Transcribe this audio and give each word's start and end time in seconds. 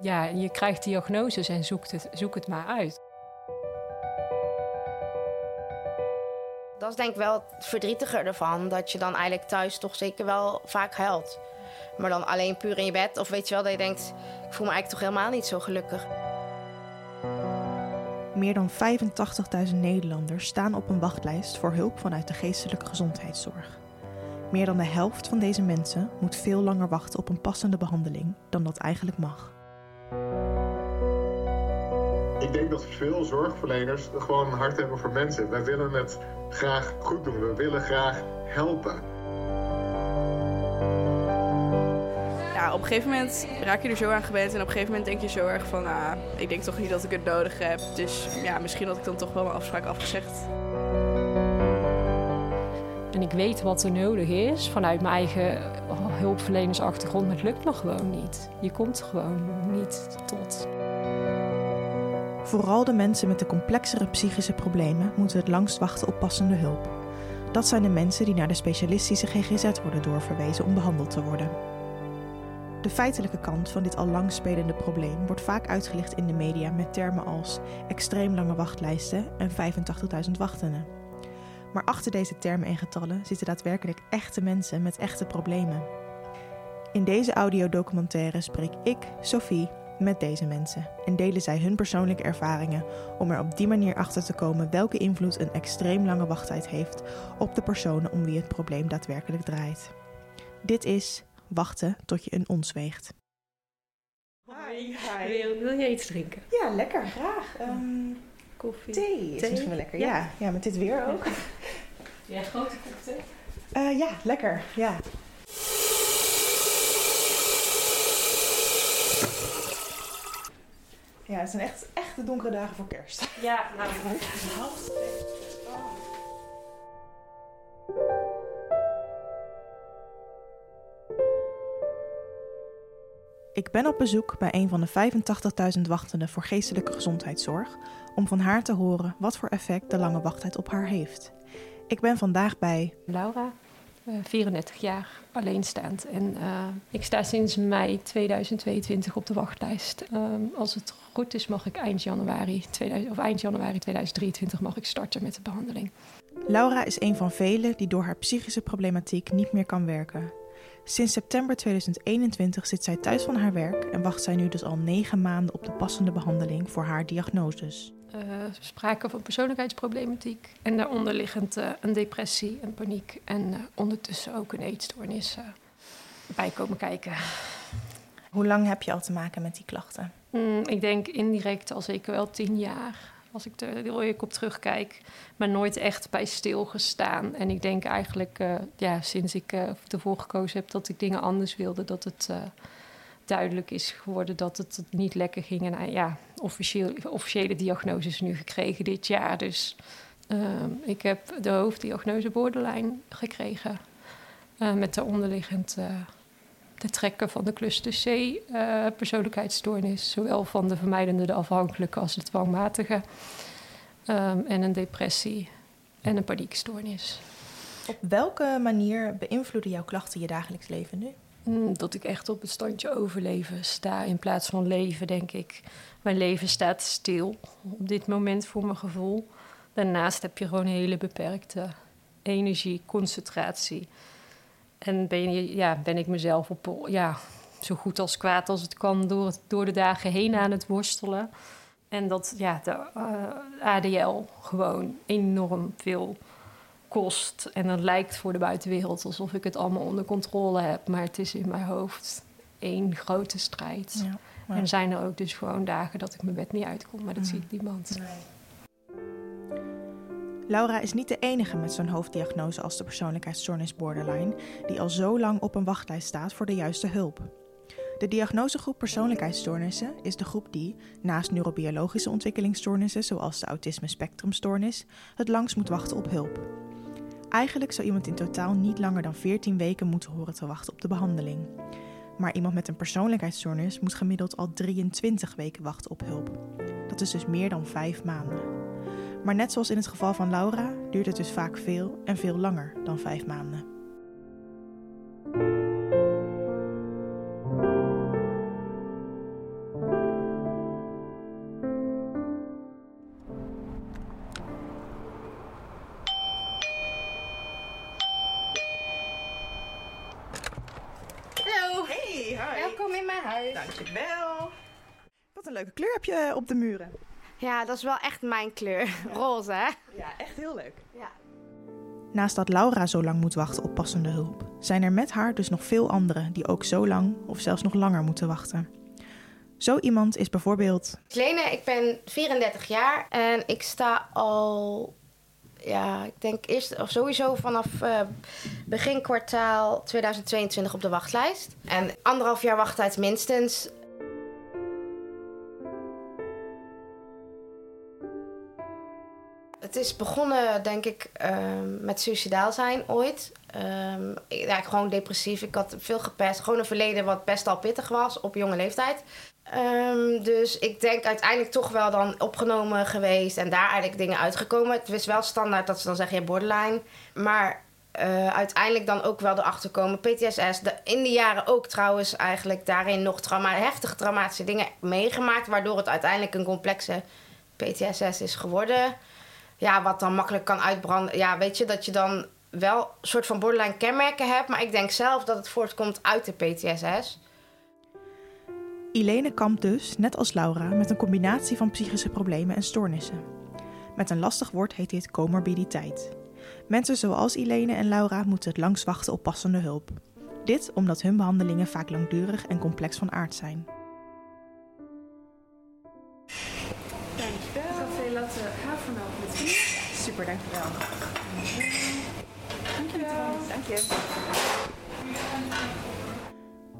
Ja, 0.00 0.24
je 0.24 0.48
krijgt 0.50 0.82
diagnoses 0.82 1.48
en 1.48 1.64
zoekt 1.64 1.90
het, 1.90 2.08
zoek 2.12 2.34
het 2.34 2.46
maar 2.46 2.66
uit. 2.66 3.00
Dat 6.78 6.90
is 6.90 6.96
denk 6.96 7.10
ik 7.10 7.16
wel 7.16 7.44
het 7.50 7.66
verdrietige 7.66 8.16
ervan. 8.16 8.68
Dat 8.68 8.92
je 8.92 8.98
dan 8.98 9.14
eigenlijk 9.14 9.48
thuis 9.48 9.78
toch 9.78 9.96
zeker 9.96 10.24
wel 10.24 10.60
vaak 10.64 10.94
huilt. 10.94 11.38
Maar 11.96 12.10
dan 12.10 12.26
alleen 12.26 12.56
puur 12.56 12.78
in 12.78 12.84
je 12.84 12.92
bed. 12.92 13.18
Of 13.18 13.28
weet 13.28 13.48
je 13.48 13.54
wel, 13.54 13.62
dat 13.62 13.72
je 13.72 13.78
denkt... 13.78 14.14
ik 14.46 14.54
voel 14.54 14.66
me 14.66 14.72
eigenlijk 14.72 14.88
toch 14.88 15.00
helemaal 15.00 15.30
niet 15.30 15.46
zo 15.46 15.60
gelukkig. 15.60 16.06
Meer 18.34 18.54
dan 18.54 18.70
85.000 19.68 19.74
Nederlanders 19.74 20.46
staan 20.46 20.74
op 20.74 20.88
een 20.88 21.00
wachtlijst 21.00 21.58
voor 21.58 21.72
hulp 21.72 21.98
vanuit 21.98 22.28
de 22.28 22.34
geestelijke 22.34 22.86
gezondheidszorg. 22.86 23.78
Meer 24.50 24.66
dan 24.66 24.76
de 24.76 24.84
helft 24.84 25.28
van 25.28 25.38
deze 25.38 25.62
mensen 25.62 26.10
moet 26.20 26.36
veel 26.36 26.62
langer 26.62 26.88
wachten 26.88 27.18
op 27.18 27.28
een 27.28 27.40
passende 27.40 27.76
behandeling 27.76 28.34
dan 28.48 28.62
dat 28.62 28.76
eigenlijk 28.76 29.18
mag. 29.18 29.57
Ik 32.48 32.54
denk 32.54 32.70
dat 32.70 32.84
veel 32.84 33.24
zorgverleners 33.24 34.10
gewoon 34.18 34.46
een 34.46 34.58
hart 34.58 34.76
hebben 34.76 34.98
voor 34.98 35.10
mensen. 35.10 35.50
Wij 35.50 35.64
willen 35.64 35.92
het 35.92 36.18
graag 36.48 36.94
goed 36.98 37.24
doen. 37.24 37.40
We 37.40 37.54
willen 37.54 37.80
graag 37.80 38.22
helpen. 38.44 38.94
Ja, 42.54 42.72
op 42.72 42.80
een 42.80 42.86
gegeven 42.86 43.10
moment 43.10 43.46
raak 43.62 43.82
je 43.82 43.88
er 43.88 43.96
zo 43.96 44.10
aan 44.10 44.22
gewend. 44.22 44.54
En 44.54 44.60
op 44.60 44.66
een 44.66 44.72
gegeven 44.72 44.92
moment 44.92 45.10
denk 45.10 45.20
je 45.20 45.28
zo 45.28 45.46
erg 45.46 45.66
van... 45.66 45.86
Ah, 45.86 46.12
ik 46.36 46.48
denk 46.48 46.62
toch 46.62 46.78
niet 46.78 46.90
dat 46.90 47.04
ik 47.04 47.10
het 47.10 47.24
nodig 47.24 47.58
heb. 47.58 47.80
Dus 47.94 48.28
ja, 48.42 48.58
misschien 48.58 48.86
had 48.86 48.96
ik 48.96 49.04
dan 49.04 49.16
toch 49.16 49.32
wel 49.32 49.42
mijn 49.42 49.56
afspraak 49.56 49.84
afgezegd. 49.84 50.46
En 53.12 53.22
ik 53.22 53.32
weet 53.32 53.62
wat 53.62 53.82
er 53.82 53.92
nodig 53.92 54.28
is 54.28 54.68
vanuit 54.68 55.00
mijn 55.00 55.14
eigen 55.14 55.62
hulpverlenersachtergrond, 56.10 57.26
maar 57.26 57.34
het 57.34 57.44
lukt 57.44 57.64
me 57.64 57.72
gewoon 57.72 58.10
niet. 58.10 58.50
Je 58.60 58.70
komt 58.70 59.02
gewoon 59.10 59.70
niet 59.70 60.18
tot. 60.26 60.77
Vooral 62.48 62.84
de 62.84 62.92
mensen 62.92 63.28
met 63.28 63.38
de 63.38 63.46
complexere 63.46 64.06
psychische 64.06 64.52
problemen 64.52 65.12
moeten 65.16 65.38
het 65.38 65.48
langst 65.48 65.78
wachten 65.78 66.08
op 66.08 66.18
passende 66.18 66.54
hulp. 66.54 66.90
Dat 67.52 67.66
zijn 67.66 67.82
de 67.82 67.88
mensen 67.88 68.24
die 68.24 68.34
naar 68.34 68.48
de 68.48 68.54
specialistische 68.54 69.26
GGZ 69.26 69.80
worden 69.82 70.02
doorverwezen 70.02 70.64
om 70.64 70.74
behandeld 70.74 71.10
te 71.10 71.22
worden. 71.22 71.50
De 72.82 72.90
feitelijke 72.90 73.38
kant 73.38 73.70
van 73.70 73.82
dit 73.82 73.96
al 73.96 74.06
lang 74.06 74.32
spelende 74.32 74.74
probleem 74.74 75.26
wordt 75.26 75.40
vaak 75.40 75.68
uitgelicht 75.68 76.12
in 76.12 76.26
de 76.26 76.32
media 76.32 76.70
met 76.70 76.92
termen 76.92 77.26
als 77.26 77.58
extreem 77.88 78.34
lange 78.34 78.54
wachtlijsten 78.54 79.26
en 79.38 79.50
85.000 79.50 80.30
wachtenden. 80.38 80.86
Maar 81.72 81.84
achter 81.84 82.10
deze 82.10 82.38
termen 82.38 82.68
en 82.68 82.76
getallen 82.76 83.20
zitten 83.26 83.46
daadwerkelijk 83.46 84.00
echte 84.10 84.42
mensen 84.42 84.82
met 84.82 84.98
echte 84.98 85.24
problemen. 85.24 85.82
In 86.92 87.04
deze 87.04 87.32
audiodocumentaire 87.32 88.40
spreek 88.40 88.72
ik, 88.84 88.98
Sophie, 89.20 89.68
met 89.98 90.20
deze 90.20 90.46
mensen 90.46 90.88
en 91.06 91.16
delen 91.16 91.42
zij 91.42 91.58
hun 91.58 91.76
persoonlijke 91.76 92.22
ervaringen 92.22 92.84
om 93.18 93.30
er 93.30 93.40
op 93.40 93.56
die 93.56 93.68
manier 93.68 93.94
achter 93.94 94.24
te 94.24 94.32
komen 94.32 94.70
welke 94.70 94.98
invloed 94.98 95.40
een 95.40 95.52
extreem 95.52 96.06
lange 96.06 96.26
wachttijd 96.26 96.68
heeft 96.68 97.02
op 97.38 97.54
de 97.54 97.62
personen 97.62 98.12
om 98.12 98.24
wie 98.24 98.36
het 98.36 98.48
probleem 98.48 98.88
daadwerkelijk 98.88 99.42
draait. 99.42 99.90
Dit 100.62 100.84
is 100.84 101.22
Wachten 101.48 101.96
tot 102.04 102.24
je 102.24 102.34
een 102.34 102.48
ons 102.48 102.72
weegt. 102.72 103.14
Hi, 104.44 104.76
hi. 104.76 105.26
Wil, 105.26 105.58
wil 105.58 105.78
je 105.78 105.90
iets 105.90 106.06
drinken? 106.06 106.42
Ja, 106.50 106.70
lekker, 106.70 107.06
graag. 107.06 107.60
Um, 107.60 108.18
Koffie. 108.56 108.94
thee 108.94 109.34
is 109.34 109.40
misschien 109.40 109.68
wel 109.68 109.76
lekker. 109.76 109.98
Ja. 109.98 110.30
ja, 110.38 110.50
met 110.50 110.62
dit 110.62 110.76
weer 110.76 111.06
ook. 111.06 111.24
Ja, 112.26 112.42
grote 112.42 112.76
kop 112.82 113.02
thee. 113.04 113.82
Uh, 113.82 113.98
ja, 113.98 114.10
lekker. 114.24 114.62
Ja. 114.76 114.96
Ja, 121.28 121.38
het 121.38 121.50
zijn 121.50 121.62
echt, 121.62 121.88
echt 121.92 122.16
de 122.16 122.24
donkere 122.24 122.50
dagen 122.50 122.76
voor 122.76 122.86
kerst. 122.86 123.28
Ja, 123.42 123.70
nou, 123.76 123.90
Ik 133.52 133.70
ben 133.70 133.86
op 133.86 133.98
bezoek 133.98 134.38
bij 134.38 134.48
een 134.52 134.68
van 134.68 134.80
de 134.80 135.12
85.000 135.76 135.80
wachtenden 135.88 136.28
voor 136.28 136.42
geestelijke 136.42 136.92
gezondheidszorg 136.92 137.76
om 138.14 138.26
van 138.26 138.40
haar 138.40 138.62
te 138.62 138.72
horen 138.72 139.16
wat 139.18 139.36
voor 139.36 139.48
effect 139.48 139.90
de 139.90 139.98
lange 139.98 140.20
wachttijd 140.20 140.56
op 140.56 140.70
haar 140.70 140.86
heeft. 140.86 141.32
Ik 141.86 142.00
ben 142.00 142.18
vandaag 142.18 142.58
bij 142.58 142.94
Laura, 143.06 143.52
34 144.22 144.76
jaar, 144.76 145.20
alleenstaand. 145.32 146.06
En 146.06 146.36
eh, 146.40 146.64
ik 146.90 147.04
sta 147.04 147.22
sinds 147.22 147.56
mei 147.56 148.02
2022 148.02 149.16
op 149.16 149.26
de 149.26 149.34
wachtlijst. 149.34 150.00
Ehm, 150.00 150.40
als 150.56 150.74
het 150.74 150.94
goed 151.12 151.34
is, 151.34 151.46
mag 151.46 151.66
ik 151.66 151.76
eind 151.76 152.02
januari, 152.02 152.64
2000, 152.70 153.10
of 153.10 153.18
eind 153.18 153.40
januari 153.40 153.78
2023 153.78 154.60
mag 154.60 154.76
ik 154.76 154.86
starten 154.86 155.22
met 155.22 155.34
de 155.34 155.40
behandeling. 155.42 155.90
Laura 156.46 156.84
is 156.84 157.00
een 157.00 157.16
van 157.16 157.30
velen 157.30 157.76
die 157.76 157.86
door 157.86 158.04
haar 158.04 158.16
psychische 158.16 158.60
problematiek 158.60 159.32
niet 159.32 159.52
meer 159.52 159.66
kan 159.66 159.86
werken. 159.86 160.32
Sinds 160.84 161.12
september 161.12 161.56
2021 161.56 162.66
zit 162.66 162.84
zij 162.84 162.96
thuis 162.96 163.22
van 163.22 163.36
haar 163.36 163.52
werk 163.52 163.84
en 163.84 164.02
wacht 164.02 164.22
zij 164.22 164.36
nu 164.36 164.48
dus 164.48 164.64
al 164.64 164.76
negen 164.76 165.22
maanden 165.22 165.54
op 165.54 165.64
de 165.64 165.72
passende 165.72 166.12
behandeling 166.12 166.70
voor 166.70 166.84
haar 166.84 167.06
diagnoses. 167.06 167.92
Uh, 168.14 168.22
sprake 168.60 169.08
van 169.08 169.22
persoonlijkheidsproblematiek 169.22 170.52
en 170.62 170.76
daaronder 170.76 171.14
liggend 171.14 171.58
uh, 171.58 171.70
een 171.80 171.92
depressie, 171.92 172.58
een 172.62 172.74
paniek 172.74 173.20
en 173.24 173.48
uh, 173.48 173.56
ondertussen 173.74 174.34
ook 174.34 174.52
een 174.52 174.60
eetstoornis 174.60 175.36
bij 176.26 176.50
komen 176.50 176.76
kijken. 176.76 177.12
Hoe 178.30 178.46
lang 178.46 178.66
heb 178.66 178.82
je 178.82 178.92
al 178.92 179.00
te 179.00 179.12
maken 179.12 179.42
met 179.42 179.54
die 179.54 179.64
klachten? 179.64 180.12
Mm, 180.30 180.62
ik 180.64 180.80
denk 180.80 181.08
indirect 181.08 181.72
al 181.72 181.82
zeker 181.82 182.12
wel 182.12 182.30
tien 182.30 182.58
jaar. 182.58 183.12
Als 183.32 183.46
ik 183.46 183.60
er 183.60 183.76
heel 183.76 184.02
eerlijk 184.02 184.22
op 184.22 184.32
terugkijk, 184.32 185.00
maar 185.36 185.48
nooit 185.48 185.76
echt 185.76 186.10
bij 186.10 186.24
stilgestaan. 186.24 187.34
En 187.34 187.50
ik 187.50 187.62
denk 187.62 187.84
eigenlijk, 187.84 188.38
ja, 188.76 189.00
sinds 189.00 189.34
ik 189.34 189.52
ervoor 189.88 190.18
gekozen 190.18 190.58
heb 190.58 190.70
dat 190.70 190.88
ik 190.88 191.00
dingen 191.00 191.20
anders 191.20 191.56
wilde, 191.56 191.84
dat 191.84 192.04
het 192.04 192.28
duidelijk 193.28 193.70
is 193.70 193.90
geworden 193.90 194.36
dat 194.36 194.56
het 194.56 194.82
niet 194.90 195.14
lekker 195.14 195.42
ging. 195.42 195.62
En 195.62 195.88
uh, 195.88 195.92
ja, 195.92 196.16
officieel, 196.36 196.92
officiële 197.08 197.56
diagnoses 197.56 198.20
nu 198.20 198.34
gekregen 198.34 198.84
dit 198.84 199.06
jaar. 199.06 199.38
Dus 199.38 199.76
uh, 200.28 200.40
ik 200.84 201.02
heb 201.02 201.42
de 201.42 201.50
hoofddiagnose 201.50 202.30
borderline 202.30 202.92
gekregen. 203.08 203.78
Uh, 204.58 204.72
met 204.72 204.94
de 204.94 205.04
onderliggend 205.04 205.76
de 206.78 206.90
trekken 206.90 207.30
van 207.30 207.44
de 207.44 207.52
cluster 207.52 207.92
C 207.92 208.38
persoonlijkheidsstoornis. 208.96 210.10
Zowel 210.10 210.44
van 210.44 210.68
de 210.68 210.76
vermijdende, 210.76 211.26
de 211.26 211.32
afhankelijke 211.32 212.00
als 212.00 212.14
de 212.14 212.22
dwangmatige. 212.22 213.02
Um, 214.06 214.44
en 214.46 214.62
een 214.62 214.72
depressie 214.72 215.48
en 216.00 216.16
een 216.16 216.24
paniekstoornis. 216.24 217.20
Op 217.86 217.96
welke 218.00 218.58
manier 218.62 219.16
beïnvloeden 219.16 219.70
jouw 219.70 219.84
klachten 219.84 220.20
je 220.20 220.26
dagelijks 220.26 220.68
leven 220.68 220.98
nu? 220.98 221.06
Dat 221.72 221.94
ik 221.94 222.04
echt 222.04 222.28
op 222.28 222.40
het 222.40 222.50
standje 222.50 222.96
overleven 222.96 223.64
sta 223.64 224.02
in 224.02 224.18
plaats 224.18 224.48
van 224.48 224.66
leven, 224.66 225.06
denk 225.06 225.32
ik. 225.32 225.60
Mijn 226.02 226.16
leven 226.16 226.48
staat 226.48 226.82
stil 226.82 227.36
op 227.62 227.88
dit 227.88 228.06
moment 228.06 228.46
voor 228.46 228.64
mijn 228.64 228.76
gevoel. 228.76 229.28
Daarnaast 229.74 230.22
heb 230.22 230.38
je 230.38 230.48
gewoon 230.48 230.66
een 230.66 230.72
hele 230.72 230.96
beperkte 230.96 231.68
energie, 232.22 232.82
concentratie. 232.86 233.88
En 234.78 235.06
ben, 235.06 235.32
je, 235.32 235.56
ja, 235.56 235.80
ben 235.84 235.98
ik 235.98 236.06
mezelf 236.06 236.50
op, 236.50 236.88
ja, 236.88 237.16
zo 237.60 237.74
goed 237.74 237.98
als 237.98 238.16
kwaad 238.16 238.48
als 238.48 238.62
het 238.62 238.74
kan 238.74 239.06
door, 239.06 239.32
door 239.46 239.64
de 239.64 239.70
dagen 239.70 240.10
heen 240.10 240.34
aan 240.34 240.50
het 240.50 240.66
worstelen. 240.66 241.30
En 241.88 242.08
dat 242.08 242.34
ja, 242.36 242.60
de 242.64 242.90
uh, 242.96 243.66
ADL 243.66 244.24
gewoon 244.40 244.98
enorm 245.06 245.74
veel 245.76 246.16
kost. 246.88 247.50
En 247.52 247.66
dan 247.66 247.82
lijkt 247.82 248.16
voor 248.16 248.32
de 248.32 248.38
buitenwereld 248.38 249.04
alsof 249.04 249.32
ik 249.32 249.44
het 249.44 249.56
allemaal 249.56 249.82
onder 249.82 250.04
controle 250.04 250.60
heb. 250.60 250.88
Maar 250.88 251.02
het 251.02 251.18
is 251.18 251.34
in 251.34 251.48
mijn 251.48 251.64
hoofd 251.64 252.24
één 252.58 252.96
grote 252.96 253.38
strijd. 253.38 254.00
Ja, 254.04 254.18
maar... 254.46 254.56
En 254.56 254.68
zijn 254.68 254.92
er 254.92 255.04
ook 255.04 255.16
dus 255.16 255.32
gewoon 255.32 255.64
dagen 255.64 255.98
dat 255.98 256.14
ik 256.14 256.22
mijn 256.22 256.36
bed 256.36 256.52
niet 256.52 256.64
uitkom. 256.64 257.04
Maar 257.04 257.14
dat 257.14 257.22
mm. 257.22 257.28
ziet 257.28 257.50
niemand. 257.50 257.98
Nee. 257.98 258.08
Laura 260.48 260.80
is 260.80 260.92
niet 260.92 261.08
de 261.08 261.18
enige 261.18 261.56
met 261.56 261.72
zo'n 261.72 261.88
hoofddiagnose 261.88 262.62
als 262.62 262.76
de 262.76 262.84
persoonlijkheidsstoornis 262.84 263.76
borderline... 263.76 264.34
die 264.66 264.80
al 264.80 264.90
zo 264.90 265.18
lang 265.18 265.40
op 265.40 265.54
een 265.54 265.64
wachtlijst 265.64 266.06
staat 266.06 266.32
voor 266.32 266.46
de 266.46 266.54
juiste 266.54 266.86
hulp. 266.86 267.20
De 267.98 268.08
diagnosegroep 268.08 268.78
persoonlijkheidsstoornissen 268.78 269.94
is 270.02 270.16
de 270.16 270.24
groep 270.24 270.46
die, 270.50 270.76
naast 271.02 271.30
neurobiologische 271.30 272.10
ontwikkelingsstoornissen 272.10 273.04
zoals 273.04 273.40
de 273.40 273.46
autisme 273.46 273.88
spectrumstoornis, 273.88 274.86
het 275.14 275.28
langst 275.28 275.56
moet 275.56 275.68
wachten 275.68 275.96
op 275.96 276.10
hulp. 276.10 276.40
Eigenlijk 277.28 277.72
zou 277.72 277.86
iemand 277.86 278.06
in 278.06 278.14
totaal 278.14 278.54
niet 278.54 278.78
langer 278.78 279.02
dan 279.02 279.14
14 279.14 279.58
weken 279.58 279.86
moeten 279.86 280.10
horen 280.10 280.34
te 280.34 280.46
wachten 280.46 280.72
op 280.72 280.80
de 280.80 280.88
behandeling. 280.88 281.38
Maar 282.18 282.34
iemand 282.34 282.54
met 282.54 282.68
een 282.68 282.76
persoonlijkheidsstoornis 282.76 283.80
moet 283.80 283.94
gemiddeld 283.94 284.36
al 284.36 284.52
23 284.52 285.34
weken 285.34 285.62
wachten 285.62 285.90
op 285.90 286.00
hulp. 286.04 286.38
Dat 286.88 287.00
is 287.00 287.10
dus 287.10 287.26
meer 287.26 287.48
dan 287.48 287.66
5 287.66 288.04
maanden. 288.04 288.40
Maar 289.24 289.34
net 289.34 289.52
zoals 289.52 289.70
in 289.70 289.76
het 289.76 289.86
geval 289.86 290.14
van 290.14 290.30
Laura 290.30 290.74
duurt 290.90 291.06
het 291.06 291.16
dus 291.16 291.30
vaak 291.30 291.58
veel 291.58 292.02
en 292.04 292.16
veel 292.16 292.36
langer 292.36 292.72
dan 292.84 292.98
5 292.98 293.26
maanden. 293.26 293.64
Je 316.08 316.32
op 316.34 316.48
de 316.48 316.54
muren. 316.54 316.90
Ja, 317.36 317.64
dat 317.64 317.76
is 317.76 317.82
wel 317.82 317.96
echt 317.96 318.22
mijn 318.22 318.52
kleur. 318.52 318.94
Roze, 319.12 319.52
hè? 319.52 319.68
Ja, 319.96 320.16
echt 320.18 320.36
heel 320.36 320.54
leuk. 320.54 320.74
Ja. 320.94 321.08
Naast 322.12 322.36
dat 322.36 322.48
Laura 322.48 322.86
zo 322.86 323.02
lang 323.02 323.20
moet 323.20 323.34
wachten 323.34 323.62
op 323.62 323.74
passende 323.74 324.08
hulp, 324.08 324.44
zijn 324.60 324.82
er 324.82 324.92
met 324.92 325.10
haar 325.10 325.34
dus 325.34 325.48
nog 325.48 325.64
veel 325.64 325.90
anderen 325.90 326.32
die 326.32 326.48
ook 326.48 326.64
zo 326.64 326.86
lang 326.86 327.16
of 327.26 327.40
zelfs 327.40 327.62
nog 327.62 327.74
langer 327.74 328.02
moeten 328.02 328.28
wachten. 328.28 328.68
Zo 329.58 329.78
iemand 329.78 330.16
is 330.16 330.30
bijvoorbeeld. 330.30 330.98
Lene, 331.08 331.40
ik 331.40 331.64
ben 331.64 331.98
34 332.04 332.64
jaar 332.64 333.06
en 333.08 333.42
ik 333.46 333.62
sta 333.62 334.08
al, 334.12 334.94
ja, 335.56 336.04
ik 336.04 336.20
denk 336.20 336.46
eerst 336.46 336.80
of 336.80 336.90
sowieso 336.90 337.34
vanaf 337.34 337.66
uh, 337.82 338.00
begin 338.66 339.02
kwartaal 339.02 339.82
2022 339.82 340.74
op 340.74 340.80
de 340.80 340.88
wachtlijst. 340.88 341.56
En 341.64 341.90
anderhalf 342.02 342.42
jaar 342.42 342.56
wachttijd 342.56 342.96
minstens. 342.96 343.68
Het 349.68 349.76
is 349.76 349.96
begonnen, 349.96 350.62
denk 350.62 350.84
ik, 350.86 351.10
um, 351.22 351.78
met 351.80 352.00
suicidaal 352.00 352.52
zijn 352.52 352.82
ooit. 352.86 353.32
Um, 353.56 354.14
ja, 354.28 354.60
gewoon 354.60 354.88
depressief. 354.88 355.42
Ik 355.42 355.54
had 355.54 355.74
veel 355.78 355.98
gepest. 355.98 356.40
Gewoon 356.40 356.58
een 356.58 356.64
verleden 356.64 357.04
wat 357.04 357.24
best 357.24 357.46
al 357.46 357.58
pittig 357.58 357.88
was 357.88 358.20
op 358.20 358.34
jonge 358.34 358.56
leeftijd. 358.56 359.02
Um, 359.54 360.22
dus 360.22 360.58
ik 360.58 360.80
denk 360.80 361.04
uiteindelijk 361.04 361.50
toch 361.50 361.68
wel 361.68 361.90
dan 361.90 362.20
opgenomen 362.20 362.86
geweest 362.86 363.36
en 363.36 363.50
daar 363.50 363.68
eigenlijk 363.68 363.98
dingen 363.98 364.18
uitgekomen. 364.18 364.72
Het 364.72 364.88
is 364.88 365.06
wel 365.06 365.22
standaard 365.22 365.66
dat 365.66 365.80
ze 365.80 365.86
dan 365.86 365.96
zeggen, 365.96 366.16
je 366.16 366.24
borderline. 366.24 366.80
Maar 367.14 367.62
uh, 368.00 368.28
uiteindelijk 368.28 368.86
dan 368.86 369.02
ook 369.02 369.20
wel 369.20 369.38
erachter 369.38 369.70
komen. 369.70 370.00
PTSS, 370.00 370.60
in 370.84 371.02
de 371.02 371.10
jaren 371.12 371.46
ook 371.46 371.66
trouwens 371.66 372.16
eigenlijk 372.16 372.66
daarin 372.66 373.02
nog 373.02 373.20
trauma, 373.20 373.54
heftige 373.54 373.94
traumatische 373.94 374.44
dingen 374.44 374.66
meegemaakt. 374.80 375.46
Waardoor 375.46 375.76
het 375.76 375.88
uiteindelijk 375.88 376.34
een 376.34 376.44
complexe 376.44 377.02
PTSS 377.56 378.20
is 378.20 378.34
geworden. 378.34 378.96
Ja, 379.58 379.82
wat 379.82 380.00
dan 380.00 380.14
makkelijk 380.14 380.44
kan 380.44 380.60
uitbranden. 380.60 381.16
Ja, 381.16 381.38
weet 381.38 381.58
je, 381.58 381.64
dat 381.64 381.84
je 381.84 381.92
dan 381.92 382.26
wel 382.50 382.80
een 382.80 383.08
soort 383.08 383.26
van 383.26 383.38
borderline 383.38 383.76
kenmerken 383.76 384.34
hebt. 384.34 384.48
Maar 384.48 384.62
ik 384.62 384.72
denk 384.72 384.90
zelf 384.90 385.24
dat 385.24 385.36
het 385.36 385.48
voortkomt 385.48 385.98
uit 386.02 386.24
de 386.24 386.32
PTSS. 386.32 387.20
Ilene 388.92 389.30
kampt 389.30 389.62
dus, 389.62 389.96
net 389.98 390.16
als 390.16 390.32
Laura, 390.32 390.64
met 390.64 390.90
een 390.90 390.96
combinatie 390.96 391.56
van 391.56 391.70
psychische 391.70 392.08
problemen 392.08 392.56
en 392.56 392.62
stoornissen. 392.62 393.24
Met 393.96 394.10
een 394.10 394.18
lastig 394.18 394.50
woord 394.50 394.74
heet 394.74 394.90
dit 394.90 395.10
comorbiditeit. 395.10 396.16
Mensen 396.68 396.96
zoals 396.96 397.36
Ilene 397.36 397.72
en 397.72 397.88
Laura 397.88 398.22
moeten 398.26 398.48
het 398.48 398.58
langs 398.58 398.84
wachten 398.84 399.12
op 399.12 399.22
passende 399.22 399.58
hulp. 399.58 399.90
Dit 400.44 400.70
omdat 400.74 401.02
hun 401.02 401.16
behandelingen 401.16 401.66
vaak 401.66 401.90
langdurig 401.90 402.46
en 402.46 402.58
complex 402.58 402.98
van 402.98 403.12
aard 403.12 403.34
zijn. 403.34 403.66
Super, 410.18 410.36
dankjewel. 410.36 410.70
Dankjewel. 412.76 413.48
Dank 413.48 413.64
je. 413.66 413.86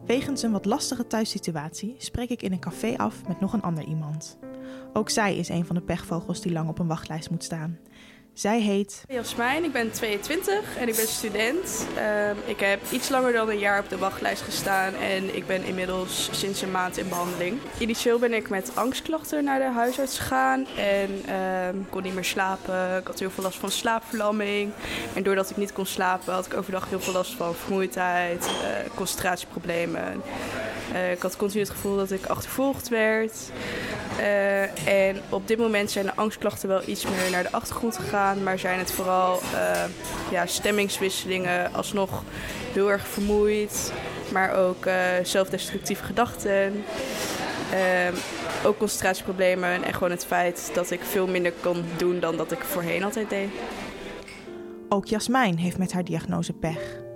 Wegens 0.07 0.43
een 0.43 0.53
wat 0.53 0.65
lastige 0.65 1.07
thuissituatie 1.07 1.95
spreek 1.99 2.31
ik 2.31 2.43
in 2.43 2.53
een 2.53 2.59
café 2.61 2.97
af 2.97 3.29
met 3.29 3.41
nog 3.41 3.53
een 3.53 3.63
ander 3.63 3.85
iemand. 3.85 4.39
Ook 4.93 5.11
zij 5.11 5.37
is 5.37 5.49
een 5.49 5.67
van 5.67 5.77
de 5.77 5.83
pechvogels 5.83 6.41
die 6.41 6.53
lang 6.53 6.69
op 6.69 6.79
een 6.79 6.87
wachtlijst 6.87 7.31
moet 7.31 7.45
staan. 7.45 7.79
Zij 8.39 8.61
heet 8.61 9.05
Jasmijn, 9.09 9.65
ik 9.65 9.73
ben 9.73 9.91
22 9.91 10.77
en 10.77 10.89
ik 10.89 10.97
ben 10.97 11.09
student. 11.09 11.87
Um, 12.31 12.37
ik 12.47 12.61
heb 12.61 12.81
iets 12.91 13.09
langer 13.09 13.33
dan 13.33 13.49
een 13.49 13.59
jaar 13.59 13.81
op 13.81 13.89
de 13.89 13.99
wachtlijst 13.99 14.43
gestaan 14.43 14.95
en 14.95 15.37
ik 15.37 15.47
ben 15.47 15.65
inmiddels 15.65 16.29
sinds 16.33 16.63
een 16.63 16.71
maand 16.71 16.97
in 16.97 17.09
behandeling. 17.09 17.59
Initieel 17.79 18.19
ben 18.19 18.33
ik 18.33 18.49
met 18.49 18.71
angstklachten 18.75 19.45
naar 19.45 19.59
de 19.59 19.65
huisarts 19.65 20.19
gegaan 20.19 20.67
en 20.77 21.35
um, 21.35 21.87
kon 21.91 22.03
niet 22.03 22.15
meer 22.15 22.25
slapen. 22.25 22.97
Ik 22.97 23.07
had 23.07 23.19
heel 23.19 23.31
veel 23.31 23.45
last 23.45 23.59
van 23.59 23.71
slaapverlamming. 23.71 24.73
En 25.15 25.23
doordat 25.23 25.51
ik 25.51 25.57
niet 25.57 25.73
kon 25.73 25.87
slapen 25.87 26.33
had 26.33 26.47
ik 26.47 26.55
overdag 26.55 26.89
heel 26.89 27.01
veel 27.01 27.13
last 27.13 27.35
van 27.35 27.55
vermoeidheid, 27.55 28.45
uh, 28.45 28.95
concentratieproblemen. 28.95 30.23
Uh, 30.93 31.13
ik 31.13 31.23
had 31.23 31.37
continu 31.37 31.61
het 31.61 31.71
gevoel 31.71 31.97
dat 31.97 32.11
ik 32.11 32.27
achtervolgd 32.27 32.89
werd. 32.89 33.51
Uh, 34.19 35.09
en 35.09 35.21
op 35.29 35.49
dit 35.49 35.59
moment 35.59 35.91
zijn 35.91 36.05
de 36.05 36.15
angstklachten 36.15 36.69
wel 36.69 36.83
iets 36.87 37.05
meer 37.05 37.31
naar 37.31 37.43
de 37.43 37.53
achtergrond 37.53 37.97
gegaan. 37.97 38.43
Maar 38.43 38.59
zijn 38.59 38.79
het 38.79 38.93
vooral 38.93 39.41
uh, 39.55 39.85
ja, 40.31 40.47
stemmingswisselingen, 40.47 41.75
alsnog 41.75 42.23
heel 42.73 42.91
erg 42.91 43.07
vermoeid. 43.07 43.93
Maar 44.33 44.55
ook 44.55 44.89
zelfdestructieve 45.23 46.05
gedachten. 46.05 46.85
ook 48.65 48.79
concentratieproblemen 48.79 49.85
en 49.85 49.95
gewoon 49.95 50.11
het 50.11 50.27
feit 50.27 50.71
dat 50.75 50.91
ik 50.91 51.01
veel 51.03 51.27
minder 51.27 51.53
kon 51.63 51.85
doen 51.97 52.21
dan 52.21 52.37
dat 52.37 52.53
ik 52.53 52.61
voorheen 52.61 53.05
altijd 53.05 53.31
deed. 53.31 53.49
Ook 54.89 55.07
Jasmijn 55.07 55.59
heeft 55.59 55.79
met 55.79 55.93
haar 55.93 56.05
diagnose 56.05 56.53
pech 56.53 57.08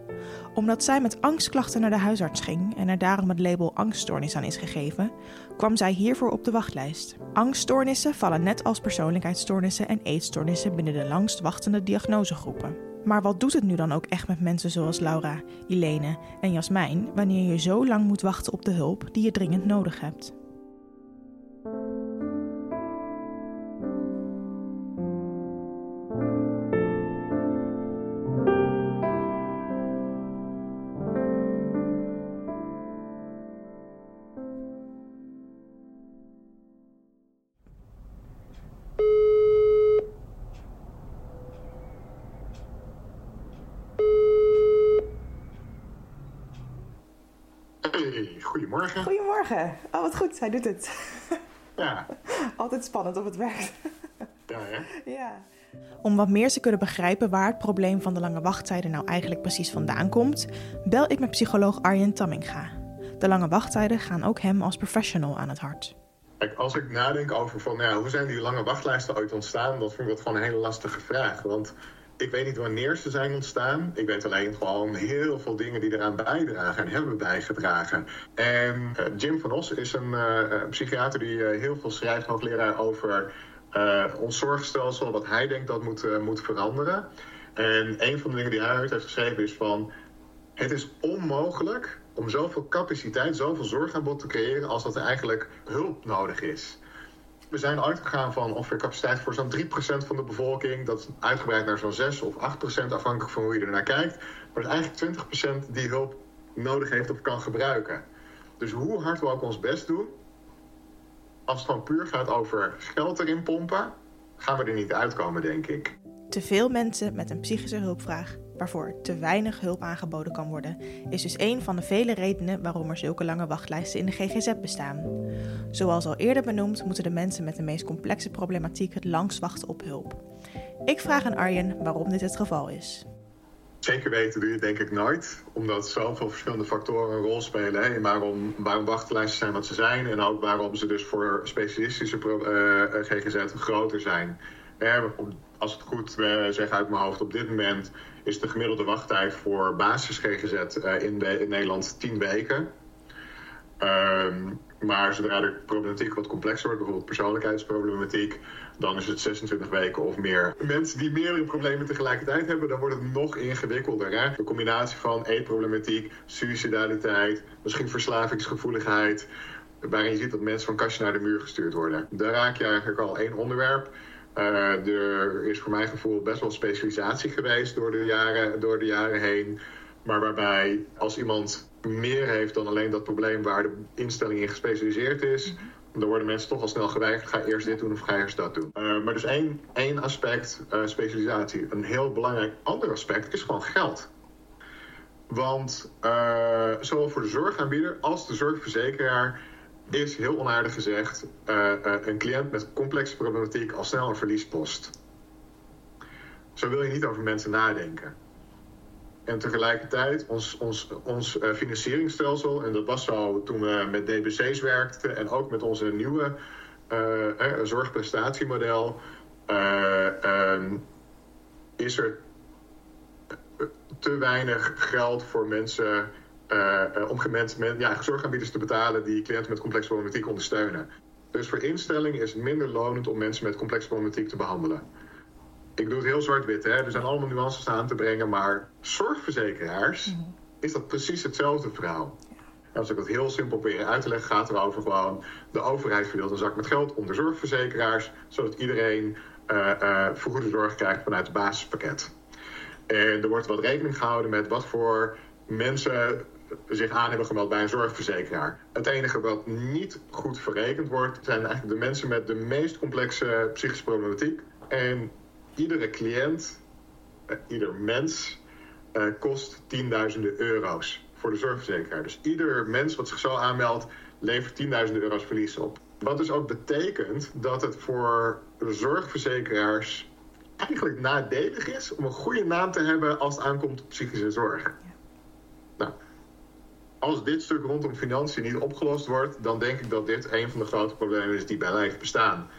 omdat 0.55 0.85
zij 0.85 1.01
met 1.01 1.21
angstklachten 1.21 1.81
naar 1.81 1.91
de 1.91 1.97
huisarts 1.97 2.41
ging 2.41 2.77
en 2.77 2.89
er 2.89 2.99
daarom 2.99 3.29
het 3.29 3.39
label 3.39 3.75
angststoornis 3.75 4.37
aan 4.37 4.45
is 4.45 4.57
gegeven, 4.57 5.11
kwam 5.57 5.77
zij 5.77 5.93
hiervoor 5.93 6.31
op 6.31 6.45
de 6.45 6.51
wachtlijst. 6.51 7.17
Angststoornissen 7.33 8.15
vallen 8.15 8.43
net 8.43 8.65
als 8.65 8.81
persoonlijkheidsstoornissen 8.81 9.89
en 9.89 10.01
eetstoornissen 10.03 10.77
binnen 10.77 10.95
de 10.95 11.05
langst 11.05 11.41
wachtende 11.41 11.83
diagnosegroepen. 11.83 12.77
Maar 13.05 13.23
wat 13.23 13.41
doet 13.41 13.53
het 13.53 13.65
nu 13.65 13.75
dan 13.75 13.93
ook 13.93 14.07
echt 14.07 14.29
met 14.29 14.41
mensen 14.41 14.71
zoals 14.71 15.01
Laura, 15.01 15.41
Ilene 15.69 16.19
en 16.41 16.53
Jasmijn 16.53 17.09
wanneer 17.15 17.51
je 17.51 17.59
zo 17.59 17.87
lang 17.87 18.05
moet 18.05 18.21
wachten 18.21 18.53
op 18.53 18.65
de 18.65 18.71
hulp 18.71 19.09
die 19.13 19.25
je 19.25 19.31
dringend 19.31 19.65
nodig 19.65 20.01
hebt? 20.01 20.42
Goedemorgen. 49.47 49.79
Oh, 49.93 50.01
wat 50.01 50.17
goed, 50.17 50.41
hij 50.41 50.51
doet 50.51 50.65
het. 50.65 50.91
Ja. 51.77 52.07
Altijd 52.57 52.85
spannend 52.85 53.17
of 53.17 53.25
het 53.25 53.37
werkt. 53.37 53.73
Ja, 54.47 54.59
hè? 54.59 55.11
Ja. 55.11 55.43
Om 56.03 56.17
wat 56.17 56.29
meer 56.29 56.49
te 56.49 56.61
kunnen 56.61 56.81
begrijpen 56.81 57.31
waar 57.31 57.47
het 57.47 57.59
probleem 57.59 58.03
van 58.03 58.15
de 58.15 58.21
lange 58.21 58.41
wachttijden 58.41 58.91
nou 58.91 59.07
eigenlijk 59.07 59.43
precies 59.43 59.71
vandaan 59.71 60.09
komt, 60.09 60.47
bel 60.85 61.11
ik 61.11 61.19
met 61.19 61.31
psycholoog 61.31 61.83
Arjen 61.83 62.13
Tamminga. 62.13 62.71
De 63.19 63.29
lange 63.29 63.49
wachttijden 63.49 63.99
gaan 63.99 64.25
ook 64.25 64.41
hem 64.41 64.63
als 64.63 64.77
professional 64.77 65.39
aan 65.39 65.49
het 65.49 65.59
hart. 65.59 65.95
Kijk, 66.39 66.59
als 66.59 66.75
ik 66.75 66.91
nadenk 66.91 67.33
over 67.33 67.61
van, 67.61 67.77
ja, 67.77 67.95
hoe 67.95 68.09
zijn 68.09 68.27
die 68.27 68.41
lange 68.41 68.63
wachtlijsten 68.63 69.17
ooit 69.17 69.33
ontstaan, 69.33 69.79
dan 69.79 69.89
vind 69.91 70.01
ik 70.01 70.15
dat 70.15 70.21
gewoon 70.21 70.37
een 70.37 70.45
hele 70.45 70.57
lastige 70.57 71.01
vraag. 71.01 71.43
Want 71.43 71.75
ik 72.23 72.31
weet 72.31 72.45
niet 72.45 72.57
wanneer 72.57 72.97
ze 72.97 73.11
zijn 73.11 73.35
ontstaan. 73.35 73.93
Ik 73.95 74.07
weet 74.07 74.25
alleen 74.25 74.55
gewoon 74.55 74.95
heel 74.95 75.39
veel 75.39 75.57
dingen 75.57 75.81
die 75.81 75.95
eraan 75.95 76.17
bijdragen 76.17 76.85
en 76.85 76.91
hebben 76.91 77.19
bijgedragen. 77.19 78.07
En 78.35 78.93
uh, 79.01 79.07
Jim 79.17 79.41
van 79.41 79.51
Os 79.53 79.71
is 79.71 79.93
een 79.93 80.11
uh, 80.11 80.69
psychiater 80.71 81.19
die 81.19 81.37
uh, 81.37 81.61
heel 81.61 81.77
veel 81.77 81.91
schrijft, 81.91 82.27
hoogleraar 82.27 82.79
over 82.79 83.33
ons 84.19 84.39
zorgstelsel, 84.39 85.13
wat 85.13 85.27
hij 85.27 85.47
denkt 85.47 85.67
dat 85.67 85.83
moet, 85.83 86.21
moet 86.21 86.41
veranderen. 86.41 87.09
En 87.55 87.97
een 87.99 88.19
van 88.19 88.31
de 88.31 88.37
dingen 88.37 88.51
die 88.51 88.61
hij 88.61 88.69
uit 88.69 88.91
heeft 88.91 89.05
geschreven 89.05 89.43
is 89.43 89.53
van... 89.53 89.93
Het 90.55 90.71
is 90.71 90.91
onmogelijk 91.01 92.01
om 92.15 92.29
zoveel 92.29 92.69
capaciteit, 92.69 93.37
zoveel 93.37 93.65
zorgaanbod 93.65 94.19
te 94.19 94.27
creëren... 94.27 94.69
als 94.69 94.83
dat 94.83 94.97
er 94.97 95.03
eigenlijk 95.03 95.49
hulp 95.65 96.05
nodig 96.05 96.41
is. 96.41 96.79
We 97.53 97.59
zijn 97.59 97.83
uitgegaan 97.83 98.33
van 98.33 98.55
ongeveer 98.55 98.79
capaciteit 98.79 99.21
voor 99.21 99.35
zo'n 99.35 99.55
3% 99.57 99.67
van 100.07 100.17
de 100.17 100.23
bevolking. 100.23 100.87
Dat 100.87 100.99
is 100.99 101.09
uitgebreid 101.19 101.67
naar 101.67 101.79
zo'n 101.79 101.93
6 101.93 102.21
of 102.21 102.35
8% 102.35 102.39
afhankelijk 102.89 103.31
van 103.31 103.43
hoe 103.43 103.55
je 103.55 103.61
er 103.61 103.71
naar 103.71 103.83
kijkt. 103.83 104.17
Maar 104.53 104.65
het 104.65 104.73
is 104.73 105.01
eigenlijk 105.01 105.69
20% 105.69 105.71
die 105.71 105.89
hulp 105.89 106.17
nodig 106.55 106.91
heeft 106.91 107.11
of 107.11 107.21
kan 107.23 107.41
gebruiken. 107.41 108.05
Dus 108.59 108.71
hoe 108.71 109.03
hard 109.03 109.21
we 109.21 109.27
ook 109.27 109.43
ons 109.43 109.61
best 109.61 109.87
doen, 109.87 110.07
als 111.45 111.59
het 111.59 111.67
gewoon 111.67 111.83
puur 111.83 112.07
gaat 112.07 112.29
over 112.29 112.75
geld 112.79 113.19
erin 113.19 113.43
pompen, 113.43 113.93
gaan 114.37 114.59
we 114.59 114.65
er 114.65 114.75
niet 114.75 114.93
uitkomen, 114.93 115.43
denk 115.43 115.67
ik. 115.67 115.99
Te 116.29 116.41
veel 116.41 116.69
mensen 116.69 117.15
met 117.15 117.31
een 117.31 117.41
psychische 117.41 117.77
hulpvraag 117.77 118.37
waarvoor 118.63 118.95
te 119.03 119.19
weinig 119.19 119.61
hulp 119.61 119.83
aangeboden 119.83 120.33
kan 120.33 120.49
worden, 120.49 120.77
is 121.11 121.23
dus 121.23 121.35
een 121.37 121.63
van 121.63 121.77
de 121.77 121.83
vele 121.83 122.15
redenen 122.15 122.63
waarom 122.63 122.91
er 122.91 122.97
zulke 122.97 123.25
lange 123.25 123.47
wachtlijsten 123.47 124.01
in 124.01 124.07
de 124.07 124.13
GGZ 124.13 124.53
bestaan. 124.61 125.03
Zoals 125.71 126.07
al 126.07 126.17
eerder 126.17 126.43
benoemd, 126.43 126.85
moeten 126.85 127.03
de 127.03 127.11
mensen 127.11 127.45
met 127.45 127.57
de 127.57 127.63
meest 127.63 127.85
complexe 127.85 128.31
problematiek 128.31 128.95
het 128.95 129.05
langst 129.05 129.39
wachten 129.39 129.69
op 129.69 129.83
hulp. 129.85 130.23
Ik 130.85 131.01
vraag 131.01 131.25
aan 131.25 131.37
Arjen 131.37 131.83
waarom 131.83 132.09
dit 132.09 132.21
het 132.21 132.37
geval 132.37 132.69
is. 132.69 133.07
Zeker 133.79 134.11
weten 134.11 134.41
doe 134.41 134.51
je 134.51 134.59
denk 134.59 134.79
ik 134.79 134.93
nooit, 134.93 135.45
omdat 135.53 135.89
zoveel 135.89 136.29
verschillende 136.29 136.65
factoren 136.65 137.17
een 137.17 137.23
rol 137.23 137.41
spelen 137.41 137.83
hè, 137.83 137.95
in 137.95 138.03
waarom, 138.03 138.55
waarom 138.59 138.85
wachtlijsten 138.85 139.39
zijn 139.39 139.53
wat 139.53 139.67
ze 139.67 139.75
zijn 139.75 140.07
en 140.07 140.21
ook 140.21 140.41
waarom 140.41 140.75
ze 140.75 140.87
dus 140.87 141.05
voor 141.05 141.41
specialistische 141.45 142.17
uh, 142.17 143.03
GGZ 143.05 143.55
groter 143.55 144.01
zijn. 144.01 144.41
als 145.59 145.73
het 145.73 145.83
goed 145.83 146.19
uh, 146.19 146.47
zeg 146.49 146.71
uit 146.71 146.89
mijn 146.89 147.03
hoofd, 147.03 147.21
op 147.21 147.33
dit 147.33 147.49
moment 147.49 147.91
is 148.23 148.41
de 148.41 148.49
gemiddelde 148.49 148.85
wachttijd 148.85 149.35
voor 149.35 149.77
basis 149.77 150.19
GGZ 150.19 150.53
uh, 150.53 151.03
in, 151.03 151.21
in, 151.41 151.49
Nederland 151.49 152.01
10 152.01 152.19
weken. 152.19 152.73
Ehm, 153.79 154.51
maar 154.81 155.15
zodra 155.15 155.41
de 155.41 155.53
problematiek 155.67 156.15
wat 156.15 156.27
complexer 156.27 156.65
wordt, 156.67 156.79
bijvoorbeeld 156.79 157.07
persoonlijkheidsproblematiek, 157.07 158.41
dan 158.79 158.97
is 158.97 159.07
het 159.07 159.21
26 159.21 159.69
weken 159.69 160.03
of 160.03 160.17
meer. 160.17 160.55
Mensen 160.61 160.99
die 160.99 161.11
meerdere 161.11 161.45
problemen 161.45 161.87
tegelijkertijd 161.87 162.47
hebben, 162.47 162.69
dan 162.69 162.79
wordt 162.79 162.95
het 162.95 163.13
nog 163.13 163.37
ingewikkelder. 163.37 164.21
Hè? 164.21 164.35
De 164.37 164.45
combinatie 164.45 164.97
van 164.97 165.25
eetproblematiek, 165.25 166.13
suicidaliteit, 166.27 167.43
misschien 167.63 167.89
verslavingsgevoeligheid, 167.89 169.29
waarin 169.81 170.11
je 170.11 170.17
ziet 170.17 170.31
dat 170.31 170.41
mensen 170.41 170.67
van 170.67 170.77
kastje 170.77 171.05
naar 171.05 171.13
de 171.13 171.21
muur 171.21 171.41
gestuurd 171.41 171.75
worden. 171.75 172.07
Daar 172.11 172.33
raak 172.33 172.57
je 172.57 172.65
eigenlijk 172.65 172.99
al 172.99 173.19
één 173.19 173.33
onderwerp. 173.33 173.91
Uh, 174.39 174.87
er 174.87 175.45
is 175.45 175.61
voor 175.61 175.71
mijn 175.71 175.89
gevoel 175.89 176.23
best 176.23 176.41
wel 176.41 176.51
specialisatie 176.51 177.31
geweest 177.31 177.75
door 177.75 177.91
de 177.91 178.05
jaren, 178.05 178.61
door 178.61 178.79
de 178.79 178.85
jaren 178.85 179.21
heen. 179.21 179.61
Maar 180.03 180.21
waarbij 180.21 180.87
als 180.97 181.19
iemand 181.19 181.71
meer 181.87 182.27
heeft 182.27 182.55
dan 182.55 182.67
alleen 182.67 182.91
dat 182.91 183.05
probleem 183.05 183.43
waar 183.43 183.63
de 183.63 183.75
instelling 183.95 184.41
in 184.41 184.49
gespecialiseerd 184.49 185.23
is, 185.23 185.55
dan 185.93 186.09
worden 186.09 186.27
mensen 186.27 186.49
toch 186.49 186.61
al 186.61 186.69
snel 186.69 186.89
geweigerd. 186.89 187.29
Ga 187.29 187.45
eerst 187.45 187.67
dit 187.67 187.79
doen 187.79 187.93
of 187.93 188.01
ga 188.01 188.17
eerst 188.17 188.37
dat 188.37 188.55
doen. 188.55 188.71
Uh, 188.79 189.05
maar 189.05 189.15
dus 189.15 189.25
één, 189.25 189.61
één 189.73 189.99
aspect, 189.99 190.63
uh, 190.73 190.81
specialisatie. 190.85 191.67
Een 191.71 191.85
heel 191.85 192.13
belangrijk 192.13 192.53
ander 192.63 192.91
aspect 192.91 193.35
is 193.35 193.43
gewoon 193.43 193.63
geld. 193.63 194.11
Want 195.27 195.93
zowel 196.81 197.09
voor 197.09 197.23
de 197.23 197.29
zorgaanbieder 197.29 197.97
als 198.01 198.27
de 198.27 198.35
zorgverzekeraar 198.35 199.41
is 199.95 200.17
heel 200.17 200.39
onaardig 200.39 200.75
gezegd 200.75 201.27
een 201.45 202.19
cliënt 202.19 202.51
met 202.51 202.73
complexe 202.73 203.17
problematiek 203.17 203.73
al 203.73 203.85
snel 203.85 204.09
een 204.09 204.17
verliespost. 204.17 204.91
Zo 206.55 206.69
wil 206.69 206.83
je 206.83 206.93
niet 206.93 207.05
over 207.05 207.23
mensen 207.23 207.51
nadenken. 207.51 208.15
En 209.25 209.39
tegelijkertijd 209.39 210.27
ons, 210.27 210.59
ons, 210.59 210.89
ons 211.03 211.37
uh, 211.37 211.53
financieringsstelsel, 211.53 212.65
en 212.65 212.73
dat 212.73 212.87
was 212.87 213.05
zo 213.05 213.43
toen 213.43 213.61
we 213.61 213.89
met 213.91 214.07
DBC's 214.07 214.61
werkten 214.61 215.17
en 215.17 215.29
ook 215.29 215.51
met 215.51 215.63
onze 215.63 215.85
nieuwe 215.85 216.35
uh, 216.93 217.53
zorgprestatiemodel, 217.63 219.01
ehm, 219.47 220.77
is 221.77 221.99
er 221.99 222.19
te 223.99 224.17
weinig 224.17 224.73
geld 224.77 225.23
voor 225.23 225.47
mensen 225.47 226.11
om 227.09 227.31
mensen, 227.31 227.79
ja, 227.79 228.03
zorgaanbieders 228.03 228.51
te 228.51 228.59
betalen 228.59 229.05
die 229.05 229.23
cliënten 229.23 229.51
met 229.51 229.61
complexe 229.61 229.89
problematiek 229.89 230.29
ondersteunen. 230.29 230.89
Dus 231.31 231.49
voor 231.49 231.63
instellingen 231.63 232.21
is 232.21 232.33
het 232.33 232.43
minder 232.43 232.69
lonend 232.69 233.09
om 233.09 233.19
mensen 233.19 233.45
met 233.45 233.57
complexe 233.57 233.89
problematiek 233.89 234.29
te 234.29 234.37
behandelen 234.37 234.83
ik 235.75 235.89
doe 235.89 235.99
het 235.99 236.07
heel 236.07 236.23
zwart-wit, 236.23 236.65
hè. 236.65 236.71
Er 236.71 236.91
zijn 236.91 237.05
allemaal 237.05 237.29
nuances 237.29 237.69
aan 237.69 237.87
te 237.87 237.95
brengen, 237.95 238.29
maar 238.29 238.69
zorgverzekeraars 238.81 240.07
mhm. 240.07 240.23
is 240.61 240.73
dat 240.73 240.89
precies 240.89 241.23
hetzelfde 241.23 241.71
verhaal. 241.71 242.19
En 242.73 242.81
als 242.81 242.91
ik 242.91 242.97
het 242.97 243.07
heel 243.07 243.31
simpel 243.31 243.59
proberen 243.59 243.87
uit 243.87 244.03
te 244.03 244.09
leggen, 244.09 244.37
gaat 244.37 244.49
het 244.49 244.57
erover 244.57 244.83
gewoon 244.83 245.25
de 245.51 245.61
overheid 245.61 246.07
verdeelt 246.07 246.31
een 246.31 246.37
zak 246.37 246.57
met 246.57 246.67
geld 246.67 246.95
onder 246.95 247.15
zorgverzekeraars, 247.15 248.13
zodat 248.29 248.55
iedereen 248.55 249.17
uh, 249.47 249.71
uh, 249.83 250.09
vergoede 250.13 250.49
zorg 250.49 250.75
krijgt 250.75 251.03
vanuit 251.03 251.27
het 251.27 251.37
basispakket. 251.37 252.15
En 252.87 253.23
er 253.23 253.29
wordt 253.29 253.47
wat 253.47 253.61
rekening 253.61 253.99
gehouden 253.99 254.31
met 254.31 254.49
wat 254.49 254.67
voor 254.67 255.17
mensen 255.47 256.25
zich 256.69 256.91
aan 256.91 257.09
hebben 257.09 257.27
gemeld 257.27 257.49
bij 257.49 257.63
een 257.63 257.69
zorgverzekeraar. 257.69 258.61
Het 258.73 258.87
enige 258.87 259.21
wat 259.21 259.47
niet 259.47 260.01
goed 260.11 260.39
verrekend 260.39 260.89
wordt, 260.89 261.25
zijn 261.25 261.47
eigenlijk 261.47 261.69
de 261.69 261.87
mensen 261.87 262.09
met 262.09 262.27
de 262.27 262.35
meest 262.35 262.79
complexe 262.79 263.51
psychische 263.53 263.85
problematiek. 263.85 264.41
En 264.69 265.11
iedere 265.55 265.91
cliënt, 265.91 266.61
uh, 267.27 267.37
ieder 267.47 267.75
mens, 267.75 268.41
uh, 268.93 269.05
kost 269.19 269.63
tienduizenden 269.67 270.41
euro's 270.41 271.07
voor 271.15 271.31
de 271.31 271.37
zorgverzekeraar. 271.37 272.03
Dus 272.03 272.19
ieder 272.23 272.67
mens 272.67 272.95
wat 272.95 273.09
zich 273.09 273.19
zo 273.19 273.37
aanmeldt, 273.37 273.87
levert 274.19 274.57
tienduizenden 274.57 275.03
euro's 275.03 275.25
verlies 275.25 275.57
op. 275.57 275.79
Wat 275.99 276.19
dus 276.19 276.31
ook 276.31 276.49
betekent 276.49 277.31
dat 277.35 277.63
het 277.63 277.77
voor 277.77 278.41
zorgverzekeraars 278.69 280.11
eigenlijk 280.57 281.01
nadelig 281.01 281.69
is 281.69 281.95
om 281.95 282.05
een 282.05 282.11
goede 282.11 282.45
naam 282.45 282.71
te 282.71 282.81
hebben 282.81 283.19
als 283.19 283.37
het 283.37 283.45
aankomt 283.45 283.81
op 283.81 283.89
psychische 283.89 284.31
zorg. 284.31 284.73
Als 287.03 287.25
dit 287.25 287.43
stuk 287.43 287.63
rondom 287.63 287.95
financiën 287.95 288.43
niet 288.43 288.57
opgelost 288.57 289.07
wordt, 289.07 289.43
dan 289.43 289.59
denk 289.59 289.81
ik 289.81 289.91
dat 289.91 290.07
dit 290.07 290.33
een 290.33 290.51
van 290.51 290.61
de 290.61 290.67
grote 290.67 290.95
problemen 290.95 291.35
is 291.35 291.47
die 291.47 291.57
bij 291.57 291.73
lijf 291.73 291.99
bestaan. 291.99 292.51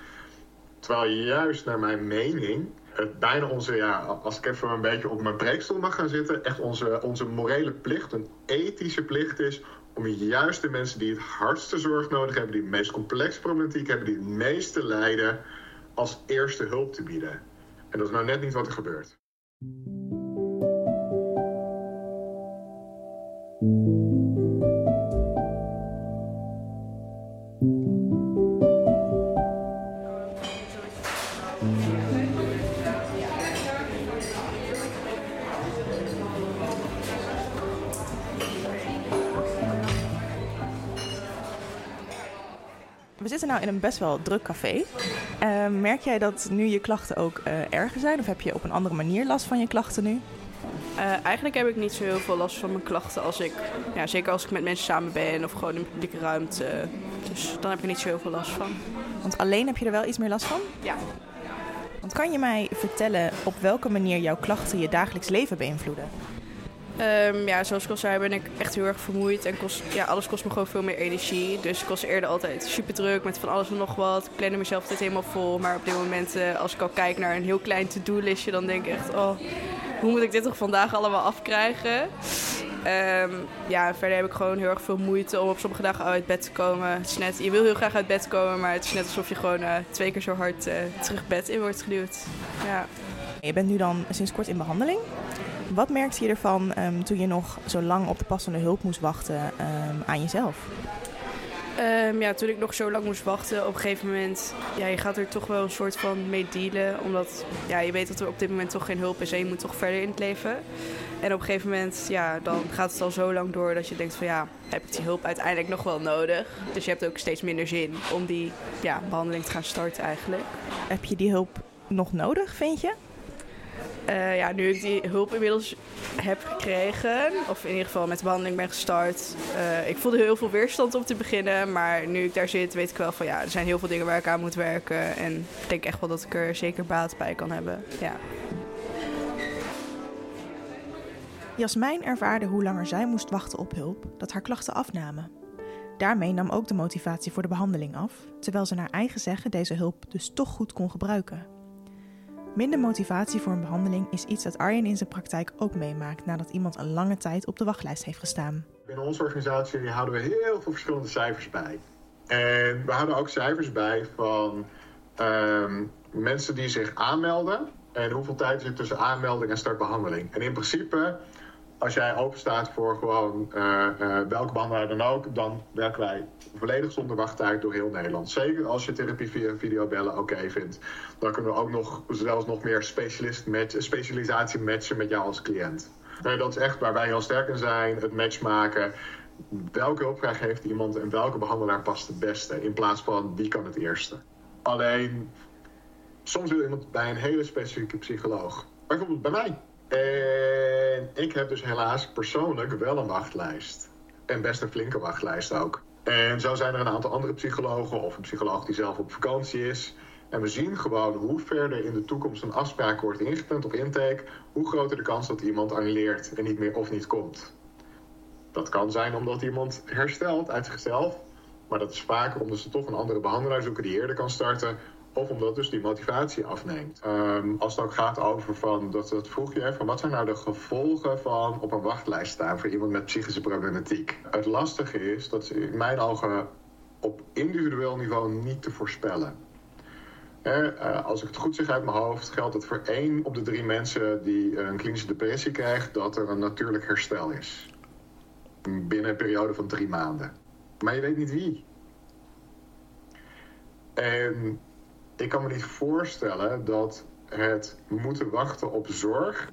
Terwijl 0.80 1.12
juist 1.12 1.66
naar 1.66 1.80
mijn 1.80 2.08
mening 2.08 2.70
het 2.90 3.20
bijna 3.20 3.48
onze, 3.48 3.76
ja, 3.76 4.00
als 4.00 4.38
ik 4.38 4.46
even 4.46 4.70
een 4.70 4.82
beetje 4.82 5.10
op 5.10 5.22
mijn 5.22 5.36
preekstoel 5.36 5.80
mag 5.80 5.96
gaan 5.96 6.10
zitten, 6.10 6.44
echt 6.44 6.60
onze, 6.60 7.02
onze 7.02 7.26
morele 7.26 7.72
plicht, 7.72 8.14
een 8.14 8.28
ethische 8.46 9.04
plicht 9.04 9.40
is 9.40 9.62
om 9.94 10.08
juist 10.08 10.62
de 10.62 10.70
mensen 10.70 11.00
die 11.00 11.10
het 11.10 11.22
hardste 11.22 11.78
zorg 11.78 12.10
nodig 12.10 12.36
hebben, 12.36 12.54
die 12.54 12.62
de 12.62 12.70
meest 12.70 12.92
complexe 12.92 13.40
problematiek 13.40 13.88
hebben, 13.88 14.06
die 14.06 14.16
het 14.16 14.28
meeste 14.28 14.86
lijden, 14.86 15.40
als 15.94 16.24
eerste 16.26 16.64
hulp 16.64 16.94
te 16.94 17.04
bieden. 17.04 17.42
En 17.90 18.00
dat 18.00 18.08
is 18.08 18.14
nou 18.14 18.26
net 18.26 18.42
niet 18.42 18.54
wat 18.54 18.68
er 18.68 18.74
gebeurt. 18.74 19.18
We 43.24 43.30
zitten 43.30 43.48
nou 43.48 43.62
in 43.62 43.68
een 43.68 43.80
best 43.80 43.98
wel 43.98 44.22
druk 44.22 44.42
café. 44.42 44.84
Uh, 45.44 45.68
merk 45.68 46.02
jij 46.02 46.20
dat 46.20 46.48
nu 46.52 46.66
je 46.66 46.80
klachten 46.80 47.16
ook 47.16 47.42
uh, 47.48 47.54
erger 47.70 48.00
zijn? 48.00 48.20
Of 48.20 48.26
heb 48.26 48.42
je 48.42 48.54
op 48.54 48.64
een 48.64 48.72
andere 48.72 48.96
manier 48.96 49.26
last 49.26 49.46
van 49.46 49.60
je 49.60 49.68
klachten 49.68 50.04
nu? 50.04 50.22
Uh, 50.96 51.26
eigenlijk 51.26 51.56
heb 51.56 51.68
ik 51.68 51.76
niet 51.76 51.94
zo 51.94 52.04
heel 52.04 52.20
veel 52.20 52.38
last 52.38 52.58
van 52.58 52.72
mijn 52.72 52.84
klachten 52.84 53.24
als 53.24 53.40
ik, 53.40 53.54
ja, 53.96 54.08
zeker 54.08 54.32
als 54.32 54.44
ik 54.44 54.52
met 54.52 54.64
mensen 54.64 54.86
samen 54.86 55.12
ben 55.12 55.44
of 55.44 55.52
gewoon 55.52 55.76
in 55.76 55.88
publieke 55.92 56.20
ruimte. 56.20 56.88
Dus 57.30 57.56
dan 57.60 57.70
heb 57.70 57.80
ik 57.80 57.86
er 57.86 57.90
niet 57.90 58.00
zo 58.00 58.08
heel 58.08 58.20
veel 58.20 58.32
last 58.32 58.52
van. 58.52 58.72
Want 59.22 59.38
alleen 59.38 59.68
heb 59.68 59.78
je 59.78 59.86
er 59.86 59.92
wel 59.92 60.06
iets 60.06 60.18
meer 60.18 60.30
last 60.30 60.46
van? 60.46 60.60
Ja. 60.82 60.96
Want 62.00 62.14
kan 62.14 62.32
je 62.32 62.40
mij 62.40 62.70
vertellen 62.72 63.32
op 63.44 63.54
welke 63.60 63.90
manier 63.90 64.18
jouw 64.18 64.38
klachten 64.38 64.80
je 64.80 64.90
dagelijks 64.90 65.30
leven 65.30 65.58
beïnvloeden? 65.58 66.10
Um, 67.00 67.48
ja, 67.48 67.64
zoals 67.64 67.84
ik 67.84 67.90
al 67.90 67.98
zei, 67.98 68.20
ben 68.20 68.34
ik 68.34 68.42
echt 68.58 68.76
heel 68.76 68.86
erg 68.86 69.00
vermoeid 69.00 69.46
en 69.46 69.56
ja, 69.94 70.06
alles 70.06 70.28
kost 70.28 70.44
me 70.44 70.50
gewoon 70.50 70.68
veel 70.68 70.84
meer 70.84 70.98
energie. 70.98 71.60
Dus 71.60 71.82
ik 71.82 71.88
was 71.88 72.04
eerder 72.04 72.30
altijd 72.30 72.64
super 72.64 72.94
druk 72.94 73.24
met 73.24 73.38
van 73.38 73.50
alles 73.50 73.70
en 73.70 73.78
nog 73.78 73.96
wat. 73.96 74.26
Ik 74.26 74.36
plande 74.36 74.58
mezelf 74.58 74.82
altijd 74.82 75.00
helemaal 75.00 75.24
vol. 75.24 75.60
Maar 75.60 75.76
op 75.76 75.86
dit 75.86 75.94
moment, 75.94 76.36
uh, 76.36 76.60
als 76.60 76.74
ik 76.74 76.82
al 76.82 76.90
kijk 76.90 77.18
naar 77.18 77.36
een 77.36 77.44
heel 77.44 77.60
klein 77.60 77.88
to-do-listje, 77.88 78.52
dan 78.52 78.66
denk 78.66 78.86
ik 78.86 78.94
echt, 78.94 79.14
oh, 79.14 79.30
hoe 80.00 80.12
moet 80.12 80.22
ik 80.22 80.32
dit 80.32 80.44
toch 80.44 80.58
vandaag 80.58 80.96
allemaal 80.96 81.22
afkrijgen? 81.22 82.02
Um, 83.22 83.48
ja, 83.68 83.96
verder 83.96 84.18
heb 84.18 84.26
ik 84.26 84.34
gewoon 84.34 84.58
heel 84.58 84.70
erg 84.70 84.82
veel 84.82 84.98
moeite 84.98 85.42
om 85.42 85.50
op 85.50 85.60
sommige 85.60 85.82
dagen 85.82 86.06
uit 86.06 86.26
bed 86.26 86.42
te 86.42 86.52
komen. 86.52 86.90
Het 86.92 87.10
is 87.10 87.18
net, 87.18 87.38
je 87.40 87.52
wil 87.52 87.64
heel 87.64 87.74
graag 87.74 87.96
uit 87.96 88.08
bed 88.08 88.28
komen, 88.28 88.60
maar 88.60 88.74
het 88.74 88.84
is 88.84 88.94
net 88.94 89.04
alsof 89.04 89.30
je 89.30 89.36
gewoon 89.36 89.62
uh, 89.62 89.76
twee 89.90 90.12
keer 90.12 90.22
zo 90.22 90.34
hard 90.34 90.68
uh, 90.68 90.74
terug 91.02 91.28
bed 91.28 91.50
in 91.50 91.60
wordt 91.60 91.82
geduwd. 91.82 92.18
Ja. 92.66 92.88
Je 93.40 93.54
bent 93.54 93.70
nu 93.70 93.78
dan 93.78 94.06
sinds 94.10 94.32
kort 94.32 94.48
in 94.48 94.58
behandeling. 94.58 95.00
Wat 95.74 95.90
merkte 95.90 96.24
je 96.24 96.30
ervan 96.30 96.74
um, 96.78 97.04
toen 97.04 97.20
je 97.20 97.28
nog 97.28 97.60
zo 97.66 97.82
lang 97.82 98.08
op 98.08 98.20
de 98.20 98.26
passende 98.26 98.58
hulp 98.58 98.84
moest 98.84 99.00
wachten 99.00 99.36
um, 99.36 100.04
aan 100.06 100.22
jezelf? 100.22 100.58
Um, 102.10 102.22
ja, 102.22 102.34
toen 102.34 102.50
ik 102.50 102.60
nog 102.60 102.74
zo 102.74 102.92
lang 102.92 103.06
moest 103.06 103.24
wachten, 103.24 103.68
op 103.68 103.74
een 103.74 103.80
gegeven 103.80 104.08
moment, 104.08 104.54
ja, 104.78 104.88
je 104.88 104.98
gaat 104.98 105.18
er 105.18 105.28
toch 105.28 105.48
wel 105.48 105.64
een 105.64 105.72
soort 105.72 105.98
van 105.98 106.30
mee 106.30 106.46
dealen. 106.52 107.00
Omdat 107.04 107.46
ja, 107.68 107.80
je 107.80 107.92
weet 107.92 108.08
dat 108.08 108.20
er 108.20 108.28
op 108.28 108.40
dit 108.40 108.50
moment 108.50 108.70
toch 108.70 108.86
geen 108.86 108.98
hulp 108.98 109.22
is 109.22 109.32
en 109.32 109.38
je 109.38 109.46
moet 109.46 109.60
toch 109.60 109.76
verder 109.76 110.02
in 110.02 110.10
het 110.10 110.20
leven. 110.20 110.58
En 111.20 111.34
op 111.34 111.40
een 111.40 111.46
gegeven 111.46 111.70
moment, 111.70 112.06
ja, 112.10 112.40
dan 112.44 112.62
gaat 112.70 112.92
het 112.92 113.02
al 113.02 113.12
zo 113.12 113.34
lang 113.34 113.54
door 113.54 113.74
dat 113.74 113.88
je 113.88 113.96
denkt 113.96 114.16
van 114.16 114.28
ja, 114.28 114.48
heb 114.70 114.84
ik 114.84 114.92
die 114.92 115.06
hulp 115.06 115.26
uiteindelijk 115.26 115.68
nog 115.68 115.84
wel 115.84 116.00
nodig? 116.00 116.48
Dus 116.74 116.86
je 116.86 116.92
hebt 116.92 117.06
ook 117.06 117.18
steeds 117.18 117.42
minder 117.42 117.68
zin 117.68 117.96
om 118.14 118.26
die 118.26 118.52
ja, 118.82 119.02
behandeling 119.10 119.44
te 119.44 119.52
gaan 119.52 119.64
starten 119.64 120.04
eigenlijk. 120.04 120.44
Heb 120.88 121.06
je 121.06 121.16
die 121.16 121.32
hulp 121.32 121.60
nog 121.88 122.14
nodig, 122.14 122.54
vind 122.54 122.82
je? 122.82 122.94
Uh, 124.10 124.38
ja, 124.38 124.52
nu 124.52 124.70
ik 124.70 124.82
die 124.82 125.02
hulp 125.08 125.34
inmiddels 125.34 125.76
heb 126.22 126.44
gekregen, 126.44 127.32
of 127.50 127.64
in 127.64 127.70
ieder 127.70 127.86
geval 127.86 128.08
met 128.08 128.18
de 128.18 128.24
behandeling 128.24 128.58
ben 128.58 128.68
gestart. 128.68 129.36
Uh, 129.56 129.90
ik 129.90 129.98
voelde 129.98 130.18
heel 130.18 130.36
veel 130.36 130.50
weerstand 130.50 130.96
om 130.96 131.04
te 131.06 131.16
beginnen, 131.16 131.72
maar 131.72 132.08
nu 132.08 132.24
ik 132.24 132.34
daar 132.34 132.50
zit, 132.50 132.74
weet 132.74 132.90
ik 132.90 132.98
wel 132.98 133.12
van 133.12 133.26
ja, 133.26 133.42
er 133.42 133.50
zijn 133.50 133.66
heel 133.66 133.80
veel 133.80 133.88
dingen 133.88 134.06
waar 134.06 134.18
ik 134.18 134.28
aan 134.28 134.40
moet 134.40 134.56
werken. 134.56 135.16
En 135.16 135.34
ik 135.62 135.70
denk 135.70 135.86
echt 135.86 136.00
wel 136.00 136.10
dat 136.10 136.24
ik 136.24 136.34
er 136.34 136.56
zeker 136.56 136.86
baat 136.86 137.18
bij 137.18 137.36
kan 137.36 137.52
hebben. 137.52 137.84
Ja. 138.00 138.16
Jasmijn 141.56 142.04
ervaarde 142.04 142.46
hoe 142.46 142.64
langer 142.64 142.86
zij 142.86 143.08
moest 143.08 143.30
wachten 143.30 143.60
op 143.60 143.76
hulp, 143.76 144.06
dat 144.18 144.32
haar 144.32 144.42
klachten 144.42 144.74
afnamen. 144.74 145.32
Daarmee 145.98 146.34
nam 146.34 146.50
ook 146.50 146.68
de 146.68 146.74
motivatie 146.74 147.32
voor 147.32 147.42
de 147.42 147.48
behandeling 147.48 147.96
af, 147.96 148.14
terwijl 148.40 148.66
ze 148.66 148.76
naar 148.76 148.90
eigen 148.90 149.20
zeggen 149.20 149.52
deze 149.52 149.74
hulp 149.74 150.12
dus 150.12 150.32
toch 150.34 150.50
goed 150.50 150.74
kon 150.74 150.92
gebruiken. 150.92 151.46
Minder 152.56 152.80
motivatie 152.80 153.42
voor 153.42 153.52
een 153.52 153.60
behandeling 153.60 154.08
is 154.12 154.24
iets 154.26 154.44
dat 154.44 154.58
Arjen 154.58 154.86
in 154.86 154.98
zijn 154.98 155.10
praktijk 155.10 155.54
ook 155.58 155.76
meemaakt 155.76 156.26
nadat 156.26 156.50
iemand 156.50 156.78
een 156.78 156.94
lange 156.94 157.18
tijd 157.18 157.46
op 157.46 157.58
de 157.58 157.64
wachtlijst 157.64 158.06
heeft 158.06 158.20
gestaan. 158.20 158.66
Binnen 158.86 159.06
onze 159.06 159.24
organisatie 159.24 159.90
houden 159.90 160.14
we 160.14 160.22
heel 160.22 160.62
veel 160.62 160.72
verschillende 160.72 161.08
cijfers 161.08 161.50
bij. 161.50 161.80
En 162.28 162.86
we 162.86 162.92
houden 162.92 163.16
ook 163.16 163.30
cijfers 163.30 163.72
bij 163.72 164.06
van 164.16 164.66
ehm, 165.16 165.84
mensen 166.12 166.56
die 166.56 166.68
zich 166.68 166.96
aanmelden 166.96 167.68
en 167.92 168.12
hoeveel 168.12 168.36
tijd 168.36 168.62
zit 168.62 168.76
tussen 168.76 168.98
aanmelding 168.98 169.52
en 169.52 169.58
startbehandeling. 169.58 170.34
En 170.34 170.42
in 170.42 170.54
principe 170.54 171.18
als 171.78 171.94
jij 171.94 172.16
open 172.16 172.40
staat 172.40 172.70
voor 172.70 172.98
gewoon 172.98 173.52
uh, 173.56 173.88
welke 174.30 174.54
behandelaar 174.54 174.88
dan 174.88 175.02
ook, 175.02 175.36
dan 175.36 175.64
werken 175.72 176.00
wij 176.00 176.28
volledig 176.56 176.92
zonder 176.92 177.16
wachttijd 177.16 177.62
door 177.62 177.74
heel 177.74 177.90
Nederland. 177.90 178.30
Zeker 178.30 178.66
als 178.66 178.86
je 178.86 178.92
therapie 178.92 179.30
via 179.30 179.58
videobellen 179.58 180.18
oké 180.18 180.50
vindt. 180.50 180.80
Dan 181.20 181.32
kunnen 181.32 181.52
we 181.52 181.58
ook 181.58 181.70
nog 181.70 182.04
zelfs 182.10 182.46
nog 182.46 182.64
meer 182.64 182.84
specialist 182.84 183.48
match, 183.48 183.76
specialisatie 183.78 184.60
matchen 184.60 184.98
met 184.98 185.10
jou 185.10 185.26
als 185.26 185.42
cliënt. 185.42 185.92
Dat 186.22 186.50
is 186.50 186.62
echt 186.62 186.80
waar 186.80 186.94
wij 186.94 187.06
heel 187.06 187.22
sterk 187.22 187.48
in 187.48 187.58
zijn, 187.58 187.96
het 187.96 188.14
match 188.14 188.42
maken. 188.42 188.92
Welke 189.72 190.04
hulpvraag 190.04 190.40
heeft 190.40 190.64
iemand 190.64 190.96
en 190.96 191.10
welke 191.10 191.38
behandelaar 191.38 191.82
past 191.82 192.08
het 192.08 192.20
beste? 192.20 192.64
In 192.64 192.74
plaats 192.74 193.02
van 193.02 193.36
wie 193.36 193.48
kan 193.48 193.66
het 193.66 193.76
eerste. 193.76 194.16
Alleen, 194.62 195.32
soms 196.24 196.52
wil 196.52 196.62
iemand 196.62 196.92
bij 196.92 197.10
een 197.10 197.16
hele 197.16 197.44
specifieke 197.44 197.98
psycholoog. 197.98 198.66
Bijvoorbeeld 198.88 199.22
bij 199.22 199.32
mij. 199.32 199.58
En 199.88 201.10
ik 201.14 201.34
heb 201.34 201.50
dus 201.50 201.64
helaas 201.64 202.08
persoonlijk 202.08 202.72
wel 202.72 202.98
een 202.98 203.08
wachtlijst. 203.08 203.90
En 204.26 204.42
best 204.42 204.62
een 204.62 204.72
flinke 204.72 205.00
wachtlijst 205.00 205.54
ook. 205.54 205.82
En 206.04 206.42
zo 206.42 206.56
zijn 206.56 206.74
er 206.74 206.80
een 206.80 206.88
aantal 206.88 207.12
andere 207.12 207.34
psychologen 207.34 208.02
of 208.02 208.16
een 208.16 208.22
psycholoog 208.22 208.66
die 208.66 208.76
zelf 208.76 208.98
op 208.98 209.12
vakantie 209.12 209.68
is. 209.68 209.96
En 210.30 210.42
we 210.42 210.48
zien 210.48 210.78
gewoon 210.78 211.16
hoe 211.16 211.40
verder 211.40 211.86
in 211.86 211.94
de 211.94 212.06
toekomst 212.06 212.44
een 212.44 212.54
afspraak 212.54 213.02
wordt 213.02 213.20
ingepland 213.20 213.66
op 213.66 213.74
intake, 213.74 214.24
hoe 214.52 214.68
groter 214.68 214.98
de 214.98 215.04
kans 215.04 215.28
dat 215.28 215.42
iemand 215.42 215.72
annuleert 215.72 216.34
en 216.34 216.44
niet 216.44 216.60
meer 216.60 216.76
of 216.76 216.92
niet 216.92 217.08
komt. 217.08 217.54
Dat 218.52 218.70
kan 218.70 218.92
zijn 218.92 219.16
omdat 219.16 219.42
iemand 219.42 219.84
herstelt 219.86 220.50
uit 220.50 220.66
zichzelf, 220.66 221.18
maar 221.68 221.80
dat 221.80 221.92
is 221.92 222.02
vaker 222.02 222.42
omdat 222.42 222.58
ze 222.58 222.70
toch 222.70 222.88
een 222.88 222.94
andere 222.94 223.20
behandelaar 223.20 223.62
zoeken 223.62 223.84
die 223.84 224.00
eerder 224.00 224.16
kan 224.16 224.30
starten 224.30 224.78
of 225.14 225.30
omdat 225.30 225.56
dus 225.56 225.70
die 225.70 225.82
motivatie 225.82 226.46
afneemt. 226.46 227.02
Um, 227.06 227.56
als 227.60 227.76
het 227.76 227.86
ook 227.86 227.94
gaat 227.94 228.20
over 228.20 228.56
van, 228.56 228.92
dat, 228.92 229.10
dat 229.10 229.28
vroeg 229.28 229.54
je, 229.54 229.74
van 229.74 229.86
wat 229.86 230.00
zijn 230.00 230.12
nou 230.12 230.26
de 230.26 230.36
gevolgen 230.36 231.20
van 231.20 231.62
op 231.62 231.72
een 231.72 231.82
wachtlijst 231.82 232.32
staan 232.32 232.60
voor 232.60 232.70
iemand 232.70 232.92
met 232.92 233.06
psychische 233.06 233.42
problematiek? 233.42 234.20
Het 234.32 234.46
lastige 234.46 235.14
is 235.14 235.30
dat 235.30 235.46
ze 235.46 235.54
in 235.54 235.78
mijn 235.78 236.00
ogen 236.00 236.48
op 237.00 237.22
individueel 237.34 237.96
niveau 237.96 238.34
niet 238.34 238.62
te 238.62 238.72
voorspellen. 238.72 239.36
uh, 240.44 241.06
als 241.06 241.22
ik 241.22 241.28
het 241.28 241.38
goed 241.38 241.56
zeg 241.56 241.70
uit 241.70 241.84
mijn 241.84 241.98
hoofd, 241.98 242.30
geldt 242.30 242.54
het 242.54 242.66
voor 242.66 242.82
één 242.86 243.26
op 243.26 243.36
de 243.36 243.42
drie 243.42 243.64
mensen 243.64 244.24
die 244.24 244.60
een 244.60 244.78
klinische 244.78 245.08
depressie 245.08 245.52
krijgt, 245.52 245.94
dat 245.94 246.18
er 246.18 246.30
een 246.30 246.40
natuurlijk 246.40 246.86
herstel 246.86 247.30
is. 247.30 247.70
Binnen 248.62 249.10
een 249.10 249.16
periode 249.16 249.54
van 249.54 249.68
drie 249.68 249.88
maanden. 249.88 250.32
Maar 250.80 250.96
je 250.96 251.02
weet 251.02 251.18
niet 251.18 251.32
wie. 251.32 251.66
En 253.94 254.60
ik 255.16 255.30
kan 255.30 255.44
me 255.44 255.54
niet 255.54 255.64
voorstellen 255.64 256.66
dat 256.66 257.06
het 257.26 257.80
moeten 257.88 258.30
wachten 258.30 258.72
op 258.72 258.88
zorg 258.88 259.52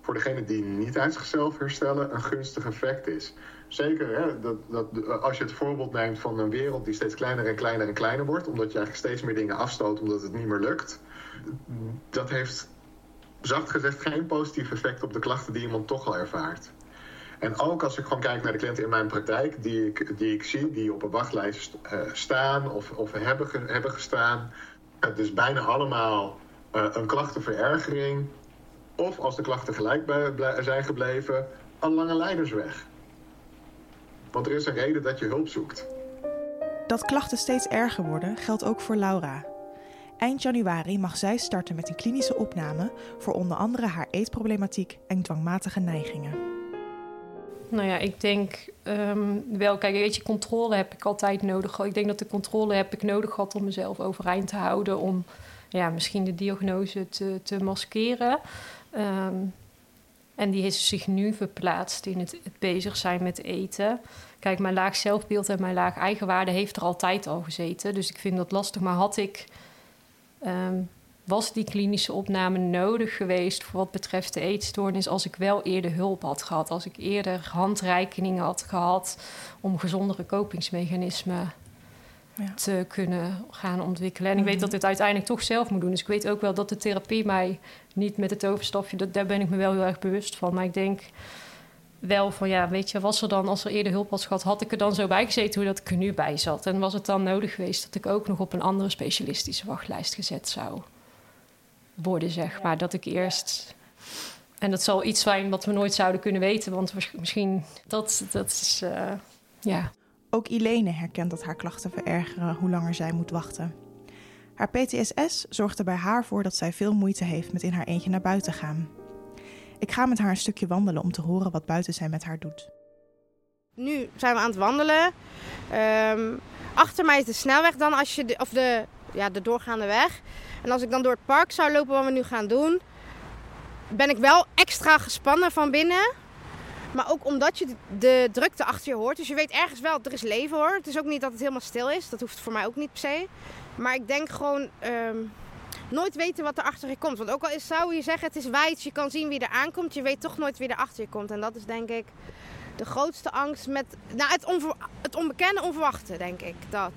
voor 0.00 0.14
degene 0.14 0.44
die 0.44 0.64
niet 0.64 0.98
uit 0.98 1.12
zichzelf 1.12 1.58
herstellen 1.58 2.14
een 2.14 2.22
gunstig 2.22 2.66
effect 2.66 3.06
is. 3.06 3.34
Zeker 3.68 4.20
hè, 4.20 4.40
dat, 4.40 4.56
dat, 4.70 5.20
als 5.22 5.38
je 5.38 5.44
het 5.44 5.52
voorbeeld 5.52 5.92
neemt 5.92 6.18
van 6.18 6.38
een 6.38 6.50
wereld 6.50 6.84
die 6.84 6.94
steeds 6.94 7.14
kleiner 7.14 7.46
en 7.46 7.54
kleiner 7.54 7.88
en 7.88 7.94
kleiner 7.94 8.26
wordt, 8.26 8.48
omdat 8.48 8.72
je 8.72 8.78
eigenlijk 8.78 9.06
steeds 9.06 9.22
meer 9.22 9.34
dingen 9.34 9.56
afstoot 9.56 10.00
omdat 10.00 10.22
het 10.22 10.32
niet 10.32 10.46
meer 10.46 10.58
lukt. 10.58 11.00
Dat 12.10 12.30
heeft 12.30 12.68
zacht 13.40 13.70
gezegd 13.70 14.00
geen 14.00 14.26
positief 14.26 14.72
effect 14.72 15.02
op 15.02 15.12
de 15.12 15.18
klachten 15.18 15.52
die 15.52 15.62
iemand 15.62 15.86
toch 15.86 16.06
al 16.06 16.16
ervaart. 16.16 16.70
En 17.38 17.58
ook 17.58 17.82
als 17.82 17.98
ik 17.98 18.04
gewoon 18.04 18.20
kijk 18.20 18.42
naar 18.42 18.52
de 18.52 18.58
cliënten 18.58 18.84
in 18.84 18.90
mijn 18.90 19.06
praktijk, 19.06 19.62
die 19.62 19.86
ik, 19.86 20.18
die 20.18 20.34
ik 20.34 20.44
zie, 20.44 20.70
die 20.70 20.92
op 20.92 21.02
een 21.02 21.10
wachtlijst 21.10 21.76
uh, 21.92 22.00
staan 22.12 22.70
of, 22.70 22.90
of 22.90 23.12
hebben, 23.12 23.66
hebben 23.66 23.90
gestaan, 23.90 24.52
het 25.00 25.18
is 25.18 25.32
bijna 25.32 25.60
allemaal 25.60 26.38
uh, 26.74 26.84
een 26.92 27.06
klachtenverergering. 27.06 28.26
Of 28.94 29.18
als 29.18 29.36
de 29.36 29.42
klachten 29.42 29.74
gelijk 29.74 30.32
zijn 30.60 30.84
gebleven, 30.84 31.46
een 31.78 31.94
lange 31.94 32.14
leidersweg. 32.14 32.86
Want 34.30 34.46
er 34.46 34.52
is 34.52 34.66
een 34.66 34.74
reden 34.74 35.02
dat 35.02 35.18
je 35.18 35.26
hulp 35.26 35.48
zoekt. 35.48 35.86
Dat 36.86 37.04
klachten 37.04 37.38
steeds 37.38 37.66
erger 37.66 38.04
worden 38.04 38.36
geldt 38.36 38.64
ook 38.64 38.80
voor 38.80 38.96
Laura. 38.96 39.44
Eind 40.18 40.42
januari 40.42 40.98
mag 40.98 41.16
zij 41.16 41.36
starten 41.36 41.76
met 41.76 41.88
een 41.88 41.94
klinische 41.94 42.36
opname 42.36 42.92
voor 43.18 43.32
onder 43.32 43.56
andere 43.56 43.86
haar 43.86 44.08
eetproblematiek 44.10 44.98
en 45.06 45.22
dwangmatige 45.22 45.80
neigingen. 45.80 46.49
Nou 47.70 47.88
ja, 47.88 47.98
ik 47.98 48.20
denk 48.20 48.68
um, 48.84 49.44
wel, 49.58 49.78
kijk, 49.78 49.94
weet 49.94 50.14
je, 50.14 50.22
controle 50.22 50.76
heb 50.76 50.94
ik 50.94 51.04
altijd 51.04 51.42
nodig. 51.42 51.78
Ik 51.78 51.94
denk 51.94 52.06
dat 52.06 52.18
de 52.18 52.26
controle 52.26 52.74
heb 52.74 52.92
ik 52.92 53.02
nodig 53.02 53.30
gehad 53.30 53.54
om 53.54 53.64
mezelf 53.64 54.00
overeind 54.00 54.48
te 54.48 54.56
houden, 54.56 54.98
om 54.98 55.24
ja, 55.68 55.88
misschien 55.90 56.24
de 56.24 56.34
diagnose 56.34 57.08
te, 57.08 57.40
te 57.42 57.62
maskeren. 57.62 58.38
Um, 58.96 59.52
en 60.34 60.50
die 60.50 60.62
heeft 60.62 60.76
zich 60.76 61.06
nu 61.06 61.32
verplaatst 61.32 62.06
in 62.06 62.18
het, 62.18 62.30
het, 62.42 62.58
bezig 62.58 62.96
zijn 62.96 63.22
met 63.22 63.44
eten. 63.44 64.00
Kijk, 64.38 64.58
mijn 64.58 64.74
laag 64.74 64.96
zelfbeeld 64.96 65.48
en 65.48 65.60
mijn 65.60 65.74
laag 65.74 65.96
eigenwaarde 65.96 66.50
heeft 66.50 66.76
er 66.76 66.82
altijd 66.82 67.26
al 67.26 67.40
gezeten. 67.40 67.94
Dus 67.94 68.10
ik 68.10 68.18
vind 68.18 68.36
dat 68.36 68.50
lastig. 68.50 68.80
Maar 68.80 68.94
had 68.94 69.16
ik 69.16 69.44
um, 70.46 70.88
was 71.30 71.52
die 71.52 71.64
klinische 71.64 72.12
opname 72.12 72.58
nodig 72.58 73.16
geweest 73.16 73.64
voor 73.64 73.80
wat 73.80 73.90
betreft 73.90 74.34
de 74.34 74.40
eetstoornis 74.40 75.08
als 75.08 75.26
ik 75.26 75.36
wel 75.36 75.62
eerder 75.62 75.94
hulp 75.94 76.22
had 76.22 76.42
gehad, 76.42 76.70
als 76.70 76.86
ik 76.86 76.96
eerder 76.96 77.48
handreikeningen 77.52 78.42
had 78.42 78.62
gehad 78.68 79.18
om 79.60 79.78
gezondere 79.78 80.24
kopingsmechanismen 80.24 81.52
ja. 82.34 82.54
te 82.54 82.84
kunnen 82.88 83.44
gaan 83.50 83.80
ontwikkelen. 83.80 84.30
En 84.30 84.38
ik 84.38 84.44
weet 84.44 84.52
mhm. 84.52 84.62
dat 84.62 84.70
dit 84.70 84.84
uiteindelijk 84.84 85.26
toch 85.26 85.42
zelf 85.42 85.70
moet 85.70 85.80
doen. 85.80 85.90
Dus 85.90 86.00
ik 86.00 86.06
weet 86.06 86.28
ook 86.28 86.40
wel 86.40 86.54
dat 86.54 86.68
de 86.68 86.76
therapie 86.76 87.24
mij 87.24 87.58
niet 87.94 88.16
met 88.16 88.30
het 88.30 88.46
overstapje, 88.46 88.96
dat, 88.96 89.14
daar 89.14 89.26
ben 89.26 89.40
ik 89.40 89.48
me 89.48 89.56
wel 89.56 89.72
heel 89.72 89.82
erg 89.82 89.98
bewust 89.98 90.36
van. 90.36 90.54
Maar 90.54 90.64
ik 90.64 90.74
denk 90.74 91.00
wel 91.98 92.30
van 92.30 92.48
ja, 92.48 92.68
weet 92.68 92.90
je, 92.90 93.00
was 93.00 93.22
er 93.22 93.28
dan, 93.28 93.48
als 93.48 93.64
er 93.64 93.70
eerder 93.70 93.92
hulp 93.92 94.10
was 94.10 94.26
gehad, 94.26 94.42
had 94.42 94.60
ik 94.60 94.72
er 94.72 94.78
dan 94.78 94.94
zo 94.94 95.06
bij 95.06 95.24
gezeten 95.24 95.60
hoe 95.60 95.70
dat 95.70 95.80
ik 95.80 95.90
er 95.90 95.96
nu 95.96 96.12
bij 96.12 96.36
zat. 96.36 96.66
En 96.66 96.78
was 96.78 96.92
het 96.92 97.06
dan 97.06 97.22
nodig 97.22 97.54
geweest 97.54 97.84
dat 97.84 97.94
ik 97.94 98.06
ook 98.06 98.28
nog 98.28 98.40
op 98.40 98.52
een 98.52 98.62
andere 98.62 98.90
specialistische 98.90 99.66
wachtlijst 99.66 100.14
gezet 100.14 100.48
zou 100.48 100.80
worden, 102.02 102.30
zeg 102.30 102.62
maar. 102.62 102.78
Dat 102.78 102.92
ik 102.92 103.04
eerst. 103.04 103.74
En 104.58 104.70
dat 104.70 104.82
zal 104.82 105.04
iets 105.04 105.20
zijn 105.20 105.50
wat 105.50 105.64
we 105.64 105.72
nooit 105.72 105.94
zouden 105.94 106.20
kunnen 106.20 106.40
weten, 106.40 106.72
want 106.72 106.94
misschien 107.18 107.64
dat, 107.86 108.24
dat 108.30 108.46
is. 108.46 108.80
Uh, 108.84 109.12
ja. 109.60 109.90
Ook 110.30 110.48
Ilene 110.48 110.90
herkent 110.90 111.30
dat 111.30 111.44
haar 111.44 111.54
klachten 111.54 111.90
verergeren 111.90 112.54
hoe 112.54 112.70
langer 112.70 112.94
zij 112.94 113.12
moet 113.12 113.30
wachten. 113.30 113.74
Haar 114.54 114.70
PTSS 114.70 115.46
zorgt 115.48 115.78
er 115.78 115.84
bij 115.84 115.94
haar 115.94 116.24
voor 116.24 116.42
dat 116.42 116.56
zij 116.56 116.72
veel 116.72 116.92
moeite 116.92 117.24
heeft 117.24 117.52
met 117.52 117.62
in 117.62 117.72
haar 117.72 117.86
eentje 117.86 118.10
naar 118.10 118.20
buiten 118.20 118.52
gaan. 118.52 118.88
Ik 119.78 119.92
ga 119.92 120.06
met 120.06 120.18
haar 120.18 120.30
een 120.30 120.36
stukje 120.36 120.66
wandelen 120.66 121.02
om 121.02 121.12
te 121.12 121.20
horen 121.22 121.50
wat 121.50 121.66
buiten 121.66 121.94
zij 121.94 122.08
met 122.08 122.24
haar 122.24 122.38
doet. 122.38 122.68
Nu 123.74 124.08
zijn 124.16 124.34
we 124.34 124.40
aan 124.40 124.46
het 124.46 124.56
wandelen. 124.56 125.12
Um, 126.16 126.40
achter 126.74 127.04
mij 127.04 127.18
is 127.18 127.24
de 127.24 127.32
snelweg 127.32 127.76
dan, 127.76 127.92
als 127.92 128.14
je 128.14 128.24
de, 128.24 128.36
of 128.38 128.48
de, 128.48 128.84
ja, 129.12 129.30
de 129.30 129.42
doorgaande 129.42 129.86
weg. 129.86 130.20
En 130.62 130.70
als 130.70 130.82
ik 130.82 130.90
dan 130.90 131.02
door 131.02 131.12
het 131.12 131.24
park 131.24 131.52
zou 131.52 131.72
lopen 131.72 131.94
wat 131.94 132.04
we 132.04 132.10
nu 132.10 132.22
gaan 132.22 132.46
doen, 132.46 132.80
ben 133.88 134.10
ik 134.10 134.16
wel 134.16 134.46
extra 134.54 134.98
gespannen 134.98 135.52
van 135.52 135.70
binnen. 135.70 136.12
Maar 136.92 137.10
ook 137.10 137.24
omdat 137.24 137.58
je 137.58 137.66
de 137.98 138.28
drukte 138.32 138.64
achter 138.64 138.88
je 138.88 138.98
hoort. 138.98 139.16
Dus 139.16 139.28
je 139.28 139.34
weet 139.34 139.50
ergens 139.50 139.80
wel, 139.80 139.98
er 140.02 140.12
is 140.12 140.22
leven 140.22 140.56
hoor. 140.56 140.74
Het 140.74 140.86
is 140.86 140.98
ook 140.98 141.04
niet 141.04 141.20
dat 141.20 141.30
het 141.30 141.40
helemaal 141.40 141.60
stil 141.60 141.90
is. 141.90 142.08
Dat 142.08 142.20
hoeft 142.20 142.40
voor 142.40 142.52
mij 142.52 142.66
ook 142.66 142.76
niet 142.76 142.90
per 142.92 143.00
se. 143.00 143.26
Maar 143.74 143.94
ik 143.94 144.08
denk 144.08 144.28
gewoon 144.28 144.68
um, 144.84 145.32
nooit 145.88 146.14
weten 146.14 146.44
wat 146.44 146.58
er 146.58 146.64
achter 146.64 146.88
je 146.88 146.96
komt. 146.96 147.18
Want 147.18 147.30
ook 147.30 147.42
al 147.42 147.60
zou 147.60 147.94
je 147.94 148.02
zeggen 148.02 148.26
het 148.26 148.36
is 148.36 148.46
wijd, 148.46 148.82
je 148.82 148.92
kan 148.92 149.10
zien 149.10 149.28
wie 149.28 149.38
er 149.38 149.48
aankomt. 149.48 149.94
Je 149.94 150.02
weet 150.02 150.20
toch 150.20 150.38
nooit 150.38 150.58
wie 150.58 150.68
er 150.68 150.76
achter 150.76 151.02
je 151.02 151.08
komt. 151.08 151.30
En 151.30 151.40
dat 151.40 151.54
is 151.54 151.64
denk 151.64 151.88
ik 151.88 152.04
de 152.76 152.84
grootste 152.84 153.30
angst 153.30 153.66
met 153.66 153.84
nou, 154.14 154.30
het, 154.30 154.46
het 155.02 155.16
onbekende 155.16 155.62
onverwachte, 155.62 156.16
denk 156.16 156.40
ik. 156.40 156.54
Dat. 156.70 156.92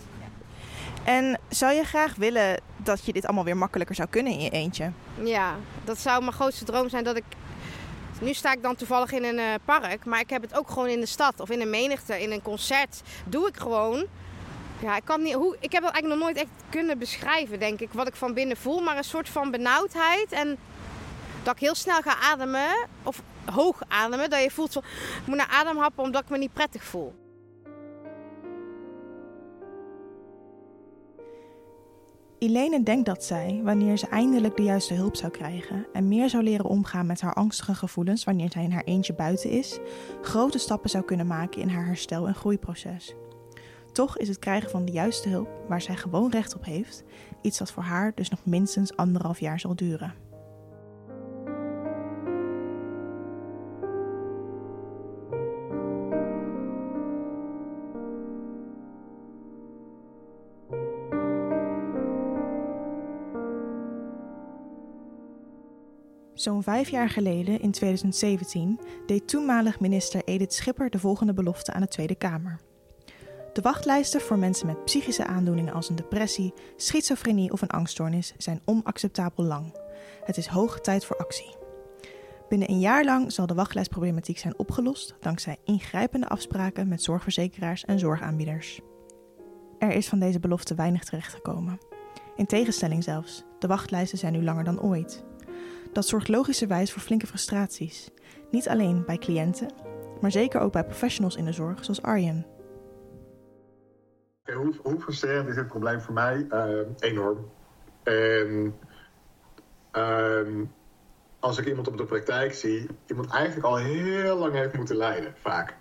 En 1.04 1.40
zou 1.50 1.74
je 1.74 1.84
graag 1.84 2.16
willen 2.16 2.62
dat 2.78 3.06
je 3.06 3.14
dit 3.14 3.26
allemaal 3.26 3.44
weer 3.44 3.58
makkelijker 3.58 3.96
zou 3.96 4.10
kunnen 4.10 4.34
in 4.34 4.42
je 4.42 4.50
eentje? 4.50 4.92
Ja, 5.24 5.56
dat 5.84 6.00
zou 6.00 6.20
mijn 6.22 6.34
grootste 6.34 6.66
droom 6.66 6.90
zijn 6.90 7.04
dat 7.04 7.16
ik. 7.16 7.24
Nu 8.22 8.34
sta 8.34 8.54
ik 8.54 8.62
dan 8.62 8.76
toevallig 8.76 9.12
in 9.12 9.24
een 9.24 9.38
uh, 9.38 9.54
park, 9.66 10.06
maar 10.06 10.20
ik 10.20 10.30
heb 10.30 10.42
het 10.42 10.58
ook 10.58 10.70
gewoon 10.70 10.88
in 10.88 11.00
de 11.00 11.06
stad 11.06 11.40
of 11.40 11.50
in 11.50 11.62
een 11.62 11.70
menigte, 11.70 12.22
in 12.22 12.32
een 12.32 12.42
concert. 12.42 13.02
Doe 13.26 13.48
ik 13.48 13.58
gewoon. 13.58 14.06
Ja, 14.80 14.96
ik, 14.96 15.06
kan 15.06 15.22
niet, 15.22 15.34
hoe, 15.34 15.56
ik 15.60 15.72
heb 15.72 15.84
dat 15.84 15.92
eigenlijk 15.92 16.08
nog 16.08 16.18
nooit 16.20 16.38
echt 16.38 16.64
kunnen 16.70 16.98
beschrijven, 16.98 17.60
denk 17.60 17.80
ik, 17.80 17.90
wat 17.92 18.08
ik 18.08 18.16
van 18.16 18.34
binnen 18.34 18.58
voel. 18.58 18.80
Maar 18.80 18.98
een 18.98 19.04
soort 19.04 19.30
van 19.30 19.52
benauwdheid 19.52 20.32
en 20.32 20.58
dat 21.44 21.54
ik 21.54 21.60
heel 21.60 21.76
snel 21.76 22.02
ga 22.02 22.16
ademen, 22.20 22.88
of 23.04 23.22
hoog 23.46 23.82
ademen, 23.88 24.30
dat 24.30 24.44
je 24.44 24.52
voelt 24.52 24.74
van, 24.74 24.84
ik 25.22 25.28
moet 25.28 25.38
naar 25.38 25.52
adem 25.52 25.78
happen 25.78 26.04
omdat 26.04 26.24
ik 26.24 26.30
me 26.30 26.38
niet 26.38 26.54
prettig 26.54 26.84
voel. 26.84 27.23
Elene 32.44 32.84
denkt 32.84 33.06
dat 33.06 33.24
zij, 33.24 33.62
wanneer 33.64 33.98
ze 33.98 34.08
eindelijk 34.08 34.58
de 34.58 34.64
juiste 34.64 34.94
hulp 34.94 35.16
zou 35.16 35.32
krijgen 35.32 35.86
en 35.94 36.08
meer 36.08 36.30
zou 36.30 36.44
leren 36.44 36.66
omgaan 36.66 37.06
met 37.06 37.22
haar 37.22 37.34
angstige 37.34 37.76
gevoelens 37.76 38.24
wanneer 38.24 38.52
zij 38.52 38.64
in 38.64 38.72
haar 38.72 38.84
eentje 38.84 39.14
buiten 39.14 39.50
is, 39.50 39.80
grote 40.22 40.58
stappen 40.58 40.90
zou 40.90 41.04
kunnen 41.04 41.28
maken 41.28 41.62
in 41.62 41.70
haar 41.70 41.86
herstel- 41.86 42.28
en 42.28 42.36
groeiproces. 42.36 43.16
Toch 43.92 44.18
is 44.18 44.28
het 44.28 44.40
krijgen 44.40 44.70
van 44.70 44.86
de 44.86 44.92
juiste 44.92 45.30
hulp, 45.30 45.50
waar 45.68 45.82
zij 45.82 45.96
gewoon 45.96 46.32
recht 46.32 46.56
op 46.56 46.66
heeft, 46.66 47.04
iets 47.42 47.58
dat 47.58 47.72
voor 47.72 47.84
haar 47.84 48.12
dus 48.16 48.30
nog 48.30 48.46
minstens 48.46 48.96
anderhalf 48.96 49.40
jaar 49.40 49.60
zal 49.60 49.76
duren. 49.76 50.23
Zo'n 66.44 66.64
vijf 66.64 66.90
jaar 66.90 67.10
geleden, 67.10 67.62
in 67.62 67.72
2017, 67.72 68.80
deed 69.06 69.28
toenmalig 69.28 69.80
minister 69.80 70.22
Edith 70.24 70.54
Schipper 70.54 70.90
de 70.90 71.00
volgende 71.00 71.34
belofte 71.34 71.74
aan 71.74 71.82
de 71.82 71.88
Tweede 71.88 72.16
Kamer. 72.16 72.60
De 73.54 73.62
wachtlijsten 73.62 74.22
voor 74.22 74.38
mensen 74.38 74.68
met 74.68 74.86
psychische 74.86 75.26
aandoeningen 75.26 75.74
als 75.74 75.90
een 75.90 75.96
depressie, 75.96 76.54
schizofrenie 76.76 77.52
of 77.52 77.62
een 77.62 77.70
angststoornis 77.70 78.34
zijn 78.38 78.62
onacceptabel 78.66 79.44
lang. 79.44 79.76
Het 80.24 80.38
is 80.38 80.48
hoog 80.48 80.80
tijd 80.80 81.06
voor 81.06 81.18
actie. 81.18 81.56
Binnen 82.50 82.70
een 82.70 82.80
jaar 82.80 83.06
lang 83.06 83.32
zal 83.32 83.46
de 83.46 83.54
wachtlijstproblematiek 83.54 84.38
zijn 84.38 84.60
opgelost 84.60 85.16
dankzij 85.20 85.58
ingrijpende 85.64 86.28
afspraken 86.28 86.88
met 86.88 87.04
zorgverzekeraars 87.04 87.86
en 87.86 88.00
zorgaanbieders. 88.00 88.82
Er 89.80 89.92
is 89.92 90.08
van 90.08 90.20
deze 90.20 90.40
belofte 90.40 90.76
weinig 90.76 91.04
terechtgekomen. 91.04 91.80
In 92.36 92.46
tegenstelling 92.46 93.04
zelfs, 93.04 93.44
de 93.60 93.68
wachtlijsten 93.68 94.18
zijn 94.18 94.34
nu 94.34 94.44
langer 94.44 94.64
dan 94.64 94.82
ooit. 94.82 95.24
Dat 95.94 96.08
zorgt 96.08 96.28
logischerwijs 96.28 96.92
voor 96.92 97.02
flinke 97.02 97.28
frustraties. 97.28 98.12
Niet 98.52 98.70
alleen 98.70 99.04
bij 99.06 99.18
cliënten, 99.18 99.72
maar 100.22 100.32
zeker 100.32 100.60
ook 100.60 100.72
bij 100.72 100.84
professionals 100.84 101.36
in 101.36 101.46
de 101.46 101.52
zorg, 101.52 101.84
zoals 101.84 102.02
Arjen. 102.02 102.46
Hoe, 104.44 104.74
hoe 104.82 105.00
frustrerend 105.00 105.50
is 105.50 105.56
dit 105.56 105.68
probleem 105.68 106.02
voor 106.02 106.14
mij? 106.14 106.48
Uh, 106.50 106.80
enorm. 107.00 107.52
En 108.04 108.76
ehm, 109.92 110.66
als 111.40 111.58
ik 111.58 111.66
iemand 111.66 111.88
op 111.88 111.98
de 111.98 112.06
praktijk 112.06 112.54
zie, 112.54 112.88
iemand 113.08 113.32
eigenlijk 113.32 113.66
al 113.66 113.78
heel 113.78 114.38
lang 114.38 114.54
heeft 114.54 114.74
moeten 114.74 114.96
lijden, 114.96 115.34
vaak. 115.38 115.78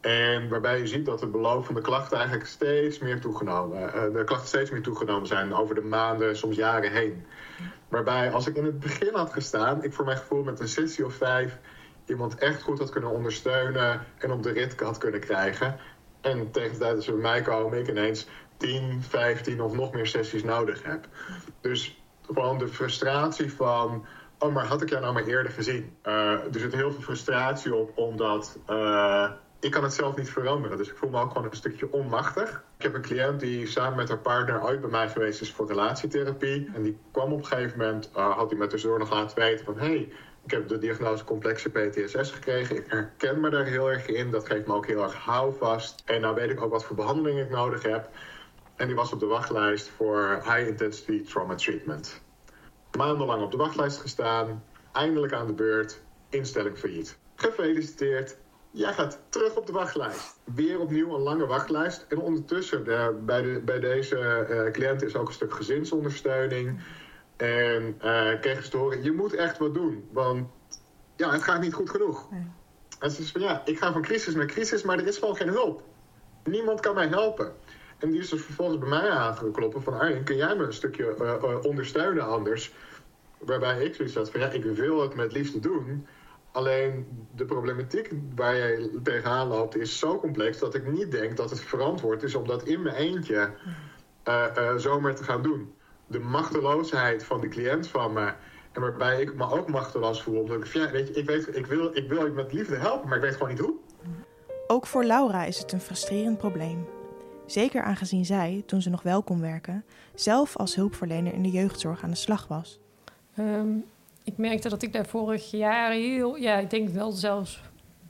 En 0.00 0.48
waarbij 0.48 0.78
je 0.78 0.86
ziet 0.86 1.06
dat 1.06 1.20
het 1.20 1.30
beloop 1.30 1.64
van 1.64 1.74
de 1.74 1.80
klachten 1.80 2.16
eigenlijk 2.16 2.48
steeds 2.48 2.98
meer 2.98 3.20
toegenomen, 3.20 3.82
uh, 3.82 4.14
de 4.14 4.24
klachten 4.24 4.48
steeds 4.48 4.70
meer 4.70 4.82
toegenomen 4.82 5.26
zijn 5.26 5.54
over 5.54 5.74
de 5.74 5.80
maanden, 5.80 6.36
soms 6.36 6.56
jaren 6.56 6.92
heen. 6.92 7.26
Waarbij 7.88 8.30
als 8.30 8.46
ik 8.46 8.56
in 8.56 8.64
het 8.64 8.80
begin 8.80 9.14
had 9.14 9.32
gestaan, 9.32 9.84
ik 9.84 9.92
voor 9.92 10.04
mijn 10.04 10.16
gevoel 10.16 10.42
met 10.42 10.60
een 10.60 10.68
sessie 10.68 11.04
of 11.04 11.14
vijf 11.14 11.58
iemand 12.06 12.34
echt 12.34 12.62
goed 12.62 12.78
had 12.78 12.90
kunnen 12.90 13.10
ondersteunen 13.10 14.06
en 14.18 14.32
op 14.32 14.42
de 14.42 14.50
rit 14.50 14.80
had 14.80 14.98
kunnen 14.98 15.20
krijgen. 15.20 15.78
En 16.20 16.50
tegen 16.50 16.72
de 16.72 16.78
tijd 16.78 16.94
dat 16.94 17.04
ze 17.04 17.12
bij 17.12 17.20
mij 17.20 17.42
komen, 17.42 17.78
ik 17.78 17.88
ineens 17.88 18.26
10, 18.56 19.02
15 19.02 19.60
of 19.60 19.72
nog 19.72 19.92
meer 19.92 20.06
sessies 20.06 20.42
nodig 20.42 20.82
heb. 20.82 21.06
Dus 21.60 22.02
gewoon 22.26 22.58
de 22.58 22.68
frustratie 22.68 23.52
van, 23.52 24.06
oh 24.38 24.54
maar 24.54 24.66
had 24.66 24.82
ik 24.82 24.88
jou 24.88 25.00
nou 25.00 25.14
maar 25.14 25.24
eerder 25.24 25.52
gezien? 25.52 25.96
Uh, 26.06 26.12
er 26.32 26.60
zit 26.60 26.74
heel 26.74 26.92
veel 26.92 27.02
frustratie 27.02 27.74
op, 27.74 27.98
omdat 27.98 28.58
uh, 28.70 29.30
ik 29.60 29.70
kan 29.70 29.82
het 29.82 29.94
zelf 29.94 30.16
niet 30.16 30.30
veranderen. 30.30 30.76
Dus 30.76 30.88
ik 30.90 30.96
voel 30.96 31.10
me 31.10 31.20
ook 31.20 31.32
gewoon 31.32 31.46
een 31.50 31.56
stukje 31.56 31.92
onmachtig. 31.92 32.64
Ik 32.76 32.82
heb 32.82 32.94
een 32.94 33.02
cliënt 33.02 33.40
die 33.40 33.66
samen 33.66 33.96
met 33.96 34.08
haar 34.08 34.18
partner 34.18 34.62
ooit 34.62 34.80
bij 34.80 34.90
mij 34.90 35.08
geweest 35.08 35.40
is 35.40 35.52
voor 35.52 35.66
relatietherapie. 35.66 36.70
En 36.74 36.82
die 36.82 36.98
kwam 37.12 37.32
op 37.32 37.38
een 37.38 37.46
gegeven 37.46 37.78
moment, 37.78 38.10
uh, 38.16 38.36
had 38.36 38.50
hij 38.50 38.58
me 38.58 38.66
tussendoor 38.66 38.98
nog 38.98 39.10
laten 39.10 39.38
weten 39.38 39.64
van... 39.64 39.78
hey, 39.78 40.12
ik 40.44 40.50
heb 40.50 40.68
de 40.68 40.78
diagnose 40.78 41.24
complexe 41.24 41.70
PTSS 41.70 42.30
gekregen. 42.30 42.76
Ik 42.76 42.84
herken 42.86 43.40
me 43.40 43.50
daar 43.50 43.64
heel 43.64 43.90
erg 43.90 44.06
in. 44.06 44.30
Dat 44.30 44.46
geeft 44.46 44.66
me 44.66 44.74
ook 44.74 44.86
heel 44.86 45.02
erg 45.02 45.14
houvast. 45.14 46.02
En 46.04 46.20
nou 46.20 46.34
weet 46.34 46.50
ik 46.50 46.62
ook 46.62 46.70
wat 46.70 46.84
voor 46.84 46.96
behandeling 46.96 47.40
ik 47.40 47.50
nodig 47.50 47.82
heb. 47.82 48.08
En 48.76 48.86
die 48.86 48.96
was 48.96 49.12
op 49.12 49.20
de 49.20 49.26
wachtlijst 49.26 49.88
voor 49.88 50.40
High 50.44 50.66
Intensity 50.66 51.24
Trauma 51.24 51.54
Treatment. 51.54 52.20
Maandenlang 52.96 53.42
op 53.42 53.50
de 53.50 53.56
wachtlijst 53.56 54.00
gestaan. 54.00 54.64
Eindelijk 54.92 55.32
aan 55.32 55.46
de 55.46 55.52
beurt. 55.52 56.00
Instelling 56.28 56.78
failliet. 56.78 57.18
Gefeliciteerd. 57.34 58.36
Jij 58.72 58.92
gaat 58.92 59.18
terug 59.28 59.56
op 59.56 59.66
de 59.66 59.72
wachtlijst. 59.72 60.38
Weer 60.54 60.80
opnieuw 60.80 61.14
een 61.14 61.22
lange 61.22 61.46
wachtlijst. 61.46 62.06
En 62.08 62.18
ondertussen, 62.18 62.84
de, 62.84 63.20
bij, 63.24 63.42
de, 63.42 63.60
bij 63.64 63.80
deze 63.80 64.46
uh, 64.50 64.72
cliënt 64.72 65.02
is 65.02 65.16
ook 65.16 65.26
een 65.26 65.34
stuk 65.34 65.54
gezinsondersteuning. 65.54 66.80
En 67.36 67.98
uh, 68.04 68.40
kregen 68.40 68.64
ze 68.64 68.70
te 68.70 68.76
horen, 68.76 69.02
je 69.02 69.12
moet 69.12 69.34
echt 69.34 69.58
wat 69.58 69.74
doen. 69.74 70.08
Want 70.12 70.48
ja, 71.16 71.30
het 71.30 71.42
gaat 71.42 71.60
niet 71.60 71.74
goed 71.74 71.90
genoeg. 71.90 72.30
Nee. 72.30 72.46
En 72.98 73.10
ze 73.10 73.22
zei 73.22 73.32
van, 73.32 73.40
ja, 73.40 73.62
ik 73.64 73.78
ga 73.78 73.92
van 73.92 74.02
crisis 74.02 74.34
naar 74.34 74.46
crisis, 74.46 74.82
maar 74.82 74.98
er 74.98 75.06
is 75.06 75.18
gewoon 75.18 75.36
geen 75.36 75.48
hulp. 75.48 75.82
Niemand 76.44 76.80
kan 76.80 76.94
mij 76.94 77.08
helpen. 77.08 77.52
En 77.98 78.10
die 78.10 78.20
is 78.20 78.28
dus 78.28 78.42
vervolgens 78.42 78.78
bij 78.78 78.88
mij 78.88 79.10
aangekloppen 79.10 79.82
van... 79.82 79.98
Arjen, 79.98 80.24
kun 80.24 80.36
jij 80.36 80.56
me 80.56 80.64
een 80.64 80.72
stukje 80.72 81.14
uh, 81.20 81.64
ondersteunen 81.64 82.26
anders? 82.26 82.72
Waarbij 83.38 83.84
ik 83.84 83.94
zoiets 83.94 84.14
had 84.14 84.30
van, 84.30 84.40
ja, 84.40 84.48
ik 84.48 84.64
wil 84.64 85.00
het 85.00 85.14
met 85.14 85.32
liefde 85.32 85.60
doen... 85.60 86.06
Alleen 86.52 87.06
de 87.34 87.44
problematiek 87.44 88.12
waar 88.34 88.56
jij 88.56 88.90
tegenaan 89.02 89.48
loopt 89.48 89.76
is 89.76 89.98
zo 89.98 90.18
complex 90.18 90.58
dat 90.58 90.74
ik 90.74 90.92
niet 90.92 91.10
denk 91.10 91.36
dat 91.36 91.50
het 91.50 91.60
verantwoord 91.60 92.22
is 92.22 92.34
om 92.34 92.46
dat 92.46 92.62
in 92.62 92.82
mijn 92.82 92.94
eentje 92.94 93.52
uh, 94.28 94.44
uh, 94.56 94.76
zomaar 94.76 95.14
te 95.14 95.24
gaan 95.24 95.42
doen. 95.42 95.74
De 96.06 96.18
machteloosheid 96.18 97.24
van 97.24 97.40
de 97.40 97.48
cliënt 97.48 97.88
van 97.88 98.12
me. 98.12 98.32
En 98.72 98.80
waarbij 98.80 99.20
ik 99.20 99.34
me 99.34 99.50
ook 99.50 99.68
machteloos 99.68 100.22
voel. 100.22 100.40
Omdat 100.40 100.56
ik, 100.56 100.66
ja, 100.66 100.90
weet 100.90 101.08
je, 101.08 101.14
ik, 101.14 101.26
weet, 101.26 101.56
ik, 101.56 101.66
wil, 101.66 101.96
ik 101.96 102.08
wil 102.08 102.24
je 102.24 102.32
met 102.32 102.52
liefde 102.52 102.76
helpen, 102.76 103.08
maar 103.08 103.16
ik 103.16 103.22
weet 103.22 103.32
gewoon 103.32 103.48
niet 103.48 103.58
hoe. 103.58 103.74
Ook 104.66 104.86
voor 104.86 105.04
Laura 105.04 105.44
is 105.44 105.58
het 105.58 105.72
een 105.72 105.80
frustrerend 105.80 106.38
probleem. 106.38 106.86
Zeker 107.46 107.82
aangezien 107.82 108.24
zij, 108.24 108.62
toen 108.66 108.82
ze 108.82 108.90
nog 108.90 109.02
wel 109.02 109.22
kon 109.22 109.40
werken, 109.40 109.84
zelf 110.14 110.56
als 110.56 110.74
hulpverlener 110.74 111.32
in 111.32 111.42
de 111.42 111.50
jeugdzorg 111.50 112.02
aan 112.02 112.10
de 112.10 112.16
slag 112.16 112.46
was. 112.48 112.80
Um, 113.38 113.84
ik 114.24 114.36
merkte 114.36 114.68
dat 114.68 114.82
ik 114.82 114.92
daar 114.92 115.06
vorig 115.06 115.50
jaar 115.50 115.90
heel, 115.90 116.36
ja, 116.36 116.58
ik 116.58 116.70
denk 116.70 116.88
wel 116.88 117.10
zelfs 117.10 117.60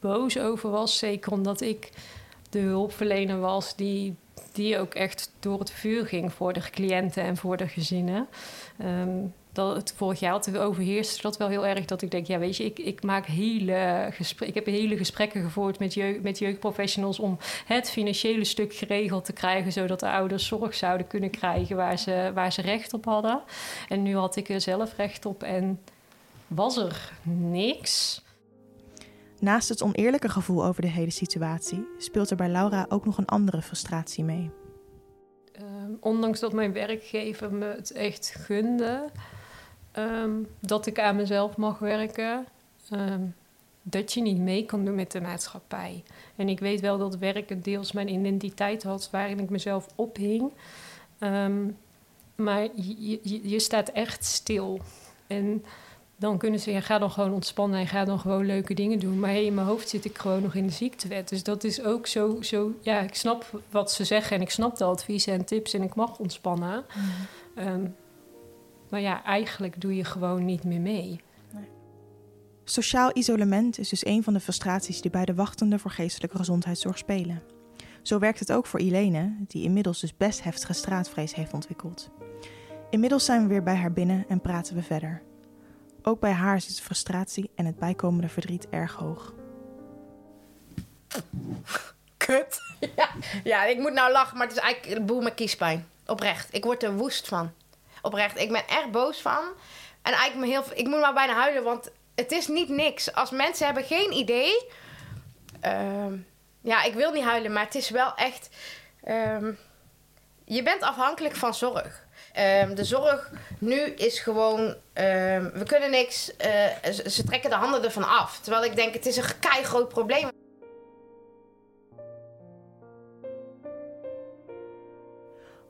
boos 0.01 0.39
over 0.39 0.71
was. 0.71 0.99
Zeker 0.99 1.33
omdat 1.33 1.61
ik 1.61 1.91
de 2.51 2.59
hulpverlener 2.59 3.41
was 3.41 3.77
die, 3.77 4.15
die 4.53 4.79
ook 4.79 4.95
echt 4.95 5.33
door 5.41 5.59
het 5.59 5.71
vuur 5.71 6.07
ging 6.07 6.33
voor 6.33 6.53
de 6.53 6.71
cliënten 6.71 7.23
en 7.23 7.37
voor 7.37 7.57
de 7.57 7.69
gezinnen. 7.69 8.29
Um, 8.85 9.33
dat 9.53 9.77
het 9.77 9.95
vorig 9.97 10.21
jaar 10.21 10.33
had 10.33 10.57
overheerst 10.57 11.23
dat 11.23 11.37
wel 11.37 11.49
heel 11.49 11.67
erg. 11.67 11.85
Dat 11.85 12.03
ik 12.03 12.11
denk, 12.11 12.27
ja, 12.27 12.39
weet 12.39 12.57
je, 12.57 12.65
ik, 12.65 12.79
ik 12.79 13.03
maak 13.03 13.27
hele 13.27 14.09
gesprekken. 14.11 14.49
Ik 14.49 14.67
heb 14.67 14.75
hele 14.75 14.97
gesprekken 14.97 15.43
gevoerd 15.43 15.79
met, 15.79 15.95
jeugd, 15.95 16.23
met 16.23 16.39
jeugdprofessionals 16.39 17.19
om 17.19 17.39
het 17.67 17.91
financiële 17.91 18.45
stuk 18.45 18.75
geregeld 18.75 19.25
te 19.25 19.33
krijgen, 19.33 19.73
zodat 19.73 20.01
de 20.01 20.11
ouders 20.11 20.47
zorg 20.47 20.75
zouden 20.75 21.07
kunnen 21.07 21.31
krijgen 21.31 21.77
waar 21.77 21.99
ze, 21.99 22.31
waar 22.35 22.53
ze 22.53 22.63
recht 22.63 22.93
op 22.93 23.05
hadden. 23.05 23.43
En 23.89 24.03
nu 24.03 24.17
had 24.17 24.37
ik 24.37 24.49
er 24.49 24.61
zelf 24.61 24.97
recht 24.97 25.27
op 25.27 25.43
en 25.43 25.81
was 26.51 26.77
er 26.77 27.13
niks. 27.23 28.23
Naast 29.41 29.69
het 29.69 29.83
oneerlijke 29.83 30.29
gevoel 30.29 30.65
over 30.65 30.83
de 30.83 30.89
hele 30.89 31.11
situatie 31.11 31.89
speelt 31.99 32.31
er 32.31 32.37
bij 32.37 32.49
Laura 32.49 32.87
ook 32.89 33.05
nog 33.05 33.19
een 33.19 33.27
andere 33.27 33.63
frustratie 33.63 34.25
mee. 34.25 34.51
Um, 35.61 35.97
ondanks 36.01 36.41
dat 36.41 36.53
mijn 36.53 36.73
werkgever 36.73 37.53
me 37.53 37.67
het 37.67 37.93
echt 37.93 38.35
gunde, 38.39 39.11
um, 39.99 40.49
dat 40.61 40.87
ik 40.87 40.99
aan 40.99 41.17
mezelf 41.17 41.57
mag 41.57 41.79
werken, 41.79 42.47
um, 42.93 43.35
dat 43.83 44.13
je 44.13 44.23
niet 44.23 44.39
mee 44.39 44.65
kan 44.65 44.85
doen 44.85 44.95
met 44.95 45.13
de 45.13 45.21
maatschappij. 45.21 46.03
En 46.37 46.49
ik 46.49 46.61
weet 46.61 46.81
wel 46.81 46.99
dat 46.99 47.17
werken 47.17 47.63
deels 47.63 47.93
mijn 47.93 48.09
identiteit 48.09 48.83
had 48.83 49.09
waarin 49.11 49.39
ik 49.39 49.51
mezelf 49.51 49.87
ophing. 49.95 50.53
maar 52.35 52.63
je, 52.75 53.19
je, 53.23 53.49
je 53.49 53.59
staat 53.59 53.89
echt 53.89 54.25
stil. 54.25 54.81
En 55.27 55.65
dan 56.21 56.39
kunnen 56.39 56.61
ze, 56.61 56.71
ja, 56.71 56.81
ga 56.81 56.99
dan 56.99 57.11
gewoon 57.11 57.33
ontspannen 57.33 57.81
en 57.81 57.87
ga 57.87 58.05
dan 58.05 58.19
gewoon 58.19 58.47
leuke 58.47 58.75
dingen 58.75 58.99
doen. 58.99 59.19
Maar 59.19 59.35
in 59.35 59.55
mijn 59.55 59.67
hoofd 59.67 59.89
zit 59.89 60.05
ik 60.05 60.19
gewoon 60.19 60.43
nog 60.43 60.55
in 60.55 60.67
de 60.67 60.73
ziektewet. 60.73 61.29
Dus 61.29 61.43
dat 61.43 61.65
is 61.65 61.83
ook 61.83 62.07
zo, 62.07 62.43
zo 62.43 62.73
ja, 62.81 63.01
ik 63.01 63.15
snap 63.15 63.61
wat 63.71 63.93
ze 63.93 64.05
zeggen 64.05 64.37
en 64.37 64.43
ik 64.43 64.51
snap 64.51 64.77
de 64.77 64.85
adviezen 64.85 65.33
en 65.33 65.45
tips 65.45 65.75
en 65.75 65.83
ik 65.83 65.95
mag 65.95 66.19
ontspannen. 66.19 66.85
Mm. 67.57 67.67
Um, 67.67 67.95
maar 68.91 69.01
ja, 69.01 69.25
eigenlijk 69.25 69.81
doe 69.81 69.97
je 69.97 70.05
gewoon 70.05 70.45
niet 70.45 70.65
meer 70.65 70.81
mee. 70.81 71.21
Nee. 71.53 71.69
Sociaal 72.65 73.11
isolement 73.17 73.79
is 73.79 73.89
dus 73.89 74.07
een 74.07 74.23
van 74.23 74.33
de 74.33 74.41
frustraties 74.41 75.01
die 75.01 75.11
bij 75.11 75.25
de 75.25 75.35
wachtenden 75.35 75.81
voor 75.81 75.91
geestelijke 75.91 76.37
gezondheidszorg 76.37 76.99
spelen. 76.99 77.43
Zo 78.03 78.19
werkt 78.19 78.39
het 78.41 78.53
ook 78.53 78.67
voor 78.67 78.81
Ilene, 78.81 79.37
die 79.47 79.65
inmiddels 79.65 80.01
dus 80.01 80.17
best 80.17 80.43
heftige 80.43 80.73
straatvrees 80.73 81.35
heeft 81.35 81.53
ontwikkeld. 81.53 82.11
Inmiddels 82.91 83.25
zijn 83.25 83.43
we 83.43 83.49
weer 83.49 83.63
bij 83.63 83.77
haar 83.77 83.93
binnen 83.93 84.25
en 84.29 84.41
praten 84.41 84.75
we 84.75 84.83
verder. 84.83 85.23
Ook 86.03 86.21
bij 86.21 86.33
haar 86.33 86.61
zit 86.61 86.77
de 86.77 86.83
frustratie 86.83 87.51
en 87.55 87.65
het 87.67 87.79
bijkomende 87.79 88.29
verdriet 88.29 88.69
erg 88.69 88.93
hoog. 88.95 89.33
Kut. 92.17 92.61
Ja, 92.97 93.09
ja, 93.45 93.65
ik 93.65 93.79
moet 93.79 93.93
nou 93.93 94.13
lachen, 94.13 94.37
maar 94.39 94.47
het 94.47 94.57
is 94.57 94.63
eigenlijk 94.63 95.07
boel 95.07 95.21
met 95.21 95.35
kiespijn. 95.35 95.89
Oprecht. 96.07 96.55
Ik 96.55 96.65
word 96.65 96.83
er 96.83 96.97
woest 96.97 97.29
van. 97.29 97.53
Oprecht. 98.03 98.39
Ik 98.39 98.53
ben 98.53 98.67
echt 98.69 98.91
boos 98.91 99.21
van. 99.21 99.43
En 100.03 100.13
eigenlijk 100.13 100.37
me 100.37 100.47
heel, 100.47 100.65
ik 100.75 100.87
moet 100.87 101.01
maar 101.01 101.15
bijna 101.15 101.35
huilen, 101.35 101.63
want 101.63 101.91
het 102.15 102.33
is 102.33 102.47
niet 102.47 102.69
niks. 102.69 103.13
Als 103.15 103.31
mensen 103.31 103.65
hebben 103.67 103.85
geen 103.85 104.13
idee. 104.13 104.67
Ehm, 105.61 106.17
ja, 106.61 106.83
ik 106.83 106.95
wil 106.95 107.13
niet 107.13 107.25
huilen, 107.25 107.53
maar 107.53 107.65
het 107.65 107.75
is 107.75 107.91
wel 107.91 108.15
echt. 108.15 108.49
ehm, 109.05 109.53
je 110.45 110.63
bent 110.63 110.83
afhankelijk 110.83 111.37
van 111.37 111.55
zorg. 111.55 112.05
Ehm, 112.33 112.75
de 112.75 112.85
zorg 112.85 113.31
nu 113.59 113.81
is 113.81 114.19
gewoon. 114.19 114.75
ehm, 114.93 115.51
we 115.53 115.65
kunnen 115.67 115.91
niks. 115.91 116.37
eh, 116.37 116.91
ze, 116.93 117.25
trekken 117.25 117.51
de 117.51 117.57
handen 117.57 117.85
ervan 117.85 118.09
af. 118.09 118.41
Terwijl 118.43 118.65
ik 118.65 118.77
denk, 118.77 118.95
het 118.95 119.07
is 119.07 119.17
een 119.17 119.39
kei 119.41 119.65
groot 119.65 119.89
probleem. 119.89 120.29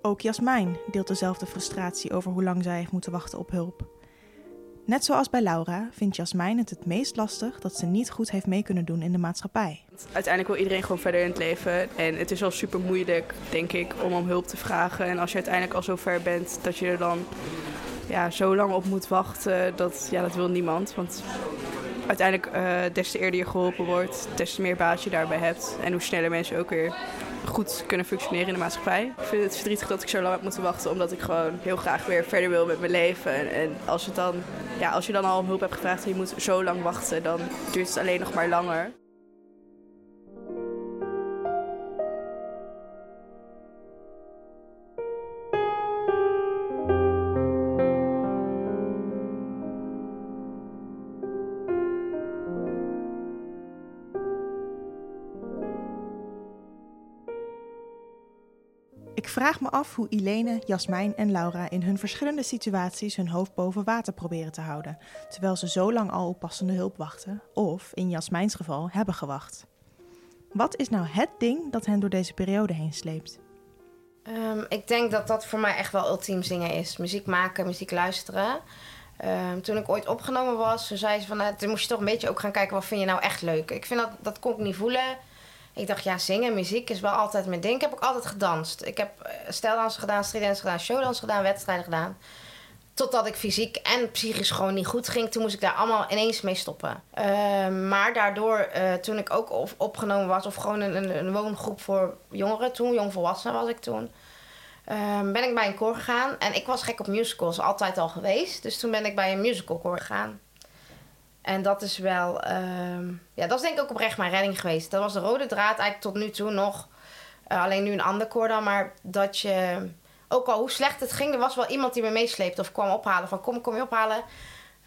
Ook 0.02 0.20
Jasmijn 0.20 0.78
deelt 0.90 1.08
dezelfde 1.08 1.46
frustratie 1.46 2.12
over 2.12 2.32
hoe 2.32 2.42
lang 2.42 2.62
zij 2.62 2.76
heeft 2.76 2.92
moeten 2.92 3.12
wachten 3.12 3.38
op 3.38 3.50
hulp. 3.50 3.99
Net 4.90 5.04
zoals 5.04 5.30
bij 5.30 5.40
Laura 5.42 5.88
vindt 5.92 6.16
Jasmijn 6.16 6.58
het 6.58 6.70
het 6.70 6.86
meest 6.86 7.16
lastig 7.16 7.60
dat 7.60 7.76
ze 7.76 7.86
niet 7.86 8.10
goed 8.10 8.30
heeft 8.30 8.46
mee 8.46 8.62
kunnen 8.62 8.84
doen 8.84 9.02
in 9.02 9.12
de 9.12 9.18
maatschappij. 9.18 9.80
Uiteindelijk 10.12 10.54
wil 10.54 10.62
iedereen 10.62 10.82
gewoon 10.82 10.98
verder 10.98 11.20
in 11.20 11.28
het 11.28 11.38
leven. 11.38 11.96
En 11.96 12.16
het 12.16 12.30
is 12.30 12.40
wel 12.40 12.50
super 12.50 12.80
moeilijk, 12.80 13.34
denk 13.50 13.72
ik, 13.72 13.94
om 14.04 14.12
om 14.12 14.26
hulp 14.26 14.46
te 14.46 14.56
vragen. 14.56 15.04
En 15.06 15.18
als 15.18 15.30
je 15.30 15.36
uiteindelijk 15.36 15.74
al 15.74 15.82
zo 15.82 15.96
ver 15.96 16.22
bent 16.22 16.58
dat 16.62 16.76
je 16.76 16.86
er 16.86 16.98
dan 16.98 17.18
ja, 18.06 18.30
zo 18.30 18.56
lang 18.56 18.72
op 18.72 18.84
moet 18.84 19.08
wachten, 19.08 19.76
dat, 19.76 20.08
ja, 20.10 20.22
dat 20.22 20.34
wil 20.34 20.48
niemand. 20.48 20.94
Want 20.94 21.22
uiteindelijk, 22.06 22.46
eh, 22.54 22.80
des 22.92 23.10
te 23.10 23.18
eerder 23.18 23.40
je 23.40 23.46
geholpen 23.46 23.84
wordt, 23.84 24.28
des 24.34 24.54
te 24.54 24.60
meer 24.60 24.76
baat 24.76 25.02
je 25.02 25.10
daarbij 25.10 25.38
hebt. 25.38 25.76
En 25.82 25.92
hoe 25.92 26.02
sneller 26.02 26.30
mensen 26.30 26.58
ook 26.58 26.70
weer 26.70 26.94
goed 27.44 27.84
kunnen 27.86 28.06
functioneren 28.06 28.46
in 28.46 28.52
de 28.52 28.58
maatschappij. 28.58 29.12
Ik 29.18 29.24
vind 29.24 29.42
het 29.42 29.54
verdrietig 29.54 29.88
dat 29.88 30.02
ik 30.02 30.08
zo 30.08 30.20
lang 30.20 30.32
heb 30.34 30.42
moeten 30.42 30.62
wachten, 30.62 30.90
omdat 30.90 31.12
ik 31.12 31.20
gewoon 31.20 31.58
heel 31.62 31.76
graag 31.76 32.06
weer 32.06 32.24
verder 32.24 32.50
wil 32.50 32.66
met 32.66 32.80
mijn 32.80 32.92
leven. 32.92 33.34
En, 33.34 33.52
en 33.52 33.76
als, 33.84 34.06
het 34.06 34.14
dan, 34.14 34.34
ja, 34.80 34.90
als 34.90 35.06
je 35.06 35.12
dan 35.12 35.24
al 35.24 35.38
om 35.38 35.46
hulp 35.46 35.60
hebt 35.60 35.72
gevraagd 35.72 36.02
en 36.02 36.08
je 36.08 36.14
moet 36.14 36.34
zo 36.36 36.64
lang 36.64 36.82
wachten, 36.82 37.22
dan 37.22 37.40
duurt 37.72 37.88
het 37.88 37.98
alleen 37.98 38.20
nog 38.20 38.34
maar 38.34 38.48
langer. 38.48 38.92
Vraag 59.40 59.60
me 59.60 59.70
af 59.70 59.94
hoe 59.94 60.08
Ilene, 60.08 60.62
Jasmijn 60.66 61.16
en 61.16 61.30
Laura 61.30 61.70
in 61.70 61.82
hun 61.82 61.98
verschillende 61.98 62.42
situaties 62.42 63.16
hun 63.16 63.28
hoofd 63.28 63.54
boven 63.54 63.84
water 63.84 64.12
proberen 64.12 64.52
te 64.52 64.60
houden, 64.60 64.98
terwijl 65.28 65.56
ze 65.56 65.68
zo 65.68 65.92
lang 65.92 66.10
al 66.10 66.28
op 66.28 66.38
passende 66.38 66.72
hulp 66.72 66.96
wachten, 66.96 67.42
of 67.54 67.90
in 67.94 68.10
Jasmijns 68.10 68.54
geval 68.54 68.90
hebben 68.90 69.14
gewacht. 69.14 69.66
Wat 70.52 70.76
is 70.76 70.88
nou 70.88 71.06
het 71.06 71.28
ding 71.38 71.72
dat 71.72 71.86
hen 71.86 72.00
door 72.00 72.08
deze 72.08 72.32
periode 72.32 72.72
heen 72.72 72.92
sleept? 72.92 73.38
Ehm, 74.22 74.64
ik 74.68 74.88
denk 74.88 75.10
dat 75.10 75.26
dat 75.26 75.46
voor 75.46 75.58
mij 75.58 75.76
echt 75.76 75.92
wel 75.92 76.08
ultiem 76.08 76.42
zingen 76.42 76.70
is. 76.70 76.96
Muziek 76.96 77.26
maken, 77.26 77.66
muziek 77.66 77.90
luisteren. 77.90 78.60
Ehm, 79.16 79.60
toen 79.60 79.76
ik 79.76 79.88
ooit 79.88 80.08
opgenomen 80.08 80.56
was, 80.56 80.90
zei 80.90 81.20
ze 81.20 81.26
van... 81.26 81.56
toen 81.56 81.68
moest 81.68 81.82
je 81.82 81.88
toch 81.88 81.98
een 81.98 82.04
beetje 82.04 82.28
ook 82.28 82.40
gaan 82.40 82.52
kijken... 82.52 82.74
wat 82.74 82.84
vind 82.84 83.00
je 83.00 83.06
nou 83.06 83.20
echt 83.20 83.42
leuk? 83.42 83.70
Ik 83.70 83.86
vind 83.86 84.00
dat, 84.00 84.10
dat 84.20 84.38
kon 84.38 84.52
ik 84.52 84.58
niet 84.58 84.76
voelen. 84.76 85.18
Ik 85.74 85.86
dacht, 85.86 86.04
ja, 86.04 86.18
zingen, 86.18 86.54
muziek 86.54 86.90
is 86.90 87.00
wel 87.00 87.10
altijd 87.10 87.46
mijn 87.46 87.60
ding. 87.60 87.74
Ik 87.74 87.80
heb 87.80 87.92
ook 87.92 88.00
altijd 88.00 88.26
gedanst. 88.26 88.82
Ik 88.82 88.96
heb 88.96 89.10
uh, 89.26 89.32
stijldansen 89.48 90.00
gedaan, 90.00 90.24
streetdance 90.24 90.60
gedaan, 90.60 90.80
showdans 90.80 91.18
gedaan... 91.18 91.42
wedstrijden 91.42 91.84
gedaan. 91.84 92.18
Totdat 92.94 93.26
ik 93.26 93.34
fysiek 93.34 93.76
en 93.76 94.10
psychisch 94.10 94.50
gewoon 94.50 94.74
niet 94.74 94.86
goed 94.86 95.08
ging. 95.08 95.30
Toen 95.30 95.42
moest 95.42 95.54
ik 95.54 95.60
daar 95.60 95.72
allemaal 95.72 96.06
ineens 96.10 96.40
mee 96.40 96.54
stoppen. 96.54 97.02
Ehm, 97.14 97.88
maar 97.88 98.12
daardoor, 98.14 98.58
eh, 98.58 98.94
toen 98.94 99.18
ik 99.18 99.32
ook 99.32 99.50
op- 99.50 99.74
opgenomen 99.76 100.26
was... 100.26 100.46
of 100.46 100.54
gewoon 100.54 100.80
een, 100.80 100.96
een, 100.96 101.18
een 101.18 101.32
woongroep 101.32 101.80
voor 101.80 102.16
jongeren 102.30 102.72
toen... 102.72 102.94
jongvolwassenen 102.94 103.60
was 103.60 103.68
ik 103.68 103.78
toen... 103.78 104.10
Ehm, 104.84 105.32
ben 105.32 105.44
ik 105.44 105.54
bij 105.54 105.66
een 105.66 105.74
koor 105.74 105.94
gegaan. 105.94 106.38
En 106.38 106.54
ik 106.54 106.66
was 106.66 106.82
gek 106.82 107.00
op 107.00 107.06
musicals, 107.06 107.60
altijd 107.60 107.98
al 107.98 108.08
geweest. 108.08 108.62
Dus 108.62 108.78
toen 108.78 108.90
ben 108.90 109.04
ik 109.04 109.14
bij 109.14 109.32
een 109.32 109.40
musicalkoor 109.40 109.98
gegaan. 109.98 110.40
En 111.42 111.62
dat 111.62 111.82
is 111.82 111.98
wel... 111.98 112.40
ehm, 112.40 113.12
ja, 113.34 113.46
dat 113.46 113.56
is 113.58 113.62
denk 113.62 113.76
ik 113.76 113.82
ook 113.82 113.90
oprecht 113.90 114.18
mijn 114.18 114.30
redding 114.30 114.60
geweest. 114.60 114.90
Dat 114.90 115.02
was 115.02 115.12
de 115.12 115.20
rode 115.20 115.46
draad 115.46 115.78
eigenlijk 115.78 116.00
tot 116.00 116.14
nu 116.14 116.30
toe 116.30 116.50
nog. 116.50 116.88
Eh, 117.46 117.62
alleen 117.62 117.82
nu 117.82 117.92
een 117.92 118.02
ander 118.02 118.26
koor 118.26 118.48
dan. 118.48 118.64
Maar 118.64 118.92
dat 119.02 119.38
je... 119.38 119.88
Ook 120.32 120.46
al 120.46 120.58
hoe 120.58 120.70
slecht 120.70 121.00
het 121.00 121.12
ging, 121.12 121.32
er 121.32 121.38
was 121.38 121.54
wel 121.54 121.66
iemand 121.66 121.94
die 121.94 122.02
me 122.02 122.10
meesleepte 122.10 122.60
of 122.60 122.72
kwam 122.72 122.90
ophalen. 122.90 123.28
Van 123.28 123.40
kom, 123.40 123.60
kom 123.60 123.74
je 123.74 123.82
ophalen. 123.82 124.24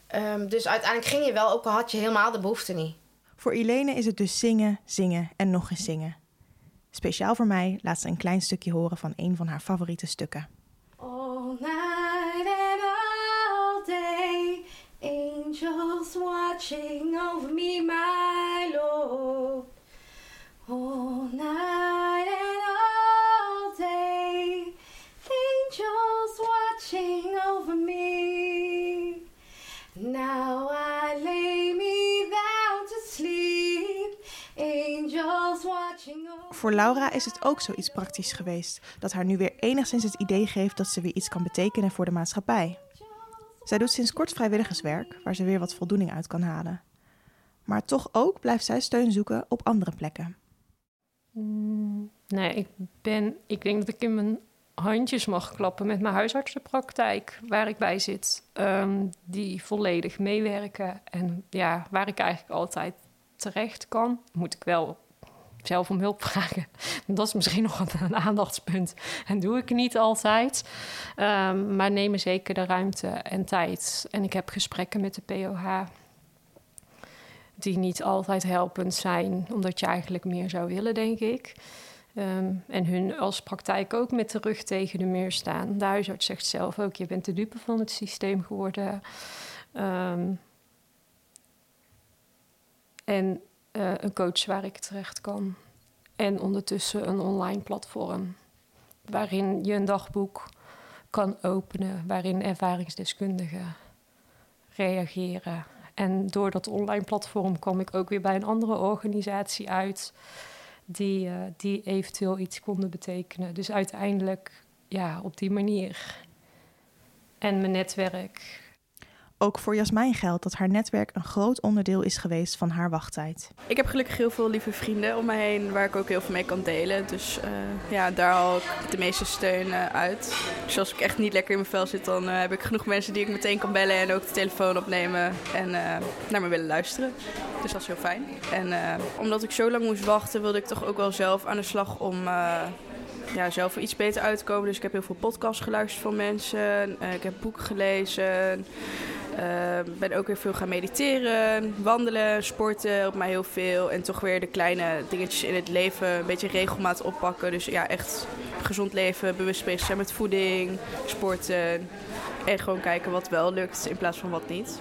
Ehm, 0.08 0.48
dus 0.48 0.68
uiteindelijk 0.68 1.12
ging 1.12 1.26
je 1.26 1.34
wel, 1.34 1.52
ook 1.52 1.66
al 1.66 1.72
had 1.72 1.92
je 1.92 1.98
helemaal 1.98 2.32
de 2.32 2.40
behoefte 2.40 2.74
niet. 2.74 2.96
Voor 3.36 3.54
Ilene 3.54 3.94
is 3.94 4.06
het 4.06 4.18
dus 4.18 4.40
zingen, 4.40 4.80
zingen 4.86 5.30
en 5.36 5.50
nog 5.50 5.70
eens 5.70 5.84
zingen. 5.84 6.16
Speciaal 6.92 7.36
voor 7.36 7.48
mij 7.48 7.80
laat 7.82 8.00
ze 8.00 8.08
een 8.08 8.18
klein 8.18 8.42
stukje 8.42 8.72
horen 8.72 8.98
van 8.98 9.14
een 9.16 9.36
van 9.36 9.48
haar 9.48 9.60
favoriete 9.60 10.08
stukken. 10.08 10.48
All 10.98 11.58
night 11.60 12.13
angels 15.54 16.16
watching 16.16 17.16
over 17.16 17.48
me, 17.48 17.80
my 17.80 18.72
Lord. 18.74 19.66
All 20.68 21.30
night 21.32 22.28
and 22.28 22.62
all 22.82 23.76
day, 23.78 24.74
angels 25.30 26.40
watching 26.40 27.38
over 27.46 27.76
me. 27.76 29.22
Now 29.96 30.70
I 30.72 31.20
lay 31.24 31.74
me 31.74 32.30
down 32.32 32.88
to 32.88 33.00
sleep, 33.08 34.26
angels 34.58 35.64
watching 35.64 36.28
over 36.28 36.56
Voor 36.56 36.74
Laura 36.74 37.12
is 37.12 37.26
het 37.26 37.44
ook 37.44 37.62
zoiets 37.62 37.90
praktisch 37.90 38.32
geweest, 38.32 38.82
dat 39.00 39.12
haar 39.12 39.26
nu 39.26 39.38
weer 39.38 39.54
enigszins 39.60 40.04
het 40.04 40.16
idee 40.22 40.48
geeft 40.48 40.78
dat 40.78 40.88
ze 40.88 41.02
weer 41.02 41.16
iets 41.16 41.30
kan 41.30 41.44
betekenen 41.44 41.92
voor 41.92 42.06
de 42.06 42.12
maatschappij. 42.12 42.83
Zij 43.64 43.78
doet 43.78 43.92
sinds 43.92 44.14
kort 44.14 44.32
vrijwilligerswerk, 44.32 45.20
waar 45.24 45.36
ze 45.36 45.44
weer 45.44 45.60
wat 45.60 45.76
voldoening 45.76 46.12
uit 46.12 46.28
kan 46.28 46.42
halen. 46.42 46.82
Maar 47.64 47.86
toch 47.86 48.10
ook 48.12 48.40
blijft 48.40 48.66
zij 48.66 48.80
steun 48.80 49.12
zoeken 49.12 49.46
op 49.48 49.68
andere 49.68 49.92
plekken. 49.96 50.38
Mm, 51.32 52.12
nee, 52.28 52.54
ik 52.54 52.68
ben. 53.02 53.36
Ik 53.48 53.64
denk 53.64 53.80
dat 53.80 53.96
ik 53.96 54.02
in 54.02 54.16
mijn 54.16 54.40
handjes 54.74 55.26
mag 55.26 55.54
klappen 55.56 55.86
met 55.86 56.02
mijn 56.02 56.14
huisartsenpraktijk, 56.14 57.40
waar 57.48 57.68
ik 57.68 57.78
bij 57.78 58.00
zit. 58.00 58.44
Ehm, 58.54 59.06
die 59.24 59.64
volledig 59.64 60.20
meewerken. 60.20 61.02
En 61.04 61.44
ja, 61.50 61.88
waar 61.92 62.08
ik 62.08 62.20
eigenlijk 62.20 62.54
altijd 62.54 62.94
terecht 63.36 63.88
kan, 63.88 64.22
moet 64.32 64.54
ik 64.54 64.64
wel 64.64 64.98
zelf 65.68 65.90
om 65.90 66.00
hulp 66.00 66.24
vragen. 66.30 66.68
Dat 67.06 67.28
is 67.28 67.34
misschien 67.34 67.64
nog 67.64 67.80
een, 67.80 68.16
aandachtspunt. 68.16 68.94
En 69.28 69.40
doe 69.40 69.58
ik 69.58 69.70
niet 69.70 69.98
altijd. 69.98 70.70
Ehm, 71.16 71.76
maar 71.76 71.92
nemen 71.92 72.20
zeker 72.20 72.54
de 72.54 72.66
ruimte 72.66 73.08
en 73.08 73.46
tijd. 73.46 74.08
En 74.12 74.24
ik 74.24 74.34
heb 74.34 74.50
gesprekken 74.50 75.02
met 75.02 75.16
de 75.16 75.22
POH 75.22 75.84
die 77.56 77.78
niet 77.78 78.04
altijd 78.04 78.44
helpend 78.44 78.94
zijn, 78.94 79.48
omdat 79.54 79.80
je 79.80 79.86
eigenlijk 79.86 80.26
meer 80.26 80.50
zou 80.50 80.68
willen, 80.68 80.94
denk 80.94 81.20
ik. 81.20 81.56
Ehm, 82.16 82.54
en 82.68 82.86
hun 82.86 83.18
als 83.18 83.42
praktijk 83.42 83.94
ook 83.94 84.12
met 84.12 84.32
de 84.32 84.40
rug 84.42 84.64
tegen 84.64 85.00
de 85.00 85.06
muur 85.06 85.32
staan. 85.32 85.78
De 85.78 86.16
zegt 86.18 86.46
zelf 86.46 86.80
ook, 86.80 86.96
je 86.96 87.06
bent 87.06 87.26
de 87.26 87.34
dupe 87.34 87.58
van 87.58 87.80
het 87.80 87.92
systeem 87.92 88.44
geworden. 88.44 89.02
Ehm, 89.72 90.32
en 93.06 93.42
eh, 93.74 93.92
een 93.98 94.14
coach 94.14 94.46
waar 94.46 94.64
ik 94.64 94.78
terecht 94.78 95.22
kan. 95.22 95.56
En 96.16 96.40
ondertussen 96.40 97.08
een 97.08 97.20
online 97.20 97.62
platform 97.62 98.36
waarin 99.06 99.64
je 99.64 99.74
een 99.74 99.86
dagboek 99.86 100.50
kan 101.10 101.38
openen, 101.42 102.04
waarin 102.08 102.44
ervaringsdeskundigen 102.44 103.76
reageren. 104.76 105.66
En 105.94 106.28
door 106.28 106.52
dat 106.52 106.68
online 106.68 107.04
platform 107.04 107.60
kwam 107.60 107.80
ik 107.80 107.96
ook 107.96 108.10
weer 108.10 108.22
bij 108.22 108.36
een 108.36 108.44
andere 108.44 108.78
organisatie 108.78 109.70
uit 109.70 110.14
die, 110.86 111.28
eh, 111.28 111.36
die 111.58 111.82
eventueel 111.84 112.40
iets 112.40 112.60
konden 112.60 112.90
betekenen. 112.90 113.54
Dus 113.54 113.72
uiteindelijk, 113.72 114.64
ja, 114.88 115.20
op 115.24 115.38
die 115.38 115.52
manier. 115.52 116.26
En 117.38 117.58
mijn 117.58 117.72
netwerk. 117.72 118.63
Ook 119.44 119.60
voor 119.60 119.76
Jasmijn 119.76 120.14
geldt 120.14 120.44
dat 120.44 120.54
haar 120.54 120.70
netwerk 120.70 121.10
een 121.14 121.24
groot 121.24 121.62
onderdeel 121.62 122.02
is 122.02 122.18
geweest 122.18 122.56
van 122.56 122.70
haar 122.70 122.90
wachttijd. 122.90 123.52
Ik 123.68 123.78
heb 123.78 123.86
gelukkig 123.86 124.18
heel 124.18 124.30
veel 124.30 124.50
lieve 124.50 124.72
vrienden 124.72 125.18
om 125.18 125.26
me 125.26 125.34
heen 125.34 125.72
waar 125.72 125.86
ik 125.86 125.96
ook 125.96 126.10
heel 126.10 126.22
veel 126.22 126.34
mee 126.34 126.46
kan 126.46 126.62
delen. 126.62 127.08
Dus 127.08 127.40
uh, 127.44 127.50
ja, 127.92 128.12
daar 128.12 128.32
haal 128.32 128.58
ik 128.58 128.92
de 128.92 128.98
meeste 128.98 129.26
steun 129.26 129.68
uh, 129.68 129.86
uit. 129.86 130.36
Dus 130.66 130.80
als 130.80 130.94
ik 130.94 131.00
echt 131.00 131.18
niet 131.18 131.34
lekker 131.34 131.52
in 131.52 131.58
mijn 131.58 131.70
vel 131.70 131.88
zit, 131.88 132.06
dan 132.06 132.24
uh, 132.24 132.40
heb 132.40 132.52
ik 132.52 132.62
genoeg 132.62 132.86
mensen 132.86 133.14
die 133.14 133.22
ik 133.22 133.30
meteen 133.30 133.58
kan 133.58 133.72
bellen 133.72 133.96
en 133.96 134.12
ook 134.12 134.28
de 134.28 134.34
telefoon 134.34 134.78
opnemen 134.78 135.34
en 135.54 135.70
naar 136.30 136.42
me 136.42 136.48
willen 136.48 136.68
luisteren. 136.68 137.14
Dus 137.62 137.72
dat 137.72 137.82
is 137.82 137.88
heel 137.88 137.96
fijn. 137.96 138.24
En 138.52 139.00
omdat 139.20 139.44
ik 139.44 139.52
zo 139.52 139.72
lang 139.72 139.84
moest 139.84 140.06
wachten, 140.06 140.42
wilde 140.42 140.58
ik 140.58 140.66
toch 140.66 140.86
ook 140.86 140.98
wel 140.98 141.12
zelf 141.12 141.46
aan 141.46 141.58
de 141.58 141.64
slag 141.64 142.00
om 142.00 142.24
ja, 143.34 143.50
zelf 143.50 143.78
iets 143.78 143.96
beter 143.96 144.22
uit 144.22 144.38
te 144.38 144.44
komen. 144.44 144.66
Dus 144.66 144.76
ik 144.76 144.84
heb 144.84 144.92
heel 144.92 145.02
veel 145.02 145.16
podcasts 145.20 145.64
geluisterd 145.64 146.04
van 146.04 146.16
mensen. 146.16 146.92
ik 147.14 147.24
heb 147.24 147.34
boeken 147.42 147.64
gelezen. 147.64 148.66
Uh, 149.40 149.94
ben 149.98 150.14
ook 150.14 150.28
weer 150.28 150.38
veel 150.38 150.54
gaan 150.54 150.70
mediteren, 150.70 151.76
wandelen, 151.78 152.44
sporten 152.44 153.00
helpt 153.00 153.18
mij 153.18 153.30
heel 153.30 153.44
veel. 153.44 153.92
En 153.92 154.02
toch 154.02 154.20
weer 154.20 154.40
de 154.40 154.48
kleine 154.48 154.86
dingetjes 155.10 155.44
in 155.44 155.56
het 155.56 155.70
leven 155.70 156.08
een 156.08 156.26
beetje 156.26 156.48
regelmaat 156.48 157.02
oppakken. 157.02 157.52
Dus 157.52 157.66
ja, 157.66 157.88
echt 157.88 158.28
gezond 158.62 158.94
leven, 158.94 159.36
bewust 159.36 159.66
bezig 159.66 159.86
zijn 159.86 159.98
met 159.98 160.12
voeding, 160.12 160.78
sporten. 161.06 161.90
En 162.46 162.60
gewoon 162.60 162.80
kijken 162.80 163.12
wat 163.12 163.30
wel 163.30 163.54
lukt 163.54 163.88
in 163.90 163.98
plaats 163.98 164.18
van 164.18 164.30
wat 164.30 164.50
niet. 164.50 164.80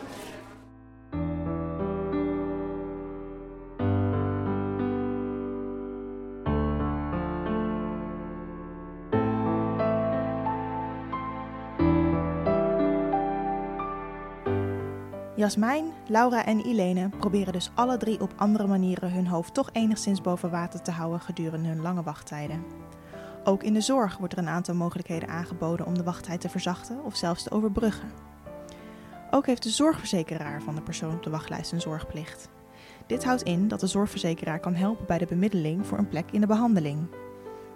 Jasmijn, 15.42 15.92
Laura 16.08 16.44
en 16.44 16.66
Ilene 16.66 17.08
proberen 17.08 17.52
dus 17.52 17.70
alle 17.74 17.96
drie 17.96 18.20
op 18.20 18.32
andere 18.36 18.66
manieren 18.66 19.12
hun 19.12 19.26
hoofd 19.26 19.54
toch 19.54 19.68
enigszins 19.72 20.20
boven 20.20 20.50
water 20.50 20.82
te 20.82 20.90
houden 20.90 21.20
gedurende 21.20 21.68
hun 21.68 21.80
lange 21.80 22.02
wachttijden. 22.02 22.64
Ook 23.44 23.62
in 23.62 23.72
de 23.72 23.80
zorg 23.80 24.18
wordt 24.18 24.32
er 24.32 24.38
een 24.38 24.48
aantal 24.48 24.74
mogelijkheden 24.74 25.28
aangeboden 25.28 25.86
om 25.86 25.94
de 25.94 26.02
wachttijd 26.02 26.40
te 26.40 26.48
verzachten 26.48 27.04
of 27.04 27.16
zelfs 27.16 27.42
te 27.42 27.50
overbruggen. 27.50 28.10
Ook 29.30 29.46
heeft 29.46 29.62
de 29.62 29.70
zorgverzekeraar 29.70 30.62
van 30.62 30.74
de 30.74 30.82
persoon 30.82 31.14
op 31.14 31.22
de 31.22 31.30
wachtlijst 31.30 31.72
een 31.72 31.80
zorgplicht. 31.80 32.48
Dit 33.06 33.24
houdt 33.24 33.42
in 33.42 33.68
dat 33.68 33.80
de 33.80 33.86
zorgverzekeraar 33.86 34.60
kan 34.60 34.74
helpen 34.74 35.06
bij 35.06 35.18
de 35.18 35.26
bemiddeling 35.26 35.86
voor 35.86 35.98
een 35.98 36.08
plek 36.08 36.30
in 36.30 36.40
de 36.40 36.46
behandeling. 36.46 37.06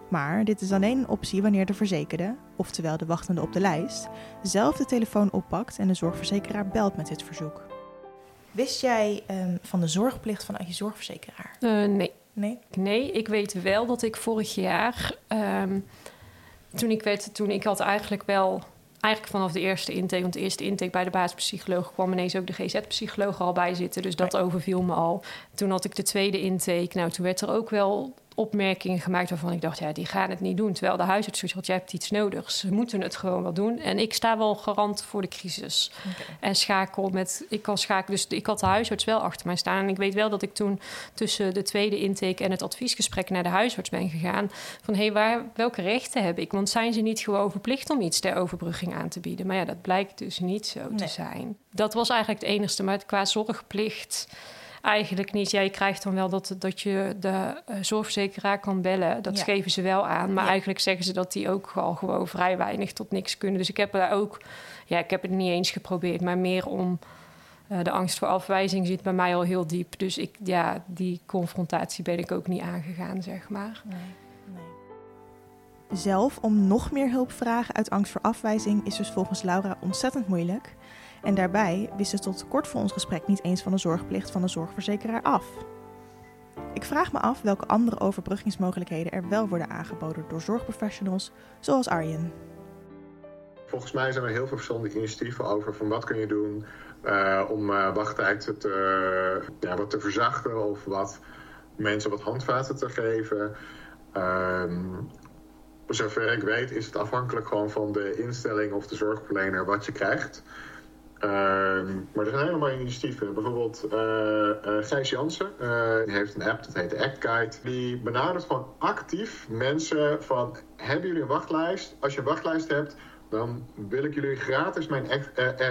Maar 0.09 0.45
dit 0.45 0.61
is 0.61 0.73
alleen 0.73 0.99
een 0.99 1.09
optie 1.09 1.43
wanneer 1.43 1.67
de 1.67 1.75
verzekerde, 1.75 2.35
oftewel 2.57 2.97
de 2.97 3.07
wachtende 3.07 3.41
op 3.41 3.53
de 3.53 3.61
lijst, 3.61 4.09
zelf 4.43 4.77
de 4.77 4.85
telefoon 4.85 5.33
oppakt 5.33 5.79
en 5.79 5.89
de 5.89 5.95
zorgverzekeraar 5.95 6.69
belt 6.69 6.97
met 6.97 7.07
dit 7.07 7.23
verzoek. 7.23 7.67
Wist 8.51 8.81
jij 8.81 9.23
um, 9.31 9.59
van 9.63 9.81
de 9.81 9.89
zorgplicht 9.89 10.45
vanuit 10.45 10.67
je 10.67 10.75
zorgverzekeraar? 10.75 11.57
Uh, 11.61 11.71
nee. 11.71 12.13
Nee? 12.33 12.59
Nee, 12.77 13.13
ik 13.13 13.29
weet 13.29 13.63
wel 13.63 13.87
dat 13.87 14.03
ik 14.03 14.17
vorig 14.17 14.55
jaar, 14.55 15.15
um, 15.63 15.85
toen 16.75 16.91
ik 16.91 17.03
werd, 17.03 17.35
toen 17.35 17.51
ik 17.51 17.65
had 17.65 17.81
eigenlijk 17.81 18.23
wel 18.27 18.63
eigenlijk 19.01 19.35
vanaf 19.37 19.53
de 19.53 19.61
eerste 19.61 19.93
intake, 19.93 20.23
want 20.23 20.33
de 20.33 20.41
eerste 20.41 20.65
intake 20.65 20.91
bij 20.91 21.05
de 21.05 21.11
basispsycholoog 21.11 21.93
kwam 21.93 22.13
ineens 22.13 22.37
ook 22.37 22.47
de 22.47 22.53
GZ-psycholoog 22.53 23.41
al 23.41 23.53
bij 23.53 23.75
zitten. 23.75 24.03
Dus 24.03 24.17
dat 24.17 24.37
overviel 24.37 24.83
me 24.83 24.95
al. 24.95 25.23
Toen 25.55 25.71
had 25.71 25.85
ik 25.85 25.95
de 25.95 26.03
tweede 26.03 26.41
intake. 26.41 26.91
Nou, 26.93 27.11
toen 27.11 27.25
werd 27.25 27.41
er 27.41 27.51
ook 27.51 27.71
wel 27.71 28.15
opmerkingen 28.37 29.01
gemaakt 29.01 29.31
waarvan 29.31 29.53
ik 29.53 29.61
dacht, 29.61 29.79
ja, 29.79 29.93
die 29.93 30.07
gaan 30.07 30.31
het 30.31 30.41
niet 30.41 30.57
doen. 30.57 30.73
Terwijl 30.73 30.97
de 30.97 31.03
huisarts 31.03 31.53
had, 31.53 31.67
je 31.67 31.73
hebt 31.73 31.93
iets 31.93 32.11
nodig. 32.11 32.51
Ze 32.51 32.73
moeten 32.73 33.01
het 33.01 33.17
gewoon 33.17 33.43
wel 33.43 33.53
doen. 33.53 33.79
En 33.79 33.99
ik 33.99 34.15
sta 34.15 34.39
wel 34.39 34.55
garant 34.55 35.03
voor 35.03 35.23
de 35.23 35.29
crisis. 35.29 35.91
En 36.41 36.55
schakel 36.57 37.09
met, 37.09 37.47
ik 37.49 37.63
kan 37.63 37.79
schakelen. 37.79 38.19
Dus 38.19 38.39
ik 38.39 38.47
had 38.47 38.61
de 38.61 38.67
huisarts 38.67 39.05
wel 39.05 39.19
achter 39.19 39.47
mij 39.47 39.57
staan. 39.57 39.83
En 39.83 39.89
ik 39.89 39.97
weet 39.97 40.15
wel 40.15 40.31
dat 40.31 40.43
ik 40.43 40.55
toen 40.55 40.81
tussen 41.15 41.55
de 41.55 41.63
tweede 41.63 42.01
intake 42.01 42.45
en 42.45 42.51
het 42.51 42.63
adviesgesprek 42.63 43.31
naar 43.31 43.43
de 43.43 43.49
huisarts 43.49 43.91
ben 43.91 44.09
gegaan. 44.09 44.51
Van, 44.83 44.95
hé, 44.95 45.07
hey, 45.13 45.43
welke 45.55 45.83
rechten 45.83 46.25
heb 46.25 46.39
ik? 46.39 46.53
Want 46.53 46.69
zijn 46.69 46.93
ze 46.93 47.01
niet 47.01 47.21
gewoon 47.21 47.51
verplicht 47.51 47.91
om 47.91 48.01
iets 48.01 48.21
ter 48.21 48.35
overbrugging 48.35 48.95
aan 48.95 49.09
te 49.09 49.21
bieden? 49.21 49.47
Maar 49.47 49.57
ja, 49.57 49.65
dat 49.65 49.83
blijkt 49.83 50.19
dus 50.19 50.39
niet 50.39 50.67
zo 50.67 50.81
te 50.97 51.09
zijn. 51.09 51.57
Dat 51.71 51.95
was 51.95 52.09
eigenlijk 52.09 52.41
het 52.41 52.51
enigste. 52.51 52.83
Maar 52.83 53.05
qua 53.05 53.25
zorgplicht 53.25 54.27
Eigenlijk 54.83 55.33
niet. 55.33 55.51
Jij 55.51 55.71
krijgt 55.71 56.03
dan 56.03 56.15
wel 56.15 56.29
dat, 56.29 56.55
dat 56.59 56.81
je 56.81 57.17
de 57.21 57.63
uh, 57.71 57.77
zorgverzekeraar 57.81 58.61
kan 58.61 58.83
bellen. 58.83 59.23
Dat 59.23 59.41
geven 59.41 59.71
ze 59.71 59.83
wel 59.83 60.07
aan. 60.07 60.33
Maar 60.33 60.47
eigenlijk 60.47 60.79
zeggen 60.79 61.05
ze 61.05 61.13
dat 61.13 61.33
die 61.33 61.51
ook 61.51 61.73
al 61.75 61.95
gewoon 61.95 62.29
vrij 62.29 62.57
weinig 62.57 62.93
tot 62.93 63.11
niks 63.11 63.39
kunnen. 63.39 63.59
Dus 63.59 63.69
ik 63.69 63.77
heb 63.77 63.93
daar 63.93 64.13
ook... 64.13 64.41
Ja, 64.87 64.99
ik 64.99 65.11
heb 65.11 65.23
het 65.23 65.31
niet 65.31 65.51
eens 65.51 65.71
geprobeerd. 65.71 66.21
Maar 66.21 66.39
meer 66.39 66.67
om... 66.67 66.99
Uh, 67.69 67.83
de 67.83 67.91
angst 67.91 68.19
voor 68.19 68.29
afwijzing 68.29 68.87
zit 68.87 69.03
bij 69.03 69.13
mij 69.13 69.35
al 69.35 69.43
heel 69.43 69.67
diep. 69.67 69.99
Dus 69.99 70.19
ik, 70.19 70.37
ja, 70.45 70.85
die 70.87 71.21
confrontatie 71.27 72.05
ben 72.05 72.19
ik 72.19 72.33
ook 72.33 72.47
niet 72.47 72.63
aangegaan, 72.63 73.23
zeg 73.23 73.49
maar. 73.49 73.83
Nee, 73.85 73.99
nee. 74.55 75.99
Zelf 75.99 76.39
om 76.41 76.67
nog 76.67 76.91
meer 76.91 77.11
hulp 77.11 77.33
vragen 77.33 77.75
uit 77.75 77.91
angst 77.91 78.13
voor 78.13 78.21
afwijzing 78.21 78.87
is 78.87 78.97
dus 78.97 79.11
volgens 79.11 79.43
Laura 79.43 79.77
ontzettend 79.81 80.29
moeilijk. 80.29 80.75
En 81.27 81.35
daarbij 81.35 81.91
wist 81.97 82.11
ze 82.11 82.19
tot 82.19 82.49
kort 82.49 82.69
voor 82.69 82.81
ons 82.81 82.93
gesprek 82.93 83.27
niet 83.27 83.45
eens 83.45 83.63
van 83.63 83.73
de 83.73 83.79
zorgplicht 83.79 84.31
van 84.31 84.41
de 84.43 84.49
zorgverzekeraar 84.49 85.23
af. 85.23 85.45
Ik 86.75 86.85
vraag 86.85 87.13
me 87.13 87.19
af 87.19 87.43
welke 87.43 87.67
andere 87.67 88.01
overbruggingsmogelijkheden 88.01 89.13
er 89.13 89.29
wel 89.29 89.49
worden 89.49 89.71
aangeboden 89.71 90.25
door 90.29 90.41
zorgprofessionals 90.41 91.33
zoals 91.61 91.89
Arjen. 91.89 92.33
Volgens 93.67 93.93
mij 93.93 94.13
zijn 94.13 94.25
er 94.25 94.31
heel 94.31 94.47
veel 94.47 94.57
verschillende 94.57 94.95
initiatieven 94.95 95.45
over 95.45 95.75
van 95.75 95.89
wat 95.89 96.05
kun 96.05 96.19
je 96.19 96.27
doen 96.27 96.65
uh, 97.05 97.43
om 97.49 97.71
uh, 97.71 97.95
wachttijd 97.95 98.61
te, 98.61 99.43
ja, 99.61 99.77
wat 99.77 99.91
te 99.91 100.01
verzachten 100.01 100.65
of 100.65 100.85
wat 100.85 101.21
mensen 101.77 102.11
wat 102.11 102.21
handvaten 102.21 102.77
te 102.77 102.89
geven. 102.89 103.57
Um, 104.17 105.11
zover 105.89 106.33
ik 106.33 106.43
weet 106.43 106.71
is 106.71 106.87
het 106.87 106.97
afhankelijk 106.97 107.47
gewoon 107.47 107.71
van 107.71 107.93
de 107.93 108.15
instelling 108.23 108.73
of 108.73 108.87
de 108.87 108.97
zorgverlener 108.97 109.65
wat 109.65 109.87
je 109.87 109.93
krijgt. 109.93 110.43
Ehm, 111.19 111.95
maar 112.15 112.25
er 112.25 112.31
zijn 112.31 112.47
helemaal 112.47 112.71
initiatieven. 112.71 113.35
Bijvoorbeeld 113.35 113.87
uh, 113.93 114.85
Gijs 114.85 115.11
Jansen, 115.11 115.51
uh, 115.61 116.05
die 116.05 116.15
heeft 116.15 116.35
een 116.35 116.43
app, 116.43 116.65
dat 116.65 116.75
heet 116.75 116.91
de 116.91 117.13
Guide. 117.19 117.57
Die 117.63 118.01
benadert 118.01 118.45
gewoon 118.45 118.67
actief 118.79 119.49
mensen 119.49 120.23
van... 120.23 120.57
hebben 120.77 121.07
jullie 121.07 121.23
een 121.23 121.29
wachtlijst? 121.29 121.97
Als 122.01 122.13
je 122.13 122.19
een 122.19 122.27
wachtlijst 122.27 122.69
hebt, 122.69 122.97
dan 123.31 123.67
wil 123.89 124.05
ik 124.05 124.15
jullie 124.15 124.37
gratis 124.37 124.87
mijn 124.87 125.07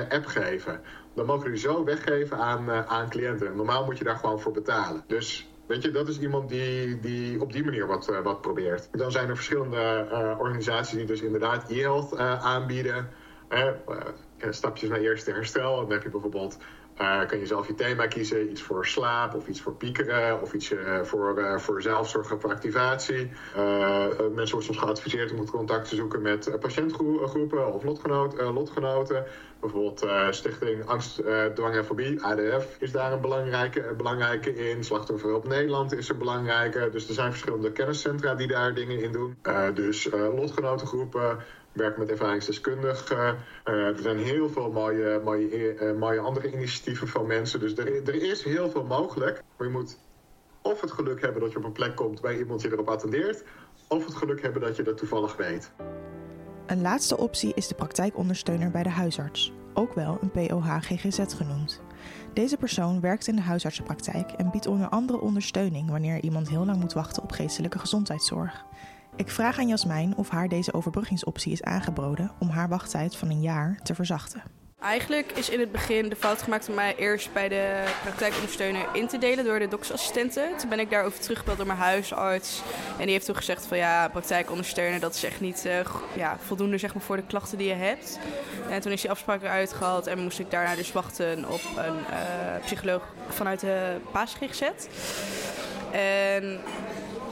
app 0.10 0.26
geven. 0.26 0.82
Dan 1.16 1.26
mogen 1.26 1.44
jullie 1.44 1.60
zo 1.60 1.84
weggeven 1.84 2.38
aan, 2.38 2.72
aan 2.72 3.10
cliënten. 3.10 3.56
Normaal 3.56 3.86
moet 3.86 3.98
je 3.98 4.04
daar 4.04 4.18
gewoon 4.18 4.40
voor 4.40 4.52
betalen. 4.52 5.04
Dus 5.08 5.50
Weet 5.68 5.84
je, 5.84 5.92
dat 5.92 6.08
is 6.08 6.20
iemand 6.20 6.50
die, 6.50 7.00
die 7.00 7.42
op 7.42 7.54
die 7.54 7.64
manier 7.64 7.88
wat, 7.88 8.06
wat 8.24 8.42
probeert. 8.42 8.90
Dan 8.92 9.12
zijn 9.12 9.30
er 9.30 9.36
verschillende 9.36 10.08
organisaties 10.40 10.98
die 10.98 11.06
dus 11.06 11.22
inderdaad 11.22 11.70
e-health 11.70 12.18
aanbieden 12.18 13.10
stapjes 14.54 14.90
naar 14.90 15.00
eerste 15.00 15.32
herstel. 15.32 15.76
Dan 15.76 15.92
heb 15.92 16.04
je 16.04 16.10
bijvoorbeeld, 16.10 16.58
uh, 17.02 17.26
kan 17.26 17.40
je 17.40 17.46
zelf 17.46 17.68
je 17.68 17.76
thema 17.76 18.08
kiezen. 18.08 18.50
Iets 18.50 18.62
voor 18.62 18.86
slaap 18.86 19.34
of 19.34 19.48
iets 19.48 19.62
voor 19.62 19.74
piekeren 19.74 20.42
of 20.42 20.54
iets 20.54 20.72
uh, 20.72 21.02
voor, 21.02 21.40
uh, 21.40 21.58
voor 21.58 21.82
zelfzorg 21.82 22.34
of 22.34 22.46
activatie. 22.46 23.32
mensen 23.56 24.34
worden 24.36 24.64
soms 24.64 24.78
geadviseerd 24.78 25.32
om 25.32 25.50
contact 25.50 25.90
te 25.90 25.96
zoeken 25.96 26.22
met 26.22 26.60
patiëntgroepen 26.60 27.74
of 27.74 27.84
lotgenoot, 27.84 28.42
lotgenoten. 28.42 29.26
Bijvoorbeeld 29.60 30.06
Stichting 30.30 30.86
Angst, 30.86 31.22
Dwang 31.54 31.76
en 31.76 31.86
Fobie, 31.86 32.22
ADF, 32.22 32.78
is 32.80 32.92
daar 32.92 33.12
een 33.12 33.22
belangrijke, 33.22 33.94
belangrijke 33.98 34.70
in. 34.70 34.84
Slachtofferhulp 34.84 35.48
Nederland 35.48 35.94
is 35.94 36.10
er 36.10 36.18
belangrijke. 36.18 36.90
Dus 36.92 37.08
er 37.08 37.14
zijn 37.14 37.32
verschillende 37.32 37.72
kenniscentra 37.72 38.36
die 38.36 38.48
daar 38.48 38.74
dingen 38.74 39.02
in 39.02 39.12
doen. 39.12 39.38
dus 39.74 40.10
lotgenotengroepen, 40.12 41.38
werken 41.76 42.00
met 42.00 42.10
ervaringsdeskundigen. 42.10 43.38
Uh, 43.66 43.88
er 43.88 43.99
zijn 43.99 44.18
heel 44.18 44.49
veel 44.49 44.72
mooie, 44.72 45.22
mooie, 45.24 45.76
uh, 45.76 45.97
mooie 45.97 46.20
andere 46.20 46.52
initiatieven 46.52 47.08
van 47.08 47.28
mensen. 47.28 47.60
Dus 47.60 47.78
er, 47.78 48.08
er 48.08 48.24
is 48.24 48.43
heel 48.43 48.70
veel 48.70 48.84
mogelijk. 48.84 49.43
Maar 49.58 49.68
je 49.68 49.74
moet 49.74 49.97
of 50.62 50.82
het 50.82 50.91
geluk 50.91 51.22
hebben 51.22 51.41
dat 51.41 51.52
je 51.52 51.58
op 51.58 51.64
een 51.64 51.72
plek 51.72 51.95
komt 51.95 52.20
waar 52.20 52.38
iemand 52.38 52.62
je 52.62 52.72
erop 52.72 52.89
attendeert, 52.89 53.43
of 53.88 54.06
het 54.06 54.16
geluk 54.16 54.41
hebben 54.41 54.62
dat 54.62 54.76
je 54.76 54.84
dat 54.84 54.97
toevallig 54.97 55.36
weet. 55.36 55.72
Een 56.66 56.82
laatste 56.82 57.18
optie 57.18 57.54
is 57.54 57.68
de 57.68 57.76
praktijkondersteuner 57.76 58.72
bij 58.72 58.84
de 58.84 58.89
huisarts, 58.89 59.54
ook 59.74 59.93
wel 59.93 60.18
een 60.22 60.32
POH-GGZ 60.32 61.36
genoemd. 61.36 61.82
Deze 62.34 62.58
persoon 62.58 63.02
werkt 63.02 63.28
in 63.28 63.36
de 63.36 63.41
huisartsenpraktijk 63.41 64.32
en 64.32 64.52
biedt 64.52 64.68
onder 64.68 64.89
andere 64.89 65.20
ondersteuning 65.20 65.89
wanneer 65.89 66.20
iemand 66.20 66.49
heel 66.49 66.66
lang 66.66 66.80
moet 66.80 66.93
wachten 66.93 67.24
op 67.24 67.32
geestelijke 67.32 67.80
gezondheidszorg. 67.80 68.66
Ik 69.18 69.30
vraag 69.30 69.59
aan 69.59 69.68
Jasmijn 69.68 70.13
of 70.16 70.30
haar 70.30 70.47
deze 70.47 70.74
overbruggingsoptie 70.74 71.51
is 71.51 71.63
aangeboden 71.63 72.32
om 72.39 72.49
haar 72.49 72.70
wachttijd 72.70 73.16
van 73.16 73.30
een 73.30 73.41
jaar 73.41 73.80
te 73.84 73.95
verzachten. 73.95 74.43
Eigenlijk 74.80 75.32
is 75.32 75.49
in 75.49 75.59
het 75.59 75.72
begin 75.72 76.09
de 76.09 76.16
fout 76.16 76.41
gemaakt 76.41 76.70
om 76.70 76.76
mij 76.76 76.95
eerst 76.95 77.34
bij 77.34 77.49
de 77.49 77.84
praktijkondersteuner 78.01 78.86
in 78.93 79.07
te 79.07 79.18
delen 79.18 79.45
door 79.45 79.59
de 79.59 79.68
doktersassistenten. 79.68 80.57
Toen 80.57 80.70
ben 80.70 80.80
ik 80.80 80.89
daarover 80.89 81.20
teruggebeld 81.20 81.57
door 81.57 81.68
mijn 81.68 81.80
huisarts. 81.80 82.61
En 82.97 83.03
die 83.03 83.11
heeft 83.11 83.26
toen 83.26 83.36
gezegd 83.36 83.66
van 83.66 83.78
ja, 83.78 84.09
praktijkondersteuner 84.09 84.99
dat 84.99 85.16
is 85.16 85.24
echt 85.24 85.41
niet 85.41 85.63
uh, 85.66 85.80
ja, 86.16 86.38
voldoende 86.39 86.78
zeg 86.78 86.93
maar, 86.93 87.03
voor 87.03 87.16
de 87.16 87.26
klachten 87.28 87.57
die 87.57 87.68
je 87.68 87.74
hebt. 87.74 88.20
En 88.70 88.82
toen 88.82 88.91
is 88.91 89.01
die 89.01 89.09
afspraak 89.09 89.41
eruit 89.41 89.74
gehaald 89.74 90.07
en 90.07 90.24
moest 90.24 90.39
ik 90.39 90.51
daarna 90.51 90.76
dus 90.76 90.91
wachten 90.91 91.49
op 91.49 91.61
een 91.76 91.95
uh, 91.95 92.63
psycholoog 92.66 93.13
vanuit 93.30 93.59
de 93.59 93.97
basis 94.11 94.38
gezet. 94.49 94.89
En 95.91 96.59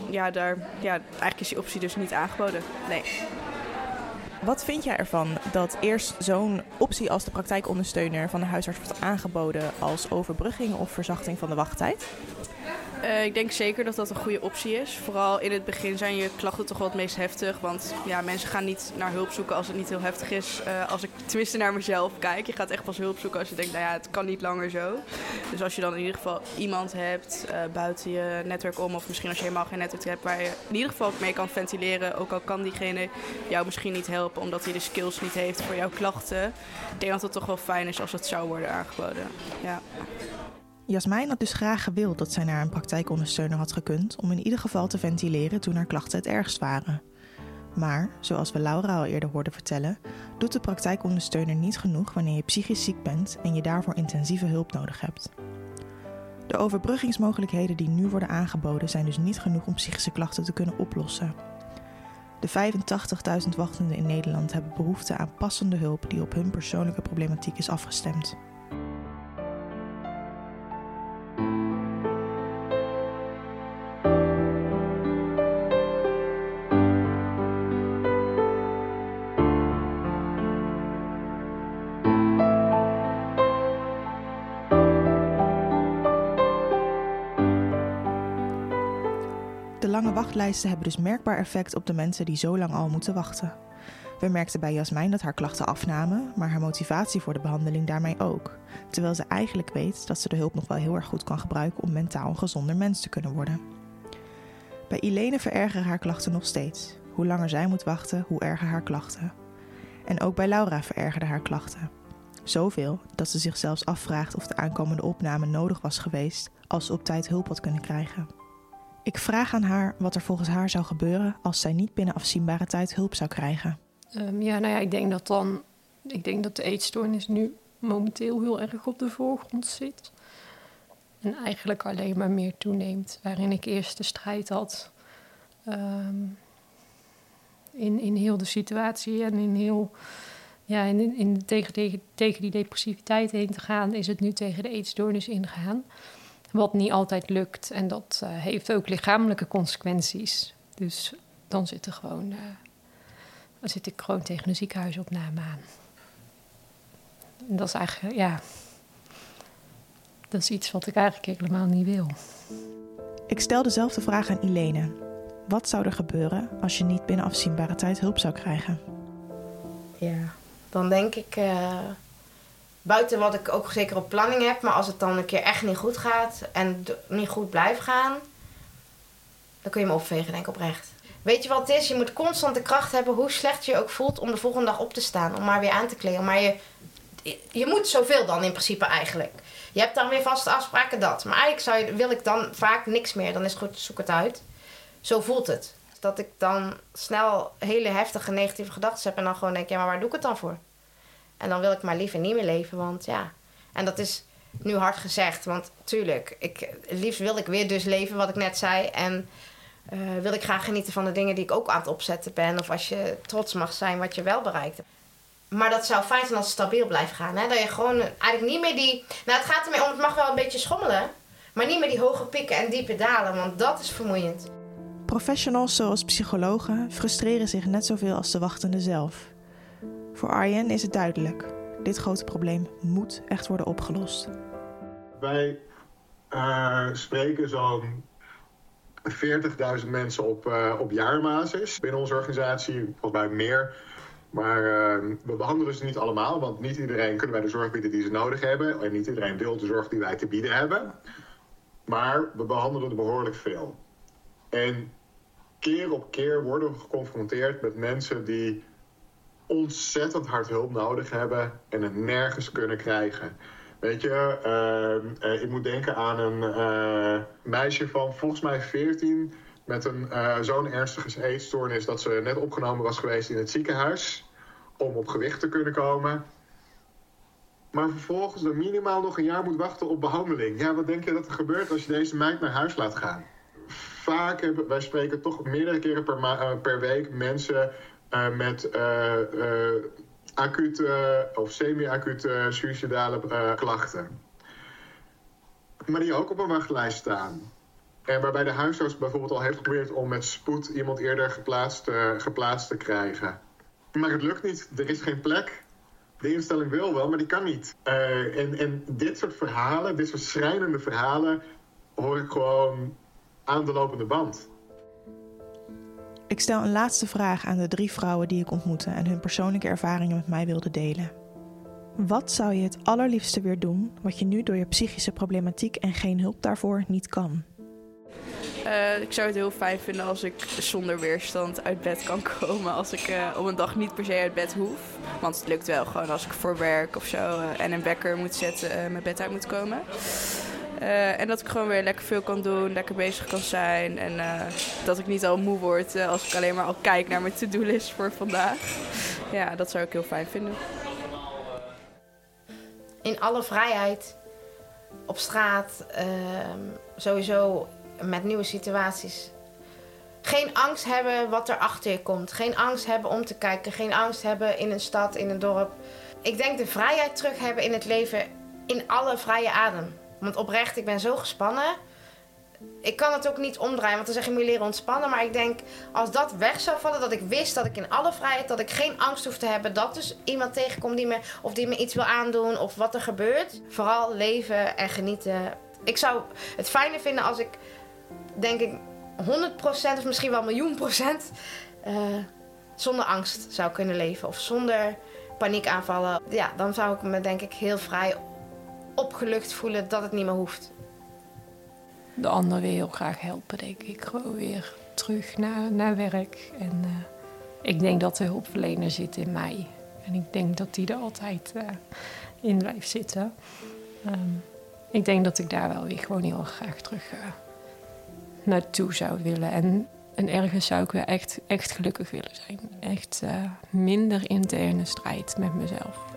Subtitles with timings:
[0.09, 2.61] ja, daar, ja, eigenlijk is die optie dus niet aangeboden.
[2.89, 3.03] Nee.
[4.41, 9.01] Wat vind jij ervan dat eerst zo'n optie als de praktijkondersteuner van de huisarts wordt
[9.01, 12.07] aangeboden als overbrugging of verzachting van de wachttijd?
[13.03, 14.97] Uh, ik denk zeker dat dat een goede optie is.
[14.97, 17.59] Vooral in het begin zijn je klachten toch wel het meest heftig.
[17.59, 20.61] Want ja, mensen gaan niet naar hulp zoeken als het niet heel heftig is.
[20.67, 22.45] Uh, als ik tenminste naar mezelf kijk.
[22.45, 24.69] Je gaat echt pas hulp zoeken als je denkt, nou ja, het kan niet langer
[24.69, 24.95] zo.
[25.51, 28.95] Dus als je dan in ieder geval iemand hebt uh, buiten je netwerk om.
[28.95, 31.49] Of misschien als je helemaal geen netwerk hebt waar je in ieder geval mee kan
[31.49, 32.15] ventileren.
[32.15, 33.09] Ook al kan diegene
[33.47, 36.45] jou misschien niet helpen omdat hij de skills niet heeft voor jouw klachten.
[36.93, 39.27] Ik denk dat het toch wel fijn is als het zou worden aangeboden.
[39.63, 39.81] Ja.
[40.85, 44.59] Jasmijn had dus graag gewild dat zij naar een praktijkondersteuner had gekund om in ieder
[44.59, 47.01] geval te ventileren toen haar klachten het ergst waren.
[47.75, 49.97] Maar, zoals we Laura al eerder hoorden vertellen,
[50.37, 54.71] doet de praktijkondersteuner niet genoeg wanneer je psychisch ziek bent en je daarvoor intensieve hulp
[54.71, 55.29] nodig hebt.
[56.47, 60.77] De overbruggingsmogelijkheden die nu worden aangeboden zijn dus niet genoeg om psychische klachten te kunnen
[60.77, 61.35] oplossen.
[62.39, 62.71] De
[63.43, 67.69] 85.000 wachtenden in Nederland hebben behoefte aan passende hulp die op hun persoonlijke problematiek is
[67.69, 68.35] afgestemd.
[90.33, 93.53] Wachtlijsten hebben dus merkbaar effect op de mensen die zo lang al moeten wachten.
[94.19, 98.19] We merkten bij Jasmijn dat haar klachten afnamen, maar haar motivatie voor de behandeling daarmee
[98.19, 98.57] ook.
[98.89, 101.83] Terwijl ze eigenlijk weet dat ze de hulp nog wel heel erg goed kan gebruiken
[101.83, 103.59] om mentaal een gezonder mens te kunnen worden.
[104.89, 106.97] Bij Ilene verergeren haar klachten nog steeds.
[107.11, 109.33] Hoe langer zij moet wachten, hoe erger haar klachten.
[110.05, 111.89] En ook bij Laura verergerden haar klachten.
[112.43, 116.93] Zoveel dat ze zich zelfs afvraagt of de aankomende opname nodig was geweest als ze
[116.93, 118.42] op tijd hulp had kunnen krijgen.
[119.03, 122.65] Ik vraag aan haar wat er volgens haar zou gebeuren als zij niet binnen afzienbare
[122.65, 123.79] tijd hulp zou krijgen.
[124.17, 125.61] Um, ja, nou ja, ik denk dat dan.
[126.07, 130.11] Ik denk dat de eetstoornis nu momenteel heel erg op de voorgrond zit.
[131.21, 133.19] En eigenlijk alleen maar meer toeneemt.
[133.23, 134.91] Waarin ik eerst de strijd had.
[135.67, 136.37] Um,
[137.71, 139.91] in, in heel de situatie en in heel.
[140.65, 144.63] Ja, in, in, tegen, tegen, tegen die depressiviteit heen te gaan, is het nu tegen
[144.63, 145.83] de eetstoornis ingegaan.
[146.53, 147.71] Wat niet altijd lukt.
[147.71, 150.53] En dat uh, heeft ook lichamelijke consequenties.
[150.75, 151.13] Dus
[151.47, 152.37] dan zit, er gewoon, uh,
[153.59, 155.59] dan zit ik gewoon tegen een ziekenhuisopname aan.
[157.49, 158.39] En dat is eigenlijk, ja.
[160.29, 162.07] Dat is iets wat ik eigenlijk helemaal niet wil.
[163.27, 164.91] Ik stel dezelfde vraag aan Ilene.
[165.47, 168.79] Wat zou er gebeuren als je niet binnen afzienbare tijd hulp zou krijgen?
[169.97, 170.33] Ja,
[170.69, 171.35] dan denk ik.
[171.37, 171.79] Uh
[172.83, 174.61] buiten wat ik ook zeker op planning heb.
[174.61, 178.17] Maar als het dan een keer echt niet goed gaat en niet goed blijft gaan,
[179.61, 180.91] dan kun je me opvegen, denk ik oprecht.
[181.21, 181.87] Weet je wat het is?
[181.87, 184.79] Je moet constant de kracht hebben, hoe slecht je ook voelt, om de volgende dag
[184.79, 185.35] op te staan.
[185.35, 186.23] Om maar weer aan te kleden.
[186.23, 186.55] Maar je,
[187.51, 189.33] je moet zoveel dan in principe eigenlijk.
[189.71, 191.25] Je hebt dan weer vaste afspraken, dat.
[191.25, 193.33] Maar eigenlijk zou je, wil ik dan vaak niks meer.
[193.33, 194.41] Dan is het goed, zoek het uit.
[195.01, 195.75] Zo voelt het.
[195.99, 199.85] Dat ik dan snel hele heftige negatieve gedachten heb en dan gewoon denk, ja, maar
[199.85, 200.57] waar doe ik het dan voor?
[201.43, 203.31] En dan wil ik maar liever niet meer leven, want ja.
[203.73, 208.17] En dat is nu hard gezegd, want tuurlijk, ik, liefst wil ik weer dus leven,
[208.17, 208.85] wat ik net zei.
[208.85, 209.29] En
[209.93, 212.59] uh, wil ik graag genieten van de dingen die ik ook aan het opzetten ben.
[212.59, 214.89] Of als je trots mag zijn wat je wel bereikt hebt.
[215.49, 217.37] Maar dat zou fijn zijn als het stabiel blijft gaan.
[217.37, 217.47] Hè?
[217.47, 219.05] Dat je gewoon eigenlijk niet meer die.
[219.25, 221.09] Nou, het gaat ermee om, het mag wel een beetje schommelen.
[221.53, 224.49] Maar niet meer die hoge pieken en diepe dalen, want dat is vermoeiend.
[225.05, 229.15] Professionals zoals psychologen frustreren zich net zoveel als de wachtende zelf.
[230.13, 231.45] Voor Arjen is het duidelijk.
[231.83, 234.29] Dit grote probleem moet echt worden opgelost.
[235.19, 235.59] Wij
[236.29, 238.03] uh, spreken zo'n
[239.83, 243.75] 40.000 mensen op, uh, op jaarbasis binnen onze organisatie, volgens mij meer.
[244.29, 247.91] Maar uh, we behandelen ze niet allemaal, want niet iedereen kunnen wij de zorg bieden
[247.91, 248.81] die ze nodig hebben.
[248.81, 250.93] En niet iedereen wil de zorg die wij te bieden hebben.
[251.85, 253.75] Maar we behandelen er behoorlijk veel.
[254.49, 254.91] En
[255.59, 258.63] keer op keer worden we geconfronteerd met mensen die
[259.53, 263.37] ontzettend hard hulp nodig hebben en het nergens kunnen krijgen.
[263.79, 264.37] Weet je,
[265.21, 269.33] uh, ik moet denken aan een uh, meisje van volgens mij 14
[269.65, 270.07] met een
[270.41, 274.29] zo'n ernstige eetstoornis dat ze net opgenomen was geweest in het ziekenhuis
[274.77, 276.25] om op gewicht te kunnen komen.
[277.71, 280.59] maar vervolgens er minimaal nog een jaar moet wachten op behandeling.
[280.59, 283.23] Ja, wat denk je dat er gebeurt als je deze meid naar huis laat gaan?
[284.03, 287.75] Vaak hebben wij spreken toch meerdere keren per, eh, per week mensen eh,
[288.37, 289.83] met eh, eh,
[290.33, 294.21] acute of semi-acute suïcidale eh, klachten.
[295.85, 297.51] Maar die ook op een wachtlijst staan.
[298.05, 302.11] En waarbij de huisarts bijvoorbeeld al heeft geprobeerd om met spoed iemand eerder geplaatst, eh,
[302.17, 303.39] geplaatst te krijgen.
[303.91, 304.69] Maar het lukt niet.
[304.75, 305.63] Er is geen plek.
[306.17, 307.75] De instelling wil wel, maar die kan niet.
[307.83, 311.41] Eh, en, en dit soort verhalen, dit soort schrijnende verhalen,
[311.95, 312.97] hoor ik gewoon
[313.43, 314.49] aan de lopende band.
[316.33, 319.67] Ik stel een laatste vraag aan de drie vrouwen die ik ontmoette en hun persoonlijke
[319.67, 321.11] ervaringen met mij wilden delen.
[321.97, 325.93] Wat zou je het allerliefste weer doen wat je nu door je psychische problematiek en
[325.93, 327.43] geen hulp daarvoor niet kan?
[328.63, 332.73] Eh, ik zou het heel fijn vinden als ik zonder weerstand uit bed kan komen.
[332.73, 334.97] Als ik eh, op een dag niet per se uit bed hoef.
[335.21, 338.17] Want het lukt wel gewoon als ik voor werk of zo eh, en een wekker
[338.17, 339.81] moet zetten, mijn bed uit moet komen.
[340.79, 343.97] Eh, en dat ik gewoon weer lekker veel kan doen, lekker bezig kan zijn.
[343.97, 344.41] En eh,
[344.85, 347.33] dat ik niet al moe word eh, als ik alleen maar al kijk naar mijn
[347.33, 348.57] to-do-list voor vandaag.
[349.31, 350.53] Ja, dat zou ik heel fijn vinden.
[353.01, 354.15] in alle vrijheid
[355.05, 356.59] op straat, ehm,
[356.95, 357.67] sowieso
[358.01, 359.31] met nieuwe situaties.
[360.21, 362.31] Geen angst hebben wat er achter je komt.
[362.31, 363.71] Geen angst hebben om te kijken.
[363.71, 365.71] Geen angst hebben in een stad, in een dorp.
[366.21, 368.25] Ik denk de vrijheid terug hebben in het leven
[368.65, 369.93] in alle vrije adem.
[370.23, 371.75] Want oprecht, ik ben zo gespannen.
[372.81, 375.09] Ik kan het ook niet omdraaien, want dan zeg je moet leren ontspannen.
[375.09, 375.59] Maar ik denk,
[375.91, 378.69] als dat weg zou vallen, dat ik wist dat ik in alle vrijheid, dat ik
[378.69, 379.73] geen angst hoef te hebben.
[379.73, 383.01] Dat dus iemand tegenkomt die me, of die me iets wil aandoen, of wat er
[383.01, 383.61] gebeurt.
[383.67, 385.57] Vooral leven en genieten.
[385.83, 386.21] Ik zou
[386.55, 387.49] het fijner vinden als ik,
[388.35, 388.73] denk ik,
[389.25, 391.31] 100% of misschien wel miljoen procent
[391.83, 391.95] eh,
[392.75, 394.27] zonder angst zou kunnen leven.
[394.27, 394.95] Of zonder
[395.37, 396.21] paniekaanvallen.
[396.29, 398.15] Ja, dan zou ik me denk ik heel vrij
[398.95, 400.71] opgelucht voelen dat het niet meer hoeft.
[402.15, 404.05] de ander weer heel graag helpen, denk ik.
[404.05, 406.51] Gewoon weer terug naar, naar werk.
[406.59, 406.89] En eh,
[407.61, 409.67] ik denk dat de hulpverlener zit in mij.
[410.05, 411.67] En ik denk dat die er altijd eh,
[412.41, 413.33] in blijft zitten.
[414.05, 414.29] Ehm,
[414.91, 417.17] ik denk dat ik daar wel weer gewoon heel graag terug eh,
[418.43, 419.51] naartoe zou willen.
[419.51, 422.59] En, en ergens zou ik weer echt, echt gelukkig willen zijn.
[422.79, 423.21] Echt
[423.69, 426.12] minder interne strijd met mezelf.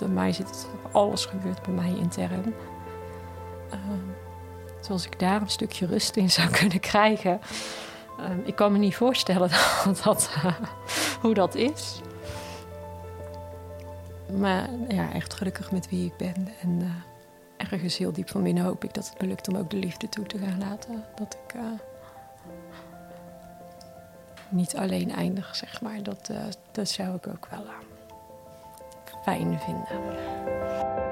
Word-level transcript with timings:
Bij 0.00 0.08
mij 0.08 0.32
zit 0.32 0.66
alles 0.92 1.24
gebeurt 1.24 1.62
bij 1.62 1.74
mij 1.74 1.94
intern. 1.98 2.54
Ehm, 3.70 3.80
dus 4.78 4.90
als 4.90 5.06
ik 5.06 5.18
daar 5.18 5.40
een 5.40 5.50
stukje 5.50 5.86
rust 5.86 6.16
in 6.16 6.30
zou 6.30 6.50
kunnen 6.60 6.80
krijgen. 6.80 7.40
ehm, 8.18 8.38
ik 8.44 8.54
kan 8.56 8.72
me 8.72 8.78
niet 8.78 8.96
voorstellen 8.96 9.50
dat, 10.04 10.30
eh, 10.34 10.54
hoe 11.20 11.34
dat 11.34 11.54
is. 11.54 12.00
Maar 14.38 14.68
ja, 14.88 15.12
echt 15.12 15.34
gelukkig 15.34 15.70
met 15.72 15.88
wie 15.90 16.06
ik 16.06 16.16
ben. 16.16 16.48
En 16.60 16.78
eh, 16.80 17.66
ergens 17.66 17.96
heel 17.96 18.12
diep 18.12 18.30
van 18.30 18.42
binnen 18.42 18.64
hoop 18.64 18.84
ik 18.84 18.94
dat 18.94 19.08
het 19.08 19.20
me 19.20 19.26
lukt 19.26 19.48
om 19.48 19.56
ook 19.56 19.70
de 19.70 19.76
liefde 19.76 20.08
toe 20.08 20.26
te 20.26 20.38
gaan 20.38 20.58
laten. 20.58 21.04
Dat 21.14 21.38
ik 21.46 21.54
eh, 21.54 21.62
niet 24.48 24.76
alleen 24.76 25.10
eindig, 25.10 25.56
zeg 25.56 25.80
maar. 25.80 26.02
Dat, 26.02 26.30
dat 26.72 26.88
zou 26.88 27.14
ik 27.14 27.26
ook 27.26 27.48
wel 27.50 27.64
eh, 27.64 27.89
fijn 29.20 29.58
vinden. 29.58 31.09